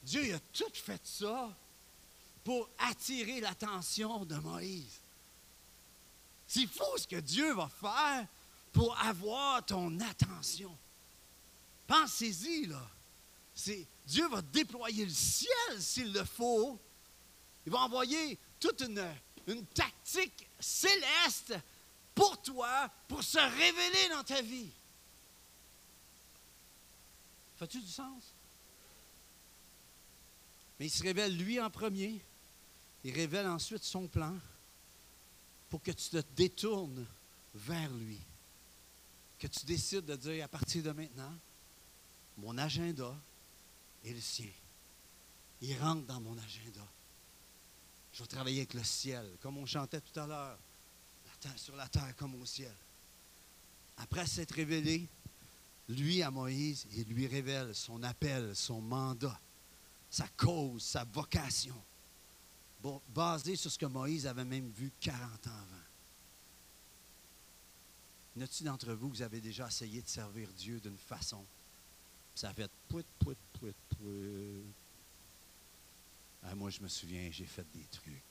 Dieu 0.04 0.34
a 0.34 0.40
tout 0.54 0.74
fait 0.74 1.02
ça 1.06 1.56
pour 2.44 2.70
attirer 2.80 3.40
l'attention 3.40 4.26
de 4.26 4.36
Moïse. 4.36 5.00
C'est 6.48 6.68
fou 6.68 6.98
ce 6.98 7.08
que 7.08 7.20
Dieu 7.20 7.54
va 7.54 7.70
faire 7.70 8.28
pour 8.74 8.98
avoir 9.00 9.66
ton 9.66 10.00
attention. 10.00 10.76
Pensez-y, 11.88 12.66
là. 12.68 12.82
Dieu 14.06 14.28
va 14.28 14.42
déployer 14.42 15.06
le 15.06 15.12
ciel 15.12 15.82
s'il 15.82 16.12
le 16.12 16.24
faut. 16.26 16.80
Il 17.66 17.72
va 17.72 17.80
envoyer 17.80 18.40
toute 18.60 18.82
une, 18.82 19.06
une 19.48 19.66
tactique 19.68 20.48
céleste 20.60 21.54
pour 22.16 22.42
toi, 22.42 22.90
pour 23.08 23.24
se 23.24 23.38
révéler 23.38 24.10
dans 24.10 24.24
ta 24.24 24.42
vie. 24.42 24.70
Fais-tu 27.58 27.80
du 27.80 27.88
sens? 27.88 28.31
Mais 30.82 30.88
il 30.88 30.90
se 30.90 31.04
révèle 31.04 31.38
lui 31.38 31.60
en 31.60 31.70
premier. 31.70 32.20
Il 33.04 33.14
révèle 33.14 33.46
ensuite 33.46 33.84
son 33.84 34.08
plan 34.08 34.36
pour 35.70 35.80
que 35.84 35.92
tu 35.92 36.10
te 36.10 36.24
détournes 36.36 37.06
vers 37.54 37.92
lui. 37.92 38.20
Que 39.38 39.46
tu 39.46 39.64
décides 39.64 40.06
de 40.06 40.16
dire 40.16 40.44
à 40.44 40.48
partir 40.48 40.82
de 40.82 40.90
maintenant, 40.90 41.38
mon 42.36 42.58
agenda 42.58 43.16
est 44.04 44.12
le 44.12 44.20
sien. 44.20 44.50
Il 45.62 45.78
rentre 45.78 46.08
dans 46.08 46.20
mon 46.20 46.36
agenda. 46.40 46.88
Je 48.14 48.24
vais 48.24 48.28
travailler 48.28 48.62
avec 48.62 48.74
le 48.74 48.84
ciel, 48.84 49.30
comme 49.40 49.60
on 49.60 49.68
chantait 49.68 50.02
tout 50.02 50.20
à 50.20 50.26
l'heure, 50.26 50.58
sur 51.58 51.76
la 51.76 51.88
terre 51.90 52.16
comme 52.16 52.34
au 52.42 52.46
ciel. 52.48 52.76
Après 53.98 54.26
s'être 54.26 54.56
révélé, 54.56 55.08
lui 55.90 56.24
à 56.24 56.32
Moïse, 56.32 56.88
il 56.96 57.04
lui 57.04 57.28
révèle 57.28 57.76
son 57.76 58.02
appel, 58.02 58.56
son 58.56 58.82
mandat, 58.82 59.40
sa 60.12 60.28
cause, 60.28 60.84
sa 60.84 61.06
vocation 61.06 61.82
basé 63.14 63.56
sur 63.56 63.72
ce 63.72 63.78
que 63.78 63.86
Moïse 63.86 64.28
avait 64.28 64.44
même 64.44 64.70
vu 64.72 64.92
40 65.00 65.48
ans 65.48 65.52
avant. 65.52 65.64
A-t-il 68.44 68.66
d'entre 68.66 68.94
vous 68.94 69.10
que 69.10 69.18
vous 69.18 69.22
avez 69.22 69.40
déjà 69.40 69.68
essayé 69.68 70.02
de 70.02 70.08
servir 70.08 70.50
Dieu 70.54 70.80
d'une 70.80 70.98
façon? 70.98 71.46
Ça 72.34 72.54
fait 72.54 72.72
pouit, 72.88 73.06
pouit, 73.20 73.36
pouit, 73.54 73.74
pouit. 73.90 74.64
Ah, 76.44 76.56
moi, 76.56 76.72
je 76.72 76.82
me 76.82 76.88
souviens, 76.88 77.30
j'ai 77.32 77.46
fait 77.46 77.66
des 77.74 77.86
trucs. 77.92 78.24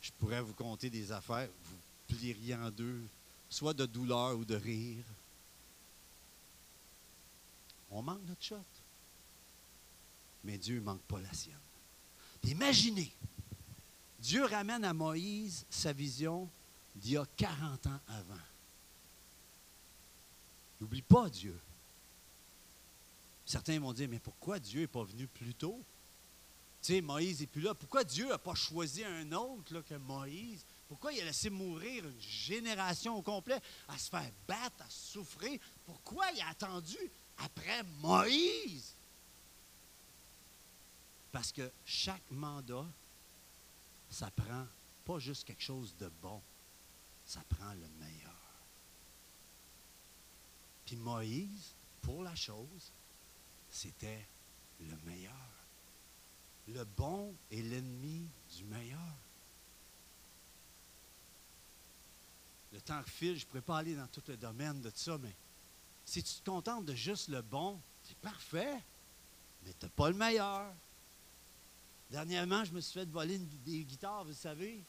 Je 0.00 0.10
pourrais 0.12 0.40
vous 0.40 0.54
compter 0.54 0.88
des 0.88 1.12
affaires, 1.12 1.50
vous 1.64 1.76
plieriez 2.08 2.54
en 2.54 2.70
deux, 2.70 3.02
soit 3.50 3.74
de 3.74 3.84
douleur 3.84 4.38
ou 4.38 4.44
de 4.44 4.54
rire. 4.54 5.04
On 7.90 8.00
manque 8.00 8.22
notre 8.26 8.42
shot. 8.42 8.56
Mais 10.44 10.58
Dieu 10.58 10.76
ne 10.76 10.80
manque 10.80 11.02
pas 11.02 11.20
la 11.20 11.32
sienne. 11.32 11.56
Imaginez, 12.44 13.12
Dieu 14.18 14.44
ramène 14.44 14.84
à 14.84 14.94
Moïse 14.94 15.64
sa 15.70 15.92
vision 15.92 16.48
d'il 16.96 17.12
y 17.12 17.16
a 17.16 17.26
40 17.36 17.86
ans 17.86 18.00
avant. 18.08 18.34
N'oublie 20.80 21.02
pas 21.02 21.28
Dieu. 21.28 21.58
Certains 23.44 23.78
vont 23.80 23.92
dire, 23.92 24.08
mais 24.08 24.18
pourquoi 24.18 24.58
Dieu 24.58 24.82
n'est 24.82 24.86
pas 24.86 25.04
venu 25.04 25.26
plus 25.26 25.54
tôt? 25.54 25.82
Tu 26.82 26.94
sais, 26.94 27.00
Moïse 27.00 27.40
n'est 27.40 27.46
plus 27.46 27.60
là. 27.60 27.74
Pourquoi 27.74 28.04
Dieu 28.04 28.28
n'a 28.28 28.38
pas 28.38 28.54
choisi 28.54 29.04
un 29.04 29.32
autre 29.32 29.80
que 29.82 29.94
Moïse? 29.94 30.64
Pourquoi 30.88 31.12
il 31.12 31.20
a 31.20 31.24
laissé 31.24 31.50
mourir 31.50 32.06
une 32.06 32.20
génération 32.20 33.16
au 33.16 33.22
complet 33.22 33.60
à 33.88 33.98
se 33.98 34.08
faire 34.08 34.30
battre, 34.48 34.82
à 34.82 34.88
souffrir? 34.88 35.60
Pourquoi 35.84 36.30
il 36.32 36.40
a 36.40 36.48
attendu 36.48 36.96
après 37.38 37.82
Moïse? 38.00 38.89
Parce 41.32 41.52
que 41.52 41.70
chaque 41.84 42.28
mandat, 42.30 42.86
ça 44.08 44.30
prend 44.30 44.66
pas 45.04 45.18
juste 45.18 45.44
quelque 45.44 45.62
chose 45.62 45.94
de 45.98 46.10
bon, 46.20 46.42
ça 47.24 47.40
prend 47.48 47.72
le 47.74 47.88
meilleur. 48.00 48.34
Puis 50.84 50.96
Moïse, 50.96 51.74
pour 52.02 52.24
la 52.24 52.34
chose, 52.34 52.92
c'était 53.70 54.26
le 54.80 54.96
meilleur. 55.06 55.34
Le 56.68 56.84
bon 56.84 57.34
est 57.50 57.62
l'ennemi 57.62 58.28
du 58.56 58.64
meilleur. 58.64 59.16
Le 62.72 62.80
temps 62.80 63.02
file, 63.04 63.36
je 63.36 63.44
ne 63.44 63.48
pourrais 63.48 63.62
pas 63.62 63.78
aller 63.78 63.96
dans 63.96 64.06
tout 64.08 64.22
le 64.28 64.36
domaine 64.36 64.80
de 64.80 64.90
ça, 64.94 65.18
mais 65.18 65.34
si 66.04 66.22
tu 66.22 66.34
te 66.34 66.50
contentes 66.50 66.86
de 66.86 66.94
juste 66.94 67.28
le 67.28 67.42
bon, 67.42 67.80
c'est 68.02 68.16
parfait, 68.18 68.82
mais 69.64 69.72
tu 69.78 69.86
n'as 69.86 69.90
pas 69.90 70.08
le 70.10 70.16
meilleur. 70.16 70.72
Dernièrement, 72.10 72.64
je 72.64 72.72
me 72.72 72.80
suis 72.80 72.98
fait 72.98 73.08
voler 73.08 73.38
des 73.38 73.84
guitares, 73.84 74.24
vous 74.24 74.34
savez. 74.34 74.82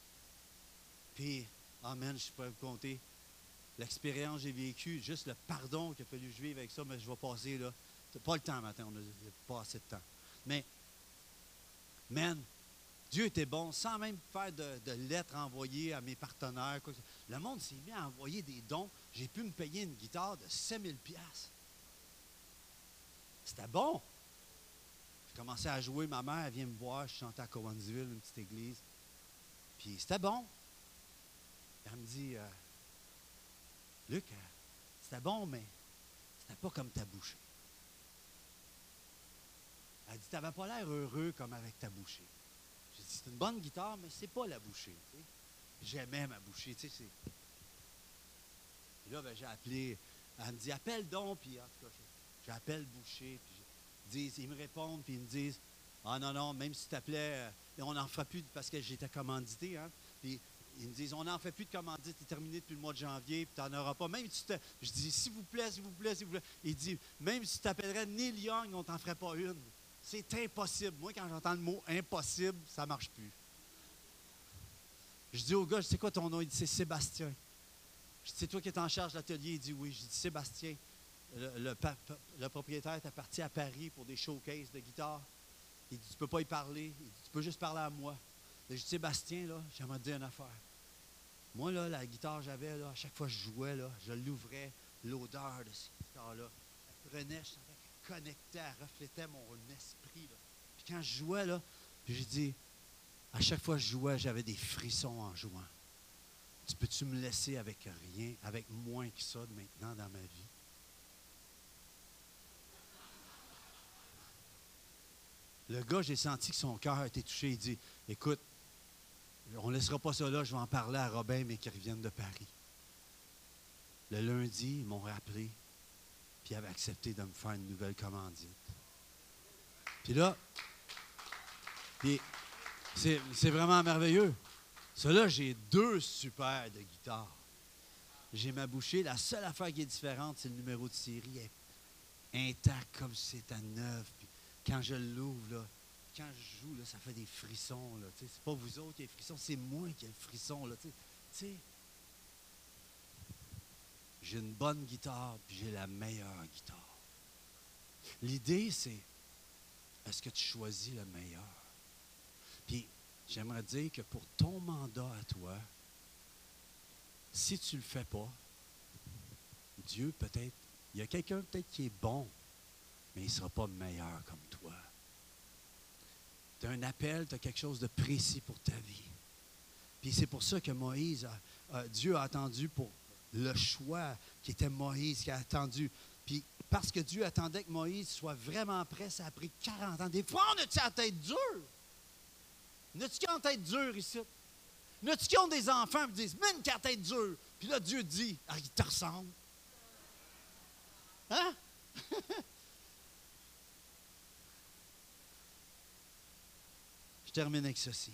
Puis, 1.13 1.45
Amen, 1.83 2.09
je 2.09 2.13
ne 2.13 2.19
sais 2.19 2.31
pas 2.35 2.47
vous 2.47 2.67
compter 2.67 2.99
l'expérience 3.79 4.37
que 4.37 4.43
j'ai 4.43 4.51
vécue, 4.51 4.99
juste 5.01 5.25
le 5.25 5.35
pardon 5.47 5.93
qu'il 5.93 6.03
a 6.03 6.05
fallu 6.05 6.27
vivre 6.27 6.59
avec 6.59 6.69
ça, 6.69 6.83
mais 6.85 6.99
je 6.99 7.09
vais 7.09 7.15
passer 7.15 7.57
là. 7.57 7.73
Pas 8.23 8.35
le 8.35 8.41
temps 8.41 8.61
maintenant, 8.61 8.89
on 8.89 8.91
n'a 8.91 9.01
pas 9.47 9.61
assez 9.61 9.79
de 9.79 9.83
temps. 9.85 10.01
Mais, 10.45 10.63
man, 12.09 12.41
Dieu 13.09 13.25
était 13.25 13.45
bon, 13.45 13.71
sans 13.71 13.97
même 13.97 14.17
faire 14.31 14.51
de, 14.51 14.91
lettres 15.09 15.35
envoyées 15.35 15.93
à 15.93 16.01
mes 16.01 16.15
partenaires. 16.15 16.79
Le 17.29 17.39
monde 17.39 17.59
s'est 17.61 17.75
mis 17.85 17.91
à 17.91 18.07
envoyer 18.07 18.41
des 18.41 18.61
dons. 18.61 18.89
J'ai 19.13 19.27
pu 19.27 19.43
me 19.43 19.51
payer 19.51 19.83
une 19.83 19.95
guitare 19.95 20.37
de 20.37 20.45
5000 20.47 20.97
pièces. 20.97 21.51
C'était 23.43 23.67
bon. 23.67 24.01
J'ai 25.31 25.37
commencé 25.37 25.69
à 25.69 25.79
jouer. 25.79 26.07
Ma 26.07 26.21
mère, 26.21 26.45
elle 26.45 26.53
vient 26.53 26.65
me 26.65 26.77
voir. 26.77 27.07
Je 27.07 27.15
chantais 27.15 27.41
à 27.41 27.47
Cowansville, 27.47 28.11
une 28.11 28.19
petite 28.19 28.37
église. 28.39 28.81
Puis 29.77 29.97
c'était 29.97 30.19
bon. 30.19 30.45
Elle 31.85 31.95
me 31.95 32.05
dit 32.05 32.35
euh, 32.35 32.49
Luc, 34.09 34.25
euh, 34.31 34.35
c'était 35.01 35.21
bon, 35.21 35.45
mais 35.45 35.65
c'était 36.39 36.55
pas 36.55 36.69
comme 36.69 36.89
ta 36.89 37.05
bouchée. 37.05 37.37
Elle 40.09 40.19
dit 40.19 40.27
Tu 40.29 40.35
n'avais 40.35 40.51
pas 40.51 40.67
l'air 40.67 40.87
heureux 40.87 41.33
comme 41.37 41.53
avec 41.53 41.79
ta 41.79 41.89
bouchée. 41.89 42.27
J'ai 42.93 43.03
dit 43.03 43.09
C'est 43.09 43.29
une 43.29 43.37
bonne 43.37 43.59
guitare, 43.59 43.97
mais 43.97 44.09
c'est 44.09 44.27
pas 44.27 44.45
la 44.47 44.59
bouchée. 44.59 44.95
J'aimais 45.81 46.27
ma 46.27 46.39
bouchée. 46.41 46.75
Tu 46.75 46.89
là, 49.09 49.21
ben, 49.21 49.35
j'ai 49.35 49.45
appelé. 49.45 49.97
Elle 50.39 50.53
me 50.53 50.59
dit 50.59 50.71
Appelle 50.71 51.07
donc. 51.07 51.39
Puis 51.39 51.59
en 51.59 51.63
tout 51.63 51.85
cas, 51.85 51.91
j'appelle 52.45 52.85
Boucher. 52.85 53.39
Ils 54.13 54.47
me 54.47 54.55
répondent, 54.55 55.03
puis 55.03 55.15
ils 55.15 55.21
me 55.21 55.27
disent 55.27 55.59
Ah 56.03 56.19
non, 56.19 56.33
non, 56.33 56.53
même 56.53 56.73
si 56.73 56.83
tu 56.83 56.89
t'appelais, 56.89 57.33
euh, 57.33 57.51
on 57.79 57.93
n'en 57.93 58.07
fera 58.07 58.25
plus 58.25 58.43
parce 58.53 58.69
que 58.69 58.81
j'étais 58.81 59.09
commandité. 59.09 59.77
Hein, 59.77 59.89
puis 60.21 60.39
ils 60.79 60.89
me 60.89 60.93
disent, 60.93 61.13
on 61.13 61.23
n'en 61.23 61.37
fait 61.37 61.51
plus 61.51 61.65
de 61.65 61.71
commandite, 61.71 62.15
c'est 62.17 62.27
terminé 62.27 62.59
depuis 62.59 62.75
le 62.75 62.79
mois 62.79 62.93
de 62.93 62.97
janvier, 62.97 63.45
puis 63.45 63.55
tu 63.55 63.61
n'en 63.61 63.79
auras 63.79 63.93
pas. 63.93 64.07
Même 64.07 64.27
si 64.29 64.45
tu 64.45 64.53
Je 64.81 64.91
dis, 64.91 65.11
s'il 65.11 65.33
vous 65.33 65.43
plaît, 65.43 65.71
s'il 65.71 65.83
vous 65.83 65.91
plaît, 65.91 66.15
s'il 66.15 66.25
vous 66.25 66.31
plaît. 66.31 66.43
Il 66.63 66.75
dit, 66.75 66.97
même 67.19 67.43
si 67.45 67.57
tu 67.57 67.63
t'appellerais 67.63 68.05
Neil 68.05 68.39
Young, 68.39 68.73
on 68.73 68.83
t'en 68.83 68.97
ferait 68.97 69.15
pas 69.15 69.35
une. 69.35 69.61
C'est 70.01 70.33
impossible. 70.33 70.97
Moi, 70.99 71.13
quand 71.13 71.27
j'entends 71.29 71.53
le 71.53 71.59
mot 71.59 71.83
impossible, 71.87 72.57
ça 72.67 72.83
ne 72.83 72.87
marche 72.87 73.09
plus. 73.09 73.31
Je 75.33 75.43
dis 75.43 75.55
au 75.55 75.65
gars, 75.65 75.81
sais 75.81 75.97
quoi 75.97 76.11
ton 76.11 76.29
nom? 76.29 76.41
Il 76.41 76.47
dit, 76.47 76.55
c'est 76.55 76.65
Sébastien. 76.65 77.31
Je 78.23 78.31
dis, 78.31 78.37
c'est 78.37 78.47
toi 78.47 78.59
qui 78.59 78.69
es 78.69 78.79
en 78.79 78.87
charge 78.87 79.13
de 79.13 79.17
l'atelier? 79.17 79.53
Il 79.53 79.59
dit, 79.59 79.73
oui. 79.73 79.91
Je 79.91 80.07
dis, 80.07 80.15
Sébastien, 80.15 80.75
le, 81.35 82.47
propriétaire 82.49 82.93
est 82.93 83.11
parti 83.11 83.41
à 83.41 83.49
Paris 83.49 83.89
pour 83.89 84.05
des 84.05 84.15
showcases 84.15 84.71
de 84.71 84.79
guitare. 84.79 85.21
Il 85.89 85.97
dit, 85.97 86.07
tu 86.09 86.17
peux 86.17 86.27
pas 86.27 86.41
y 86.41 86.45
parler. 86.45 86.93
Tu 87.23 87.29
peux 87.31 87.41
juste 87.41 87.59
parler 87.59 87.81
à 87.81 87.89
moi. 87.89 88.17
Je 88.69 88.75
dis, 88.75 88.81
Sébastien, 88.81 89.47
là, 89.47 89.61
j'aimerais 89.77 89.99
te 89.99 90.03
dire 90.03 90.15
une 90.17 90.23
affaire. 90.23 90.59
Moi, 91.55 91.71
là, 91.71 91.89
la 91.89 92.05
guitare 92.05 92.41
j'avais, 92.41 92.77
là, 92.77 92.89
à 92.89 92.95
chaque 92.95 93.15
fois 93.15 93.27
que 93.27 93.33
je 93.33 93.49
jouais, 93.51 93.75
là, 93.75 93.91
je 94.05 94.13
l'ouvrais, 94.13 94.71
l'odeur 95.03 95.63
de 95.65 95.71
cette 95.71 95.91
guitare-là, 96.01 96.49
elle 96.87 97.09
prenait, 97.11 97.41
je 97.43 97.49
sentais 97.49 97.73
qu'elle 97.81 98.15
connectait, 98.15 98.59
elle 98.59 98.83
reflétait 98.83 99.27
mon 99.27 99.57
esprit. 99.75 100.27
Là. 100.29 100.37
Puis 100.75 100.85
quand 100.87 101.01
je 101.01 101.17
jouais, 101.17 101.45
là, 101.45 101.61
j'ai 102.07 102.25
dit, 102.25 102.53
à 103.33 103.41
chaque 103.41 103.61
fois 103.61 103.75
que 103.75 103.81
je 103.81 103.89
jouais, 103.89 104.17
j'avais 104.17 104.43
des 104.43 104.55
frissons 104.55 105.19
en 105.19 105.35
jouant. 105.35 105.63
Tu 106.67 106.75
peux-tu 106.75 107.05
me 107.05 107.19
laisser 107.19 107.57
avec 107.57 107.89
rien, 108.13 108.33
avec 108.43 108.69
moins 108.69 109.09
que 109.09 109.21
ça 109.21 109.39
maintenant 109.53 109.95
dans 109.95 110.09
ma 110.09 110.19
vie? 110.19 110.47
Le 115.71 115.81
gars, 115.83 116.01
j'ai 116.01 116.17
senti 116.17 116.51
que 116.51 116.57
son 116.57 116.77
cœur 116.77 116.97
a 116.97 117.07
été 117.07 117.23
touché. 117.23 117.51
Il 117.51 117.57
dit 117.57 117.79
Écoute, 118.09 118.39
on 119.55 119.69
ne 119.69 119.75
laissera 119.75 119.97
pas 119.97 120.11
ça 120.11 120.29
là, 120.29 120.43
je 120.43 120.51
vais 120.51 120.61
en 120.61 120.67
parler 120.67 120.99
à 120.99 121.07
Robin, 121.07 121.45
mais 121.45 121.55
qui 121.55 121.69
reviennent 121.69 122.01
de 122.01 122.09
Paris. 122.09 122.47
Le 124.09 124.19
lundi, 124.19 124.79
ils 124.79 124.85
m'ont 124.85 124.99
rappelé, 124.99 125.49
puis 126.43 126.53
ils 126.53 126.55
avaient 126.55 126.67
accepté 126.67 127.13
de 127.13 127.23
me 127.23 127.31
faire 127.33 127.51
une 127.51 127.67
nouvelle 127.67 127.95
commandite. 127.95 128.49
Puis 130.03 130.13
là, 130.13 130.35
c'est 132.93 133.49
vraiment 133.49 133.81
merveilleux. 133.81 134.33
Cela, 134.93 135.29
j'ai 135.29 135.55
deux 135.71 136.01
super 136.01 136.69
de 136.69 136.81
guitare. 136.81 137.33
J'ai 138.33 138.51
ma 138.51 138.67
bouchée. 138.67 139.03
La 139.03 139.15
seule 139.15 139.45
affaire 139.45 139.71
qui 139.71 139.83
est 139.83 139.85
différente, 139.85 140.37
c'est 140.37 140.49
le 140.49 140.55
numéro 140.55 140.89
de 140.89 140.93
série. 140.93 141.37
est 141.37 141.51
intact 142.33 142.97
comme 142.97 143.15
c'était 143.15 143.55
à 143.55 143.61
neuf. 143.61 144.11
Quand 144.65 144.81
je 144.81 144.95
l'ouvre, 144.95 145.67
quand 146.15 146.29
je 146.37 146.61
joue, 146.61 146.75
là, 146.75 146.85
ça 146.85 146.99
fait 146.99 147.13
des 147.13 147.25
frissons. 147.25 147.97
Là, 147.97 148.07
c'est 148.15 148.29
pas 148.43 148.53
vous 148.53 148.79
autres 148.79 148.95
qui 148.95 149.03
avez 149.03 149.11
frissons, 149.11 149.37
c'est 149.37 149.55
moi 149.55 149.89
qui 149.97 150.05
ai 150.05 150.07
le 150.07 150.13
frisson. 150.13 150.69
J'ai 154.21 154.37
une 154.37 154.53
bonne 154.53 154.85
guitare, 154.85 155.39
puis 155.47 155.57
j'ai 155.57 155.71
la 155.71 155.87
meilleure 155.87 156.45
guitare. 156.53 156.97
L'idée, 158.21 158.71
c'est 158.71 158.99
est-ce 160.05 160.21
que 160.21 160.29
tu 160.29 160.43
choisis 160.43 160.93
le 160.95 161.05
meilleur? 161.05 161.43
Puis 162.67 162.87
j'aimerais 163.27 163.63
dire 163.63 163.91
que 163.91 164.01
pour 164.01 164.25
ton 164.37 164.59
mandat 164.59 165.11
à 165.19 165.23
toi, 165.25 165.57
si 167.31 167.57
tu 167.57 167.75
ne 167.75 167.81
le 167.81 167.87
fais 167.87 168.03
pas, 168.03 168.29
Dieu 169.87 170.11
peut-être, 170.17 170.53
il 170.93 170.99
y 170.99 171.03
a 171.03 171.07
quelqu'un 171.07 171.41
peut-être 171.41 171.69
qui 171.69 171.85
est 171.85 172.01
bon, 172.01 172.27
mais 173.15 173.21
il 173.21 173.25
ne 173.25 173.31
sera 173.31 173.49
pas 173.49 173.67
meilleur 173.67 174.23
comme 174.25 174.39
toi 174.49 174.73
tu 176.61 176.67
as 176.67 176.69
un 176.69 176.83
appel, 176.83 177.27
tu 177.27 177.33
as 177.33 177.39
quelque 177.39 177.59
chose 177.59 177.79
de 177.79 177.87
précis 177.87 178.39
pour 178.39 178.57
ta 178.59 178.75
vie. 178.85 179.09
Puis 179.99 180.13
c'est 180.13 180.27
pour 180.27 180.43
ça 180.43 180.61
que 180.61 180.71
Moïse, 180.71 181.27
Dieu 181.89 182.15
a 182.15 182.21
attendu 182.21 182.69
pour 182.69 182.91
le 183.33 183.53
choix 183.55 184.15
qui 184.43 184.51
était 184.51 184.69
Moïse, 184.69 185.23
qui 185.23 185.31
a 185.31 185.37
attendu. 185.37 185.89
Puis 186.25 186.43
parce 186.69 186.91
que 186.91 186.99
Dieu 186.99 187.25
attendait 187.25 187.63
que 187.63 187.71
Moïse 187.71 188.09
soit 188.09 188.35
vraiment 188.35 188.85
prêt, 188.85 189.09
ça 189.09 189.25
a 189.25 189.31
pris 189.31 189.49
40 189.63 190.01
ans. 190.01 190.09
Des 190.09 190.23
fois, 190.23 190.43
on 190.55 190.61
a-tu 190.61 190.77
la 190.77 190.91
tête 190.91 191.19
dure? 191.19 191.61
N'a-tu 192.93 193.17
qui 193.17 193.29
ont 193.29 193.39
tête 193.39 193.63
dure 193.63 193.97
ici? 193.97 194.19
Ont 195.39 195.47
des 195.47 195.67
enfants 195.67 196.05
qui 196.07 196.13
disent, 196.13 196.37
mène 196.37 196.61
qui 196.61 196.69
a 196.69 196.77
tête 196.77 197.01
dure? 197.01 197.35
Puis 197.57 197.67
là, 197.67 197.79
Dieu 197.79 198.03
dit, 198.03 198.37
ah, 198.47 198.57
il 198.59 198.69
te 198.69 198.83
ressemble. 198.83 199.31
Hein? 201.31 201.55
Je 207.31 207.35
termine 207.35 207.63
avec 207.63 207.77
ceci. 207.77 208.11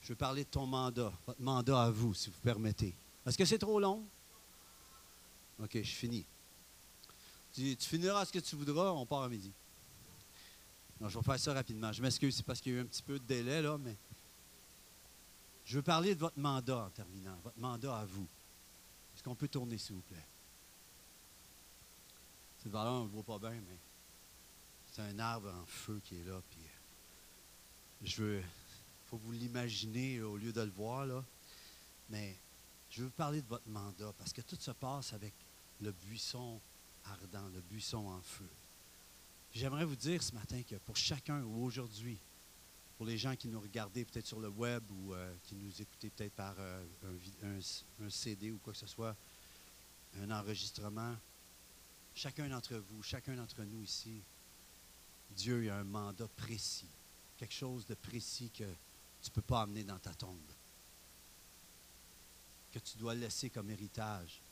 Je 0.00 0.08
veux 0.08 0.16
parler 0.16 0.44
de 0.44 0.48
ton 0.48 0.64
mandat, 0.64 1.12
votre 1.26 1.42
mandat 1.42 1.82
à 1.82 1.90
vous, 1.90 2.14
si 2.14 2.30
vous 2.30 2.40
permettez. 2.40 2.94
Est-ce 3.26 3.36
que 3.36 3.44
c'est 3.44 3.58
trop 3.58 3.78
long? 3.78 4.02
OK, 5.62 5.74
je 5.74 5.94
finis. 5.94 6.24
Tu, 7.52 7.76
finiras 7.78 8.24
ce 8.24 8.32
que 8.32 8.38
tu 8.38 8.56
voudras, 8.56 8.92
on 8.92 9.04
part 9.04 9.24
à 9.24 9.28
midi. 9.28 9.52
Non, 10.98 11.10
je 11.10 11.18
vais 11.18 11.24
faire 11.24 11.38
ça 11.38 11.52
rapidement. 11.52 11.92
Je 11.92 12.00
m'excuse, 12.00 12.34
c'est 12.34 12.46
parce 12.46 12.62
qu'il 12.62 12.72
y 12.72 12.76
a 12.76 12.78
eu 12.78 12.80
un 12.80 12.86
petit 12.86 13.02
peu 13.02 13.18
de 13.18 13.24
délai, 13.24 13.60
là, 13.60 13.76
mais 13.76 13.98
je 15.66 15.76
veux 15.76 15.82
parler 15.82 16.14
de 16.14 16.20
votre 16.20 16.38
mandat 16.38 16.86
en 16.86 16.90
terminant, 16.90 17.36
votre 17.44 17.58
mandat 17.58 17.94
à 17.94 18.06
vous. 18.06 18.26
Est-ce 19.14 19.22
qu'on 19.22 19.34
peut 19.34 19.48
tourner, 19.48 19.76
s'il 19.76 19.96
vous 19.96 20.00
plaît? 20.00 20.24
Cette 22.62 22.72
valeur, 22.72 22.94
on 22.94 23.00
ne 23.00 23.04
le 23.04 23.10
voit 23.10 23.38
pas 23.38 23.50
bien, 23.50 23.60
mais 23.60 23.76
c'est 24.90 25.02
un 25.02 25.18
arbre 25.18 25.52
en 25.52 25.66
feu 25.66 26.00
qui 26.02 26.16
est 26.16 26.24
là, 26.24 26.40
puis 26.48 26.67
je 28.02 28.22
veux, 28.22 28.42
faut 29.06 29.16
vous 29.18 29.32
l'imaginer 29.32 30.22
au 30.22 30.36
lieu 30.36 30.52
de 30.52 30.60
le 30.60 30.70
voir, 30.70 31.06
là. 31.06 31.24
Mais 32.10 32.36
je 32.90 33.00
veux 33.00 33.06
vous 33.06 33.12
parler 33.12 33.42
de 33.42 33.48
votre 33.48 33.68
mandat 33.68 34.12
parce 34.18 34.32
que 34.32 34.40
tout 34.40 34.56
se 34.58 34.70
passe 34.70 35.12
avec 35.12 35.34
le 35.80 35.92
buisson 35.92 36.60
ardent, 37.04 37.48
le 37.54 37.60
buisson 37.60 38.06
en 38.08 38.20
feu. 38.20 38.48
J'aimerais 39.52 39.84
vous 39.84 39.96
dire 39.96 40.22
ce 40.22 40.32
matin 40.32 40.62
que 40.62 40.76
pour 40.76 40.96
chacun 40.96 41.42
ou 41.42 41.64
aujourd'hui, 41.64 42.18
pour 42.96 43.06
les 43.06 43.18
gens 43.18 43.36
qui 43.36 43.48
nous 43.48 43.60
regardaient 43.60 44.04
peut-être 44.04 44.26
sur 44.26 44.40
le 44.40 44.48
web 44.48 44.82
ou 44.90 45.14
euh, 45.14 45.34
qui 45.44 45.54
nous 45.54 45.70
écoutaient 45.80 46.10
peut-être 46.10 46.34
par 46.34 46.54
euh, 46.58 46.84
un, 47.44 48.10
CD 48.10 48.50
ou 48.50 48.58
quoi 48.58 48.72
que 48.72 48.78
ce 48.78 48.86
soit, 48.86 49.16
un 50.20 50.30
enregistrement, 50.30 51.14
chacun 52.14 52.48
d'entre 52.48 52.76
vous, 52.76 53.02
chacun 53.02 53.36
d'entre 53.36 53.62
nous 53.62 53.82
ici, 53.82 54.20
Dieu 55.30 55.70
a 55.70 55.76
un 55.76 55.84
mandat 55.84 56.28
précis 56.36 56.88
quelque 57.38 57.54
chose 57.54 57.86
de 57.86 57.94
précis 57.94 58.50
que 58.50 58.64
tu 59.22 59.30
ne 59.30 59.34
peux 59.34 59.42
pas 59.42 59.62
amener 59.62 59.84
dans 59.84 59.98
ta 59.98 60.12
tombe, 60.12 60.52
que 62.72 62.78
tu 62.80 62.98
dois 62.98 63.14
laisser 63.14 63.48
comme 63.48 63.70
héritage 63.70 64.42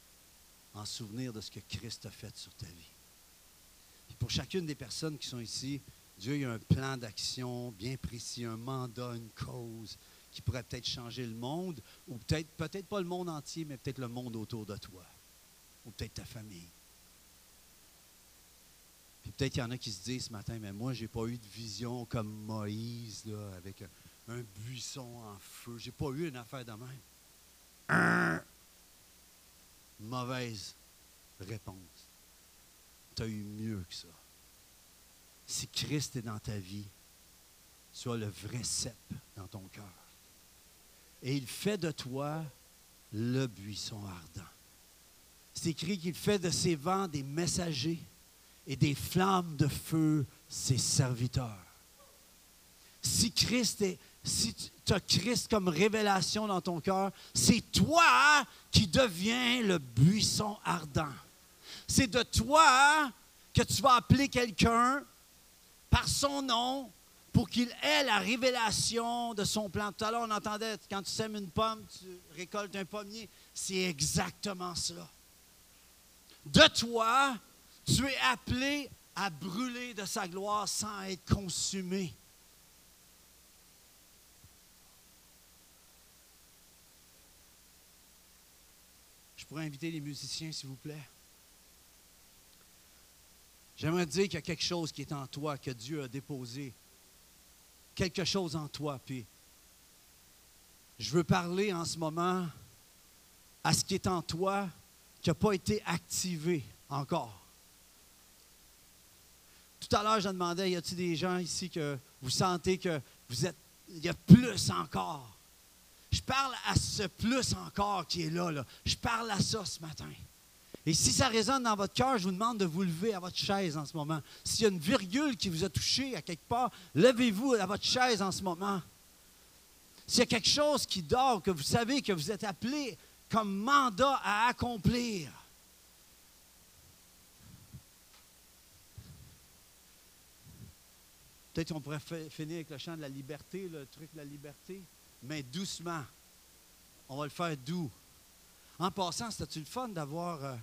en 0.73 0.85
souvenir 0.85 1.33
de 1.33 1.41
ce 1.41 1.51
que 1.51 1.61
Christ 1.61 2.07
a 2.07 2.11
fait 2.11 2.37
sur 2.37 2.55
ta 2.55 2.67
vie. 2.67 2.93
Et 4.11 4.15
pour 4.15 4.31
chacune 4.31 4.67
des 4.67 4.75
personnes 4.75 5.19
qui 5.19 5.27
sont 5.27 5.41
ici, 5.41 5.81
Dieu 6.19 6.49
a 6.49 6.55
un 6.55 6.59
plan 6.59 6.97
d'action 6.97 7.73
bien 7.73 7.97
précis, 7.97 8.45
un 8.45 8.57
mandat, 8.57 9.17
une 9.17 9.31
cause 9.31 9.99
qui 10.31 10.41
pourrait 10.41 10.63
peut-être 10.63 10.87
changer 10.87 11.27
le 11.27 11.35
monde, 11.35 11.81
ou 12.07 12.19
peut-être 12.19 12.49
peut-être 12.57 12.87
pas 12.87 13.01
le 13.01 13.07
monde 13.07 13.29
entier, 13.29 13.65
mais 13.65 13.77
peut-être 13.77 13.99
le 13.99 14.09
monde 14.09 14.37
autour 14.37 14.65
de 14.65 14.77
toi, 14.77 15.05
ou 15.85 15.91
peut-être 15.91 16.15
ta 16.15 16.25
famille 16.25 16.71
peut-être 19.33 19.53
qu'il 19.53 19.63
y 19.63 19.65
en 19.65 19.71
a 19.71 19.79
qui 19.79 19.93
se 19.93 20.03
disent 20.05 20.27
ce 20.27 20.33
matin, 20.33 20.59
mais 20.61 20.73
moi, 20.73 20.93
je 20.93 21.03
n'ai 21.03 21.09
pas 21.09 21.27
eu 21.27 21.39
de 21.39 21.47
vision 21.47 22.05
comme 22.07 22.29
Moïse, 22.29 23.25
là, 23.27 23.53
avec 23.57 23.83
un, 24.29 24.43
buisson 24.57 25.19
en 25.19 25.39
feu. 25.39 25.79
Je 25.79 25.87
n'ai 25.87 25.93
pas 25.93 26.11
eu 26.11 26.29
une 26.29 26.37
affaire 26.37 26.65
de 26.65 26.73
même. 26.73 28.41
Mauvaise 30.01 30.75
réponse. 31.41 32.09
Tu 33.15 33.23
as 33.23 33.27
eu 33.27 33.45
mieux 33.45 33.85
que 33.89 33.95
ça. 33.95 34.09
Si 35.47 35.69
Christ 35.69 36.17
est 36.17 36.23
dans 36.23 36.39
ta 36.39 36.59
vie, 36.59 36.89
sois 37.93 38.17
le 38.17 38.27
vrai 38.27 38.65
cep 38.65 38.97
dans 39.37 39.47
ton 39.47 39.67
cœur. 39.69 39.85
Et 41.23 41.35
il 41.35 41.47
fait 41.47 41.79
de 41.79 41.91
toi 41.91 42.45
le 43.13 43.47
buisson 43.47 44.05
ardent. 44.05 44.51
C'est 45.55 45.71
écrit 45.71 45.99
qu'il 45.99 46.15
fait 46.15 46.39
de 46.39 46.51
ses 46.51 46.75
vents 46.75 47.09
des 47.09 47.23
messagers 47.23 48.03
et 48.67 48.77
des 48.77 48.95
flammes 48.95 49.57
de 49.57 49.69
feu 49.69 50.27
ses 50.49 50.79
serviteurs. 50.79 51.65
Si 53.03 53.31
Christ 53.31 53.83
est, 53.83 53.99
si 54.25 54.55
tu 54.55 54.93
as 54.93 55.01
Christ 55.01 55.49
comme 55.49 55.69
révélation 55.69 56.47
dans 56.47 56.61
ton 56.61 56.81
cœur, 56.81 57.13
c'est 57.33 57.61
toi 57.73 58.45
qui 58.71 58.87
deviens 58.87 59.63
le 59.63 59.79
buisson 59.79 60.59
ardent. 60.65 61.13
C'est 61.87 62.09
de 62.09 62.23
toi 62.23 63.11
que 63.55 63.63
tu 63.63 63.81
vas 63.81 63.95
appeler 63.95 64.29
quelqu'un 64.29 65.05
par 65.89 66.09
son 66.09 66.43
nom 66.43 66.91
pour 67.33 67.49
qu'il 67.49 67.69
ait 67.83 68.03
la 68.05 68.19
révélation 68.19 69.35
de 69.35 69.45
son 69.45 69.69
plan. 69.69 69.93
Tout 69.93 70.05
à 70.05 70.11
l'heure, 70.11 70.27
on 70.27 70.31
entendait, 70.31 70.77
quand 70.91 71.03
tu 71.03 71.11
sèmes 71.11 71.37
une 71.37 71.51
pomme, 71.51 71.85
tu 71.99 72.07
récoltes 72.35 72.75
un 72.75 72.85
pommier. 72.85 73.29
C'est 73.55 73.85
exactement 73.85 74.75
ça. 74.75 74.95
De 76.47 76.67
toi, 76.69 77.37
tu 77.87 78.05
es 78.05 78.17
appelé 78.19 78.91
à 79.15 79.31
brûler 79.31 79.95
de 79.95 80.05
sa 80.05 80.27
gloire 80.27 80.69
sans 80.69 81.03
être 81.03 81.25
consumé. 81.33 82.13
Je 89.37 89.47
pourrais 89.47 89.65
inviter 89.65 89.91
les 89.91 90.01
musiciens, 90.01 90.51
s'il 90.51 90.69
vous 90.69 90.77
plaît. 90.77 91.09
J'aimerais 93.77 94.07
dire 94.07 94.25
qu'il 94.25 94.35
y 94.35 94.39
a 94.39 94.43
quelque 94.43 94.65
chose 94.65 94.91
qui 94.91 95.03
est 95.03 95.13
en 95.13 95.27
toi, 95.29 95.57
que 95.57 95.71
Dieu 95.71 96.03
a 96.03 96.09
déposé. 96.09 96.75
Quelque 97.95 98.25
chose 98.25 98.57
en 98.57 98.67
toi. 98.69 98.99
Puis, 99.05 99.25
je 100.99 101.13
veux 101.13 101.25
parler 101.25 101.73
en 101.73 101.85
ce 101.85 101.97
moment 101.97 102.49
à 103.63 103.73
ce 103.73 103.85
qui 103.85 103.95
est 103.95 104.07
en 104.07 104.21
toi, 104.21 104.69
qui 105.23 105.31
n'a 105.31 105.35
pas 105.35 105.53
été 105.53 105.81
activé 105.85 106.65
encore. 106.89 107.46
Tout 109.89 109.97
à 109.97 110.03
l'heure, 110.03 110.21
je 110.21 110.29
demandais, 110.29 110.71
y 110.71 110.77
a-t-il 110.77 110.97
des 110.97 111.15
gens 111.15 111.39
ici 111.39 111.71
que 111.71 111.97
vous 112.21 112.31
sentez 112.31 112.79
que 112.79 113.01
vous 113.29 113.47
êtes, 113.47 113.57
il 113.89 114.05
y 114.05 114.09
a 114.09 114.15
plus 114.15 114.71
encore? 114.71 115.37
Je 116.11 116.21
parle 116.21 116.55
à 116.67 116.75
ce 116.75 117.05
plus 117.05 117.55
encore 117.55 118.07
qui 118.07 118.23
est 118.23 118.31
là, 118.31 118.51
là. 118.51 118.65
Je 118.85 118.97
parle 118.97 119.31
à 119.31 119.39
ça 119.39 119.65
ce 119.65 119.81
matin. 119.81 120.09
Et 120.85 120.95
si 120.95 121.13
ça 121.13 121.29
résonne 121.29 121.65
dans 121.65 121.77
votre 121.77 121.95
cœur, 121.95 122.19
je 122.19 122.25
vous 122.25 122.33
demande 122.33 122.59
de 122.59 122.65
vous 122.65 122.83
lever 122.83 123.15
à 123.15 123.21
votre 123.21 123.37
chaise 123.37 123.77
en 123.77 123.85
ce 123.85 123.97
moment. 123.97 124.21
S'il 124.45 124.63
y 124.63 124.67
a 124.67 124.71
une 124.71 124.79
virgule 124.79 125.37
qui 125.37 125.49
vous 125.49 125.63
a 125.63 125.69
touché 125.69 126.17
à 126.17 126.23
quelque 126.23 126.49
part, 126.49 126.71
levez-vous 126.95 127.55
à 127.55 127.67
votre 127.67 127.85
chaise 127.85 128.23
en 128.23 128.33
ce 128.33 128.43
moment. 128.43 128.81
S'il 130.07 130.21
y 130.21 130.23
a 130.23 130.27
quelque 130.27 130.49
chose 130.49 130.87
qui 130.87 131.03
dort, 131.03 131.43
que 131.43 131.51
vous 131.51 131.63
savez 131.63 132.03
que 132.03 132.13
vous 132.13 132.31
êtes 132.31 132.45
appelé 132.45 132.97
comme 133.29 133.57
mandat 133.57 134.21
à 134.25 134.49
accomplir, 134.49 135.31
Peut-être 141.57 141.73
qu'on 141.73 141.81
pourrait 141.81 142.01
finir 142.29 142.57
avec 142.57 142.69
le 142.69 142.77
chant 142.77 142.97
de 142.97 143.01
la 143.01 143.09
liberté, 143.09 143.67
le 143.67 143.87
truc 143.87 144.13
de 144.13 144.19
la 144.19 144.27
liberté, 144.27 144.85
mais 145.23 145.43
doucement. 145.43 146.05
On 147.09 147.17
va 147.17 147.25
le 147.25 147.31
faire 147.31 147.57
doux. 147.57 147.91
En 148.79 148.91
passant, 148.91 149.31
c'était-tu 149.31 149.61
le 149.61 149.65
fun 149.65 149.89
d'avoir 149.89 150.45
euh, 150.45 150.55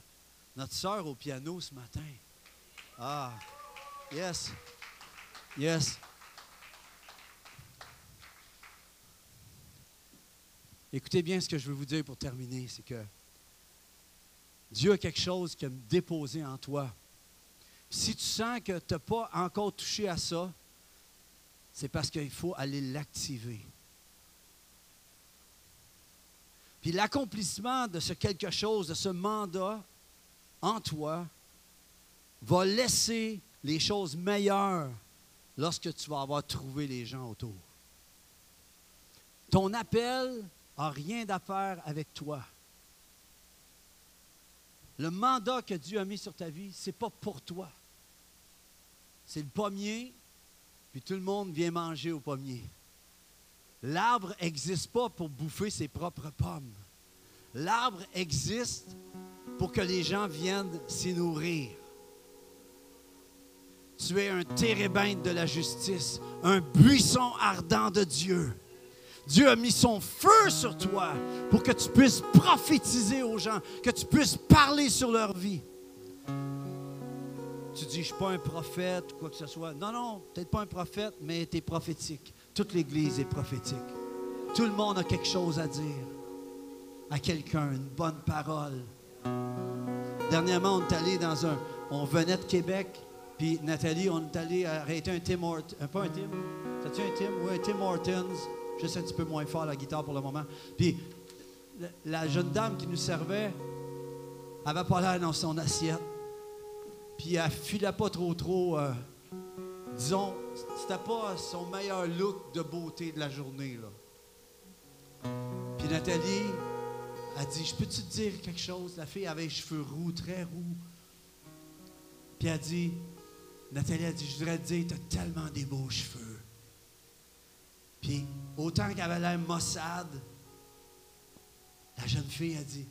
notre 0.55 0.73
sœur 0.73 1.07
au 1.07 1.15
piano 1.15 1.59
ce 1.59 1.73
matin? 1.73 2.05
Ah, 2.99 3.33
yes, 4.11 4.51
yes. 5.57 5.97
Écoutez 10.91 11.23
bien 11.23 11.41
ce 11.41 11.49
que 11.49 11.57
je 11.57 11.69
veux 11.69 11.73
vous 11.73 11.87
dire 11.87 12.03
pour 12.03 12.17
terminer, 12.17 12.67
c'est 12.67 12.85
que 12.85 13.03
Dieu 14.69 14.91
a 14.91 14.97
quelque 14.99 15.19
chose 15.19 15.55
qui 15.55 15.65
a 15.65 15.69
déposé 15.69 16.45
en 16.45 16.59
toi. 16.59 16.93
Si 17.89 18.15
tu 18.15 18.23
sens 18.23 18.59
que 18.59 18.77
tu 18.77 18.93
n'as 18.93 18.99
pas 18.99 19.27
encore 19.33 19.75
touché 19.75 20.07
à 20.07 20.17
ça, 20.17 20.53
c'est 21.73 21.89
parce 21.89 22.09
qu'il 22.11 22.29
faut 22.29 22.53
aller 22.55 22.79
l'activer. 22.79 23.59
Puis 26.81 26.91
l'accomplissement 26.91 27.87
de 27.87 27.99
ce 27.99 28.13
quelque 28.13 28.51
chose, 28.51 28.87
de 28.87 28.93
ce 28.93 29.09
mandat 29.09 29.81
en 30.61 30.79
toi, 30.79 31.25
va 32.43 32.65
laisser 32.65 33.39
les 33.63 33.79
choses 33.79 34.15
meilleures 34.15 34.91
lorsque 35.57 35.93
tu 35.95 36.09
vas 36.09 36.21
avoir 36.21 36.45
trouvé 36.45 36.87
les 36.87 37.05
gens 37.05 37.31
autour. 37.31 37.55
Ton 39.49 39.73
appel 39.73 40.43
n'a 40.77 40.89
rien 40.89 41.27
à 41.29 41.39
faire 41.39 41.81
avec 41.85 42.13
toi. 42.13 42.43
Le 44.97 45.09
mandat 45.09 45.61
que 45.61 45.73
Dieu 45.73 45.99
a 45.99 46.05
mis 46.05 46.17
sur 46.17 46.33
ta 46.33 46.49
vie, 46.49 46.71
ce 46.73 46.89
n'est 46.89 46.93
pas 46.93 47.09
pour 47.09 47.41
toi. 47.41 47.71
C'est 49.25 49.41
le 49.41 49.47
pommier, 49.47 50.13
puis 50.93 51.01
tout 51.01 51.15
le 51.15 51.21
monde 51.21 51.51
vient 51.51 51.71
manger 51.71 52.11
au 52.11 52.19
pommier. 52.19 52.63
L'arbre 53.81 54.35
n'existe 54.39 54.91
pas 54.91 55.09
pour 55.09 55.27
bouffer 55.27 55.71
ses 55.71 55.87
propres 55.87 56.29
pommes. 56.29 56.71
L'arbre 57.55 58.03
existe 58.13 58.95
pour 59.57 59.71
que 59.71 59.81
les 59.81 60.03
gens 60.03 60.27
viennent 60.27 60.79
s'y 60.87 61.13
nourrir. 61.13 61.71
Tu 63.97 64.19
es 64.19 64.29
un 64.29 64.43
térébinthe 64.43 65.23
de 65.23 65.31
la 65.31 65.47
justice, 65.47 66.21
un 66.43 66.61
buisson 66.61 67.31
ardent 67.41 67.89
de 67.89 68.03
Dieu. 68.03 68.53
Dieu 69.25 69.49
a 69.49 69.55
mis 69.55 69.71
son 69.71 69.99
feu 69.99 70.49
sur 70.49 70.77
toi 70.77 71.13
pour 71.49 71.63
que 71.63 71.71
tu 71.71 71.89
puisses 71.89 72.21
prophétiser 72.33 73.23
aux 73.23 73.39
gens, 73.39 73.59
que 73.81 73.89
tu 73.89 74.05
puisses 74.05 74.37
parler 74.37 74.89
sur 74.89 75.11
leur 75.11 75.35
vie. 75.35 75.61
Tu 77.75 77.85
dis, 77.85 77.93
je 77.95 77.99
ne 77.99 78.03
suis 78.03 78.13
pas 78.13 78.29
un 78.29 78.37
prophète, 78.37 79.13
quoi 79.19 79.29
que 79.29 79.35
ce 79.35 79.47
soit. 79.47 79.73
Non, 79.73 79.91
non, 79.91 80.21
peut-être 80.33 80.49
pas 80.49 80.61
un 80.61 80.67
prophète, 80.67 81.15
mais 81.21 81.45
tu 81.45 81.57
es 81.57 81.61
prophétique. 81.61 82.33
Toute 82.53 82.73
l'Église 82.73 83.19
est 83.19 83.25
prophétique. 83.25 83.77
Tout 84.55 84.65
le 84.65 84.71
monde 84.71 84.99
a 84.99 85.03
quelque 85.03 85.25
chose 85.25 85.59
à 85.59 85.67
dire 85.67 86.05
à 87.09 87.19
quelqu'un, 87.19 87.71
une 87.73 87.89
bonne 87.95 88.19
parole. 88.25 88.81
Dernièrement, 90.31 90.77
on 90.77 90.81
est 90.81 90.93
allé 90.93 91.17
dans 91.17 91.45
un. 91.45 91.57
On 91.91 92.05
venait 92.05 92.37
de 92.37 92.43
Québec, 92.43 92.87
puis 93.37 93.59
Nathalie, 93.61 94.09
on 94.09 94.19
est 94.19 94.35
allé 94.35 94.65
arrêter 94.65 95.11
un 95.11 95.19
Tim 95.19 95.43
Hortons. 95.43 95.75
Euh, 95.81 95.87
pas 95.87 96.03
un 96.03 96.09
Tim 96.09 96.29
T'as-tu 96.81 97.01
un 97.01 97.15
Tim? 97.15 97.31
Oui, 97.43 97.55
un 97.55 97.59
Tim 97.59 97.79
Hortons. 97.81 98.35
Juste 98.81 98.97
un 98.97 99.01
petit 99.01 99.13
peu 99.13 99.25
moins 99.25 99.45
fort 99.45 99.65
la 99.65 99.75
guitare 99.75 100.03
pour 100.03 100.13
le 100.13 100.21
moment. 100.21 100.43
Puis 100.75 100.97
la 102.05 102.27
jeune 102.27 102.49
dame 102.49 102.77
qui 102.77 102.87
nous 102.87 102.97
servait 102.97 103.51
avait 104.65 104.83
pas 104.83 105.01
l'air 105.01 105.19
dans 105.19 105.33
son 105.33 105.57
assiette. 105.57 106.01
Puis 107.23 107.35
elle 107.35 107.49
filait 107.49 107.93
pas 107.93 108.09
trop, 108.09 108.33
trop. 108.33 108.77
Euh, 108.77 108.91
disons, 109.95 110.33
c'était 110.81 111.01
pas 111.01 111.37
son 111.37 111.67
meilleur 111.67 112.05
look 112.05 112.53
de 112.53 112.61
beauté 112.61 113.13
de 113.13 113.19
la 113.19 113.29
journée. 113.29 113.77
Là. 113.77 115.31
Puis 115.77 115.87
Nathalie 115.87 116.51
a 117.37 117.45
dit 117.45 117.65
Je 117.65 117.75
peux-tu 117.75 118.01
te 118.01 118.11
dire 118.11 118.41
quelque 118.41 118.59
chose? 118.59 118.97
La 118.97 119.05
fille 119.05 119.25
avait 119.25 119.43
les 119.43 119.49
cheveux 119.49 119.83
roux, 119.83 120.11
très 120.11 120.43
roux. 120.43 120.75
Puis 122.37 122.49
elle 122.49 122.55
a 122.55 122.57
dit 122.57 122.91
Nathalie 123.71 124.05
a 124.05 124.11
dit 124.11 124.27
Je 124.27 124.39
voudrais 124.39 124.57
te 124.57 124.67
dire, 124.67 124.85
tu 124.85 124.93
as 124.93 125.17
tellement 125.17 125.49
des 125.53 125.63
beaux 125.63 125.89
cheveux. 125.89 126.41
Puis, 128.01 128.25
autant 128.57 128.89
qu'elle 128.89 128.99
avait 128.99 129.21
l'air 129.21 129.39
maussade, 129.39 130.21
la 131.97 132.05
jeune 132.05 132.27
fille 132.27 132.57
a 132.57 132.63
dit 132.65 132.85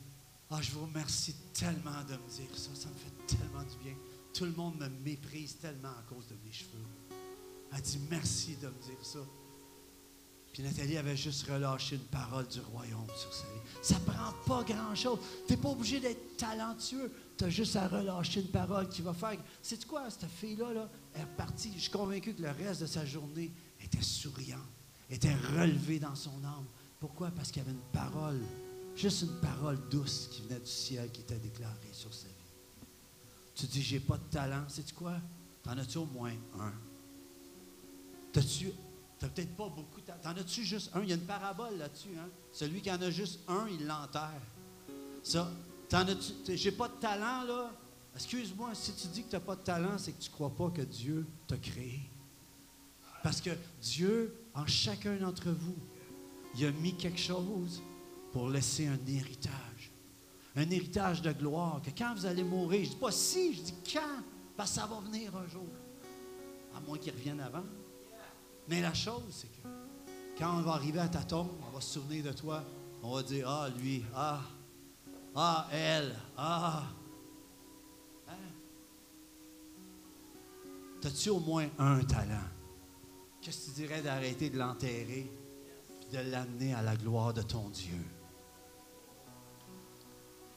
Ah, 0.49 0.59
je 0.59 0.71
vous 0.71 0.85
remercie 0.87 1.35
tellement 1.53 2.01
de 2.09 2.13
me 2.13 2.29
dire 2.31 2.57
ça, 2.57 2.71
ça 2.73 2.89
me 2.89 2.95
fait 2.95 3.37
tellement 3.37 3.61
du 3.61 3.77
bien. 3.83 3.93
Tout 4.33 4.45
le 4.45 4.51
monde 4.51 4.77
me 4.79 4.89
méprise 4.89 5.57
tellement 5.57 5.89
à 5.89 6.03
cause 6.09 6.27
de 6.27 6.35
mes 6.45 6.51
cheveux. 6.51 6.85
Elle 7.71 7.81
dit 7.81 7.99
merci 8.09 8.55
de 8.57 8.67
me 8.67 8.81
dire 8.81 9.03
ça. 9.03 9.19
Puis 10.51 10.61
Nathalie 10.61 10.97
avait 10.97 11.17
juste 11.17 11.47
relâché 11.49 11.95
une 11.95 12.01
parole 12.03 12.47
du 12.47 12.59
royaume 12.59 13.07
sur 13.17 13.33
sa 13.33 13.45
vie. 13.45 13.59
Ça 13.81 13.95
ne 13.95 14.05
prend 14.05 14.31
pas 14.45 14.63
grand-chose. 14.63 15.17
Tu 15.47 15.53
n'es 15.53 15.57
pas 15.57 15.69
obligé 15.69 15.99
d'être 15.99 16.37
talentueux. 16.37 17.11
Tu 17.35 17.43
as 17.43 17.49
juste 17.49 17.75
à 17.75 17.87
relâcher 17.87 18.41
une 18.41 18.49
parole 18.49 18.87
qui 18.87 19.01
va 19.01 19.13
faire. 19.13 19.37
C'est 19.63 19.83
quoi, 19.85 20.07
cette 20.11 20.29
fille-là, 20.29 20.71
là, 20.73 20.89
elle 21.15 21.23
est 21.23 21.37
partie. 21.37 21.71
Je 21.75 21.81
suis 21.81 21.91
convaincu 21.91 22.35
que 22.35 22.43
le 22.43 22.51
reste 22.51 22.81
de 22.81 22.85
sa 22.85 23.03
journée 23.03 23.51
était 23.83 24.01
souriante, 24.03 24.61
était 25.09 25.33
relevée 25.57 25.99
dans 25.99 26.15
son 26.15 26.43
âme. 26.43 26.65
Pourquoi? 26.99 27.31
Parce 27.31 27.51
qu'il 27.51 27.63
y 27.63 27.65
avait 27.65 27.75
une 27.75 27.91
parole, 27.91 28.39
juste 28.95 29.23
une 29.23 29.39
parole 29.41 29.79
douce 29.89 30.29
qui 30.31 30.43
venait 30.43 30.59
du 30.59 30.69
ciel, 30.69 31.11
qui 31.11 31.21
était 31.21 31.39
déclarée 31.39 31.89
sur 31.91 32.13
sa 32.13 32.27
vie. 32.27 32.42
Tu 33.63 33.69
dis, 33.69 33.81
j'ai 33.81 34.01
pas 34.01 34.17
de 34.17 34.23
talent. 34.29 34.67
Sais-tu 34.67 34.93
quoi? 34.93 35.15
T'en 35.63 35.77
as-tu 35.77 35.97
au 35.97 36.05
moins 36.05 36.33
un? 36.59 36.73
T'as-tu. 38.33 38.73
T'as 39.17 39.29
peut-être 39.29 39.55
pas 39.55 39.69
beaucoup. 39.69 40.01
T'en 40.01 40.31
as-tu 40.31 40.65
juste 40.65 40.91
un? 40.93 41.01
Il 41.01 41.07
y 41.07 41.13
a 41.13 41.15
une 41.15 41.21
parabole 41.21 41.77
là-dessus. 41.77 42.09
Hein? 42.19 42.27
Celui 42.51 42.81
qui 42.81 42.91
en 42.91 43.01
a 43.01 43.09
juste 43.09 43.39
un, 43.47 43.65
il 43.69 43.87
l'enterre. 43.87 44.41
Ça, 45.23 45.49
t'en 45.87 45.99
as-tu. 45.99 46.57
J'ai 46.57 46.73
pas 46.73 46.89
de 46.89 46.95
talent, 46.95 47.45
là? 47.45 47.71
Excuse-moi, 48.13 48.75
si 48.75 48.91
tu 48.95 49.07
dis 49.07 49.23
que 49.23 49.29
tu 49.29 49.35
n'as 49.37 49.39
pas 49.39 49.55
de 49.55 49.61
talent, 49.61 49.97
c'est 49.97 50.11
que 50.11 50.21
tu 50.21 50.29
crois 50.29 50.53
pas 50.53 50.69
que 50.69 50.81
Dieu 50.81 51.25
t'a 51.47 51.55
créé. 51.55 52.01
Parce 53.23 53.39
que 53.39 53.51
Dieu, 53.81 54.35
en 54.53 54.67
chacun 54.67 55.15
d'entre 55.15 55.51
vous, 55.51 55.77
il 56.57 56.65
a 56.65 56.71
mis 56.73 56.97
quelque 56.97 57.17
chose 57.17 57.81
pour 58.33 58.49
laisser 58.49 58.87
un 58.87 58.99
héritage 59.07 59.72
un 60.55 60.69
héritage 60.69 61.21
de 61.21 61.31
gloire, 61.31 61.81
que 61.81 61.89
quand 61.97 62.13
vous 62.15 62.25
allez 62.25 62.43
mourir, 62.43 62.83
je 62.83 62.89
ne 62.89 62.93
dis 62.93 62.99
pas 62.99 63.11
si, 63.11 63.53
je 63.53 63.61
dis 63.61 63.75
quand, 63.91 64.21
parce 64.55 64.71
que 64.71 64.75
ça 64.79 64.85
va 64.85 64.99
venir 64.99 65.35
un 65.35 65.47
jour. 65.47 65.67
À 66.75 66.79
moins 66.81 66.97
qu'il 66.97 67.13
revienne 67.13 67.39
avant. 67.39 67.63
Mais 68.67 68.81
la 68.81 68.93
chose, 68.93 69.23
c'est 69.29 69.47
que 69.47 69.67
quand 70.37 70.57
on 70.57 70.61
va 70.61 70.73
arriver 70.73 70.99
à 70.99 71.07
ta 71.07 71.23
tombe, 71.23 71.49
on 71.67 71.71
va 71.71 71.81
se 71.81 71.93
souvenir 71.93 72.23
de 72.23 72.31
toi, 72.31 72.63
on 73.01 73.15
va 73.15 73.23
dire, 73.23 73.49
ah, 73.49 73.69
lui, 73.79 74.03
ah, 74.15 74.41
ah, 75.35 75.67
elle, 75.71 76.15
ah. 76.37 76.83
Hein? 78.27 78.33
T'as-tu 81.01 81.29
au 81.29 81.39
moins 81.39 81.67
un 81.79 82.03
talent? 82.03 82.47
Qu'est-ce 83.41 83.65
que 83.65 83.65
tu 83.65 83.81
dirais 83.81 84.01
d'arrêter 84.01 84.49
de 84.49 84.57
l'enterrer 84.57 85.29
et 86.01 86.15
de 86.15 86.31
l'amener 86.31 86.73
à 86.73 86.81
la 86.81 86.95
gloire 86.95 87.33
de 87.33 87.41
ton 87.41 87.69
Dieu? 87.69 87.99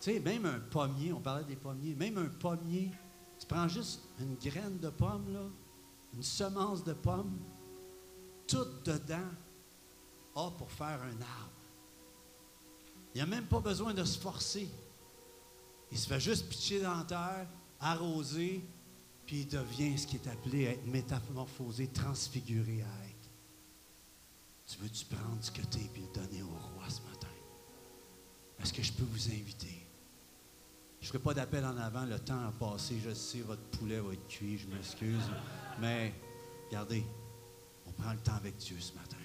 Tu 0.07 0.13
sais, 0.13 0.21
même 0.21 0.47
un 0.47 0.61
pommier, 0.61 1.13
on 1.13 1.21
parlait 1.21 1.43
des 1.43 1.57
pommiers, 1.57 1.97
même 1.97 2.17
un 2.17 2.29
pommier, 2.29 2.93
tu 3.41 3.45
prends 3.45 3.67
juste 3.67 4.03
une 4.21 4.37
graine 4.37 4.79
de 4.79 4.89
pomme, 4.89 5.33
là, 5.33 5.43
une 6.15 6.23
semence 6.23 6.85
de 6.85 6.93
pomme, 6.93 7.37
tout 8.47 8.69
dedans 8.85 9.29
a 10.37 10.51
pour 10.53 10.71
faire 10.71 11.03
un 11.03 11.21
arbre. 11.21 11.51
Il 13.13 13.17
n'y 13.17 13.21
a 13.23 13.27
même 13.27 13.47
pas 13.47 13.59
besoin 13.59 13.95
de 13.95 14.05
se 14.05 14.17
forcer. 14.17 14.69
Il 15.91 15.99
se 15.99 16.07
fait 16.07 16.21
juste 16.21 16.49
pitcher 16.49 16.83
dans 16.83 16.99
la 16.99 17.03
terre, 17.03 17.49
arroser, 17.81 18.65
puis 19.27 19.41
il 19.41 19.49
devient 19.49 19.99
ce 19.99 20.07
qui 20.07 20.19
est 20.19 20.29
appelé 20.29 20.69
à 20.69 20.71
être 20.71 20.87
métamorphosé, 20.87 21.89
transfiguré 21.89 22.81
à 22.83 23.09
être. 23.09 23.31
Tu 24.69 24.79
veux-tu 24.79 25.05
prendre 25.07 25.43
ce 25.43 25.51
que 25.51 25.63
tu 25.63 25.79
es 25.79 25.91
et 25.97 26.01
le 26.01 26.15
donner 26.15 26.43
au 26.45 26.47
roi 26.47 26.89
ce 26.89 27.01
matin? 27.11 27.27
Est-ce 28.61 28.73
que 28.73 28.85
je 28.85 28.93
peux 28.93 29.03
vous 29.03 29.31
inviter? 29.31 29.76
Je 31.07 31.13
ne 31.13 31.19
ferai 31.19 31.23
pas 31.23 31.35
d'appel 31.35 31.65
en 31.65 31.77
avant, 31.77 32.05
le 32.05 32.19
temps 32.19 32.41
a 32.49 32.51
passé, 32.51 32.99
je 32.99 33.15
sais, 33.15 33.39
votre 33.39 33.63
poulet 33.79 34.01
va 34.01 34.13
être 34.13 34.27
cuit, 34.27 34.59
je 34.59 34.67
m'excuse. 34.67 35.23
Mais, 35.81 36.13
regardez, 36.67 37.07
on 37.87 37.93
prend 37.93 38.13
le 38.13 38.19
temps 38.19 38.35
avec 38.35 38.57
Dieu 38.57 38.77
ce 38.81 38.93
matin. 38.93 39.17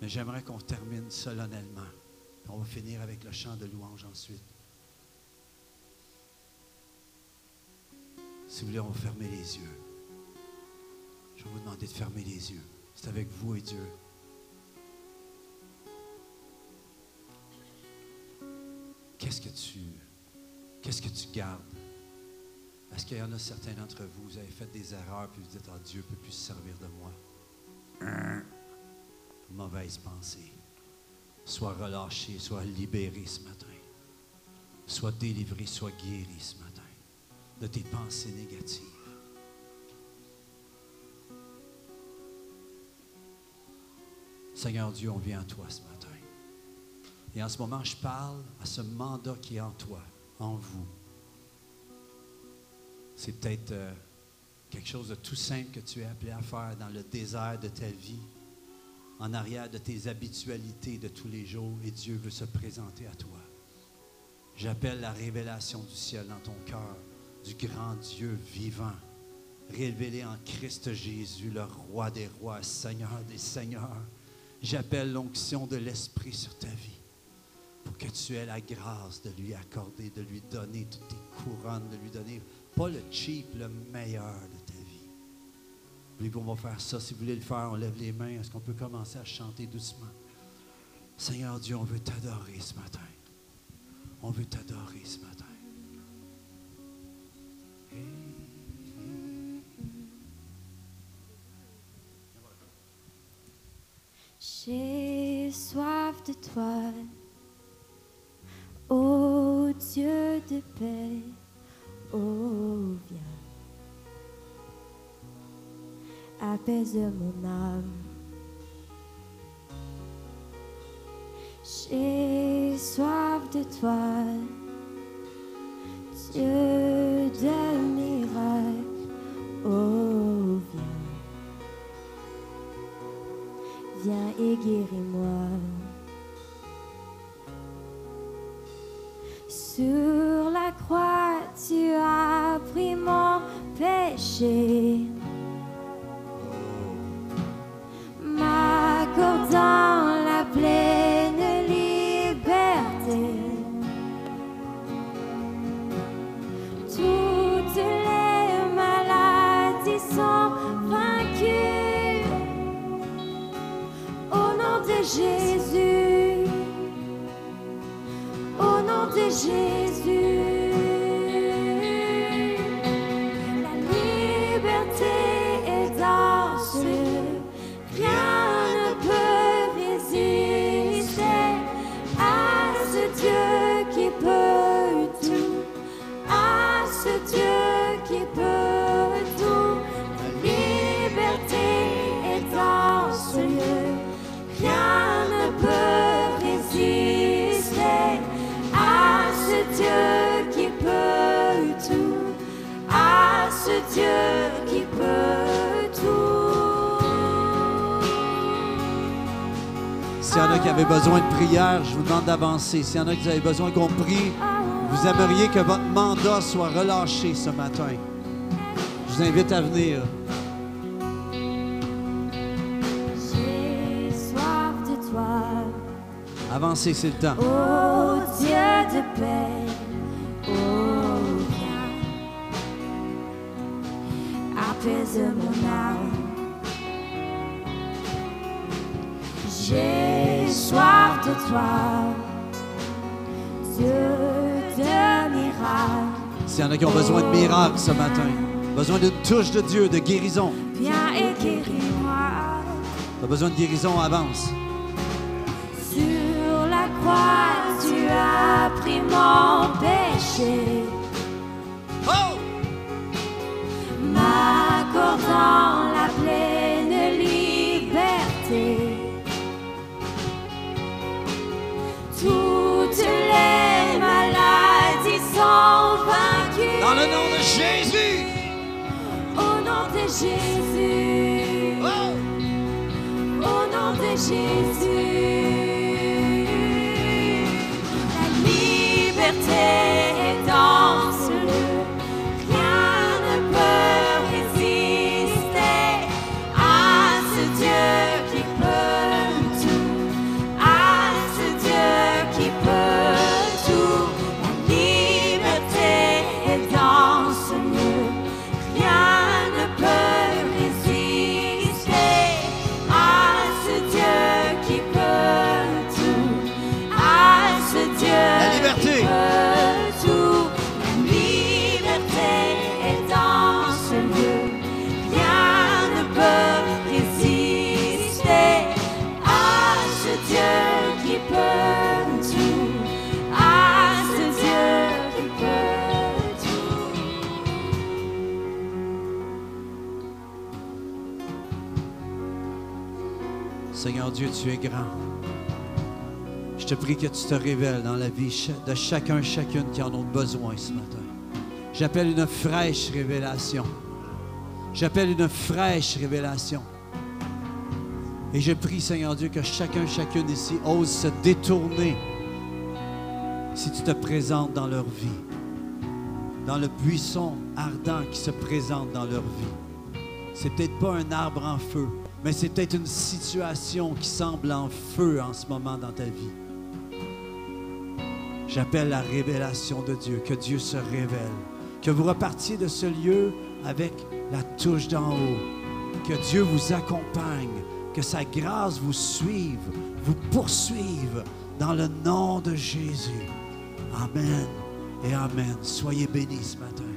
Mais 0.00 0.08
j'aimerais 0.08 0.42
qu'on 0.42 0.58
termine 0.58 1.08
solennellement. 1.12 1.86
On 2.48 2.58
va 2.58 2.64
finir 2.64 3.00
avec 3.02 3.22
le 3.22 3.30
chant 3.30 3.54
de 3.54 3.66
louange 3.66 4.04
ensuite. 4.04 4.42
Si 8.48 8.62
vous 8.62 8.66
voulez, 8.66 8.80
on 8.80 8.88
va 8.88 8.98
fermer 8.98 9.28
les 9.28 9.58
yeux. 9.58 9.80
Je 11.36 11.44
vais 11.44 11.50
vous 11.50 11.60
demander 11.60 11.86
de 11.86 11.92
fermer 11.92 12.24
les 12.24 12.50
yeux. 12.50 12.66
C'est 12.96 13.06
avec 13.06 13.28
vous 13.28 13.54
et 13.54 13.60
Dieu. 13.60 13.86
Qu'est-ce 19.18 19.40
que 19.40 19.50
tu 19.50 20.01
qu'est-ce 20.82 21.00
que 21.00 21.08
tu 21.08 21.28
gardes? 21.32 21.62
Est-ce 22.94 23.06
qu'il 23.06 23.16
y 23.16 23.22
en 23.22 23.32
a 23.32 23.38
certains 23.38 23.72
d'entre 23.72 24.02
vous, 24.02 24.24
vous 24.24 24.38
avez 24.38 24.48
fait 24.48 24.70
des 24.70 24.92
erreurs, 24.92 25.30
puis 25.30 25.40
vous 25.42 25.48
dites, 25.48 25.68
ah, 25.72 25.78
Dieu 25.84 26.02
ne 26.02 26.14
peut 26.14 26.20
plus 26.20 26.32
se 26.32 26.48
servir 26.48 26.74
de 26.78 26.86
moi? 26.98 27.12
Mauvaise 29.50 29.96
pensée. 29.98 30.52
Sois 31.44 31.72
relâché, 31.74 32.38
sois 32.38 32.64
libéré 32.64 33.24
ce 33.24 33.40
matin. 33.40 33.66
Sois 34.86 35.12
délivré, 35.12 35.64
sois 35.66 35.90
guéri 35.92 36.38
ce 36.38 36.56
matin 36.56 36.82
de 37.60 37.66
tes 37.68 37.80
pensées 37.80 38.32
négatives. 38.32 38.82
Seigneur 44.54 44.92
Dieu, 44.92 45.10
on 45.10 45.18
vient 45.18 45.40
à 45.40 45.44
toi 45.44 45.64
ce 45.68 45.80
matin. 45.82 46.08
Et 47.34 47.42
en 47.42 47.48
ce 47.48 47.58
moment, 47.58 47.82
je 47.82 47.96
parle 47.96 48.42
à 48.60 48.66
ce 48.66 48.80
mandat 48.82 49.36
qui 49.40 49.56
est 49.56 49.60
en 49.60 49.70
toi, 49.70 50.02
vous. 50.50 50.86
C'est 53.14 53.32
peut-être 53.32 53.72
euh, 53.72 53.92
quelque 54.70 54.88
chose 54.88 55.08
de 55.08 55.14
tout 55.14 55.36
simple 55.36 55.70
que 55.70 55.80
tu 55.80 56.00
es 56.00 56.04
appelé 56.04 56.32
à 56.32 56.40
faire 56.40 56.76
dans 56.78 56.88
le 56.88 57.02
désert 57.02 57.58
de 57.60 57.68
ta 57.68 57.86
vie, 57.86 58.20
en 59.18 59.32
arrière 59.34 59.70
de 59.70 59.78
tes 59.78 60.08
habitualités 60.08 60.98
de 60.98 61.08
tous 61.08 61.28
les 61.28 61.46
jours, 61.46 61.76
et 61.84 61.90
Dieu 61.90 62.16
veut 62.16 62.30
se 62.30 62.44
présenter 62.44 63.06
à 63.06 63.14
toi. 63.14 63.38
J'appelle 64.56 65.00
la 65.00 65.12
révélation 65.12 65.82
du 65.82 65.94
ciel 65.94 66.26
dans 66.26 66.40
ton 66.40 66.56
cœur 66.66 66.96
du 67.44 67.54
grand 67.54 67.94
Dieu 67.94 68.38
vivant, 68.52 68.92
révélé 69.70 70.24
en 70.24 70.36
Christ 70.44 70.92
Jésus, 70.92 71.50
le 71.50 71.64
roi 71.64 72.10
des 72.10 72.28
rois, 72.40 72.62
Seigneur 72.62 73.22
des 73.28 73.38
seigneurs. 73.38 74.02
J'appelle 74.60 75.12
l'onction 75.12 75.66
de 75.66 75.76
l'Esprit 75.76 76.32
sur 76.32 76.56
ta 76.58 76.68
vie 76.68 77.01
pour 77.84 77.96
que 77.98 78.06
tu 78.06 78.34
aies 78.34 78.46
la 78.46 78.60
grâce 78.60 79.22
de 79.22 79.30
lui 79.40 79.54
accorder, 79.54 80.10
de 80.10 80.22
lui 80.22 80.40
donner 80.50 80.86
toutes 80.90 81.08
tes 81.08 81.42
couronnes, 81.42 81.88
de 81.90 81.96
lui 81.96 82.10
donner 82.10 82.40
pas 82.76 82.88
le 82.88 83.00
cheap, 83.10 83.46
le 83.56 83.68
meilleur 83.68 84.34
de 84.34 84.58
ta 84.66 84.78
vie. 84.78 85.08
Voulez-vous 86.18 86.40
qu'on 86.40 86.54
va 86.54 86.70
faire 86.70 86.80
ça? 86.80 87.00
Si 87.00 87.14
vous 87.14 87.20
voulez 87.20 87.34
le 87.34 87.40
faire, 87.40 87.70
on 87.72 87.76
lève 87.76 87.96
les 87.98 88.12
mains. 88.12 88.28
Est-ce 88.28 88.50
qu'on 88.50 88.60
peut 88.60 88.74
commencer 88.74 89.18
à 89.18 89.24
chanter 89.24 89.66
doucement? 89.66 90.06
Seigneur 91.16 91.58
Dieu, 91.60 91.76
on 91.76 91.84
veut 91.84 92.00
t'adorer 92.00 92.58
ce 92.60 92.74
matin. 92.74 93.00
On 94.22 94.30
veut 94.30 94.44
t'adorer 94.44 95.04
ce 95.04 95.18
matin. 95.18 95.44
J'ai 104.64 105.50
soif 105.50 106.22
de 106.24 106.32
toi, 106.34 106.92
ô 108.88 109.72
Dieu 109.78 110.42
de 110.48 110.60
paix, 110.78 111.22
ô 112.12 112.96
viens, 113.08 113.38
apaise 116.40 116.96
mon 116.96 117.48
âme. 117.48 117.92
J'ai 121.64 122.76
soif 122.76 123.48
de 123.50 123.62
toi, 123.80 124.24
Dieu 126.32 127.30
de 127.40 127.76
miracles, 127.96 129.08
ô 129.64 130.58
viens. 130.72 131.02
Viens 134.02 134.30
et 134.36 134.56
guéris-moi. 134.56 135.81
Sur 139.74 140.50
la 140.52 140.70
croix, 140.84 141.40
tu 141.66 141.94
as 141.94 142.60
pris 142.72 142.94
mon 142.94 143.40
péché. 143.78 145.06
M'accordant 148.20 149.56
la 150.26 150.44
pleine 150.52 151.01
Besoin 210.88 211.20
de 211.20 211.34
prière, 211.34 211.82
je 211.84 211.96
vous 211.96 212.02
demande 212.02 212.24
d'avancer. 212.26 212.82
S'il 212.82 213.00
y 213.00 213.00
en 213.00 213.08
a 213.08 213.14
qui 213.16 213.26
avaient 213.26 213.40
besoin 213.40 213.70
qu'on 213.70 213.86
prie, 213.86 214.30
vous 214.90 215.06
aimeriez 215.06 215.48
que 215.48 215.60
votre 215.60 215.84
mandat 215.84 216.40
soit 216.42 216.68
relâché 216.68 217.34
ce 217.34 217.48
matin. 217.50 217.86
Je 219.08 219.14
vous 219.14 219.22
invite 219.22 219.52
à 219.52 219.62
venir. 219.62 220.02
J'ai 223.14 224.10
soif 224.10 224.74
de 224.84 225.10
toi. 225.10 225.40
Avancez, 226.54 226.92
c'est 226.92 227.08
le 227.08 227.14
temps. 227.14 227.36
Ô 227.38 228.20
Dieu 228.38 228.48
de 228.92 229.00
paix, 229.18 229.51
S'il 246.46 246.64
y 246.64 246.68
en 246.68 246.70
a 246.70 246.76
qui 246.76 246.84
ont 246.84 246.90
besoin 246.90 247.22
de 247.22 247.28
miracles 247.28 247.78
ce 247.78 247.92
matin, 247.92 248.28
besoin 248.76 248.98
d'une 248.98 249.22
touche 249.26 249.50
de 249.52 249.62
Dieu, 249.62 249.88
de 249.88 249.98
guérison. 249.98 250.52
Viens 250.74 251.12
et 251.14 251.42
guéris-moi. 251.42 252.60
Tu 253.18 253.24
as 253.24 253.26
besoin 253.26 253.48
de 253.48 253.54
guérison, 253.54 253.98
avance. 253.98 254.50
Sur 255.90 256.66
la 256.68 256.88
croix, 257.00 257.78
tu 257.80 258.06
as 258.06 258.70
pris 258.80 259.00
mon 259.00 259.68
péché. 259.80 260.81
Jésus. 277.42 278.26
Au 279.36 279.60
nom 279.68 279.84
de 279.92 280.02
Jésus. 280.06 281.82
Oh! 281.82 282.14
Au 283.42 283.66
nom 283.74 283.92
de 283.94 284.10
Jésus. 284.16 285.26
La 288.14 288.26
liberté 288.48 289.91
tu 344.42 344.50
es 344.50 344.56
grand. 344.56 344.86
Je 346.58 346.66
te 346.66 346.74
prie 346.74 346.96
que 346.96 347.06
tu 347.06 347.26
te 347.28 347.34
révèles 347.34 347.82
dans 347.82 347.94
la 347.94 348.08
vie 348.08 348.50
de 348.66 348.74
chacun, 348.74 349.22
chacune 349.22 349.70
qui 349.72 349.82
en 349.82 349.94
ont 349.94 350.04
besoin 350.04 350.56
ce 350.56 350.72
matin. 350.72 350.98
J'appelle 351.72 352.10
une 352.10 352.26
fraîche 352.26 352.90
révélation. 352.90 353.64
J'appelle 354.74 355.10
une 355.10 355.28
fraîche 355.28 355.96
révélation. 355.96 356.62
Et 358.34 358.40
je 358.40 358.52
prie, 358.52 358.80
Seigneur 358.80 359.14
Dieu, 359.14 359.28
que 359.28 359.42
chacun, 359.42 359.86
chacune 359.86 360.28
ici 360.28 360.54
ose 360.64 360.90
se 360.90 361.08
détourner 361.22 361.96
si 363.54 363.70
tu 363.70 363.82
te 363.82 363.92
présentes 363.92 364.54
dans 364.54 364.66
leur 364.66 364.84
vie, 364.84 365.20
dans 366.46 366.58
le 366.58 366.68
buisson 366.82 367.34
ardent 367.56 368.02
qui 368.10 368.18
se 368.18 368.30
présente 368.30 368.90
dans 368.92 369.04
leur 369.04 369.22
vie. 369.22 370.00
C'est 370.34 370.50
peut-être 370.50 370.78
pas 370.78 370.94
un 370.94 371.12
arbre 371.12 371.44
en 371.44 371.58
feu, 371.58 371.86
mais 372.24 372.32
c'est 372.32 372.48
peut-être 372.48 372.74
une 372.74 372.86
situation 372.86 373.94
qui 373.94 374.08
semble 374.08 374.52
en 374.52 374.68
feu 374.68 375.20
en 375.20 375.32
ce 375.32 375.46
moment 375.46 375.76
dans 375.76 375.92
ta 375.92 376.04
vie. 376.04 376.30
J'appelle 378.46 378.90
la 378.90 379.00
révélation 379.00 379.82
de 379.82 379.94
Dieu, 379.94 380.22
que 380.24 380.34
Dieu 380.34 380.58
se 380.58 380.76
révèle, 380.76 381.32
que 381.80 381.90
vous 381.90 382.04
repartiez 382.04 382.56
de 382.56 382.68
ce 382.68 382.86
lieu 382.86 383.32
avec 383.64 383.92
la 384.30 384.42
touche 384.42 384.88
d'en 384.88 385.10
haut, 385.10 386.02
que 386.06 386.14
Dieu 386.30 386.42
vous 386.42 386.72
accompagne, 386.72 387.62
que 387.94 388.02
sa 388.02 388.24
grâce 388.24 388.78
vous 388.78 388.92
suive, 388.92 389.58
vous 390.04 390.14
poursuive 390.30 391.24
dans 391.58 391.72
le 391.72 391.88
nom 392.04 392.40
de 392.40 392.54
Jésus. 392.54 393.26
Amen 393.94 394.46
et 395.04 395.14
Amen. 395.14 395.56
Soyez 395.62 396.06
bénis 396.06 396.42
ce 396.42 396.58
matin. 396.58 396.91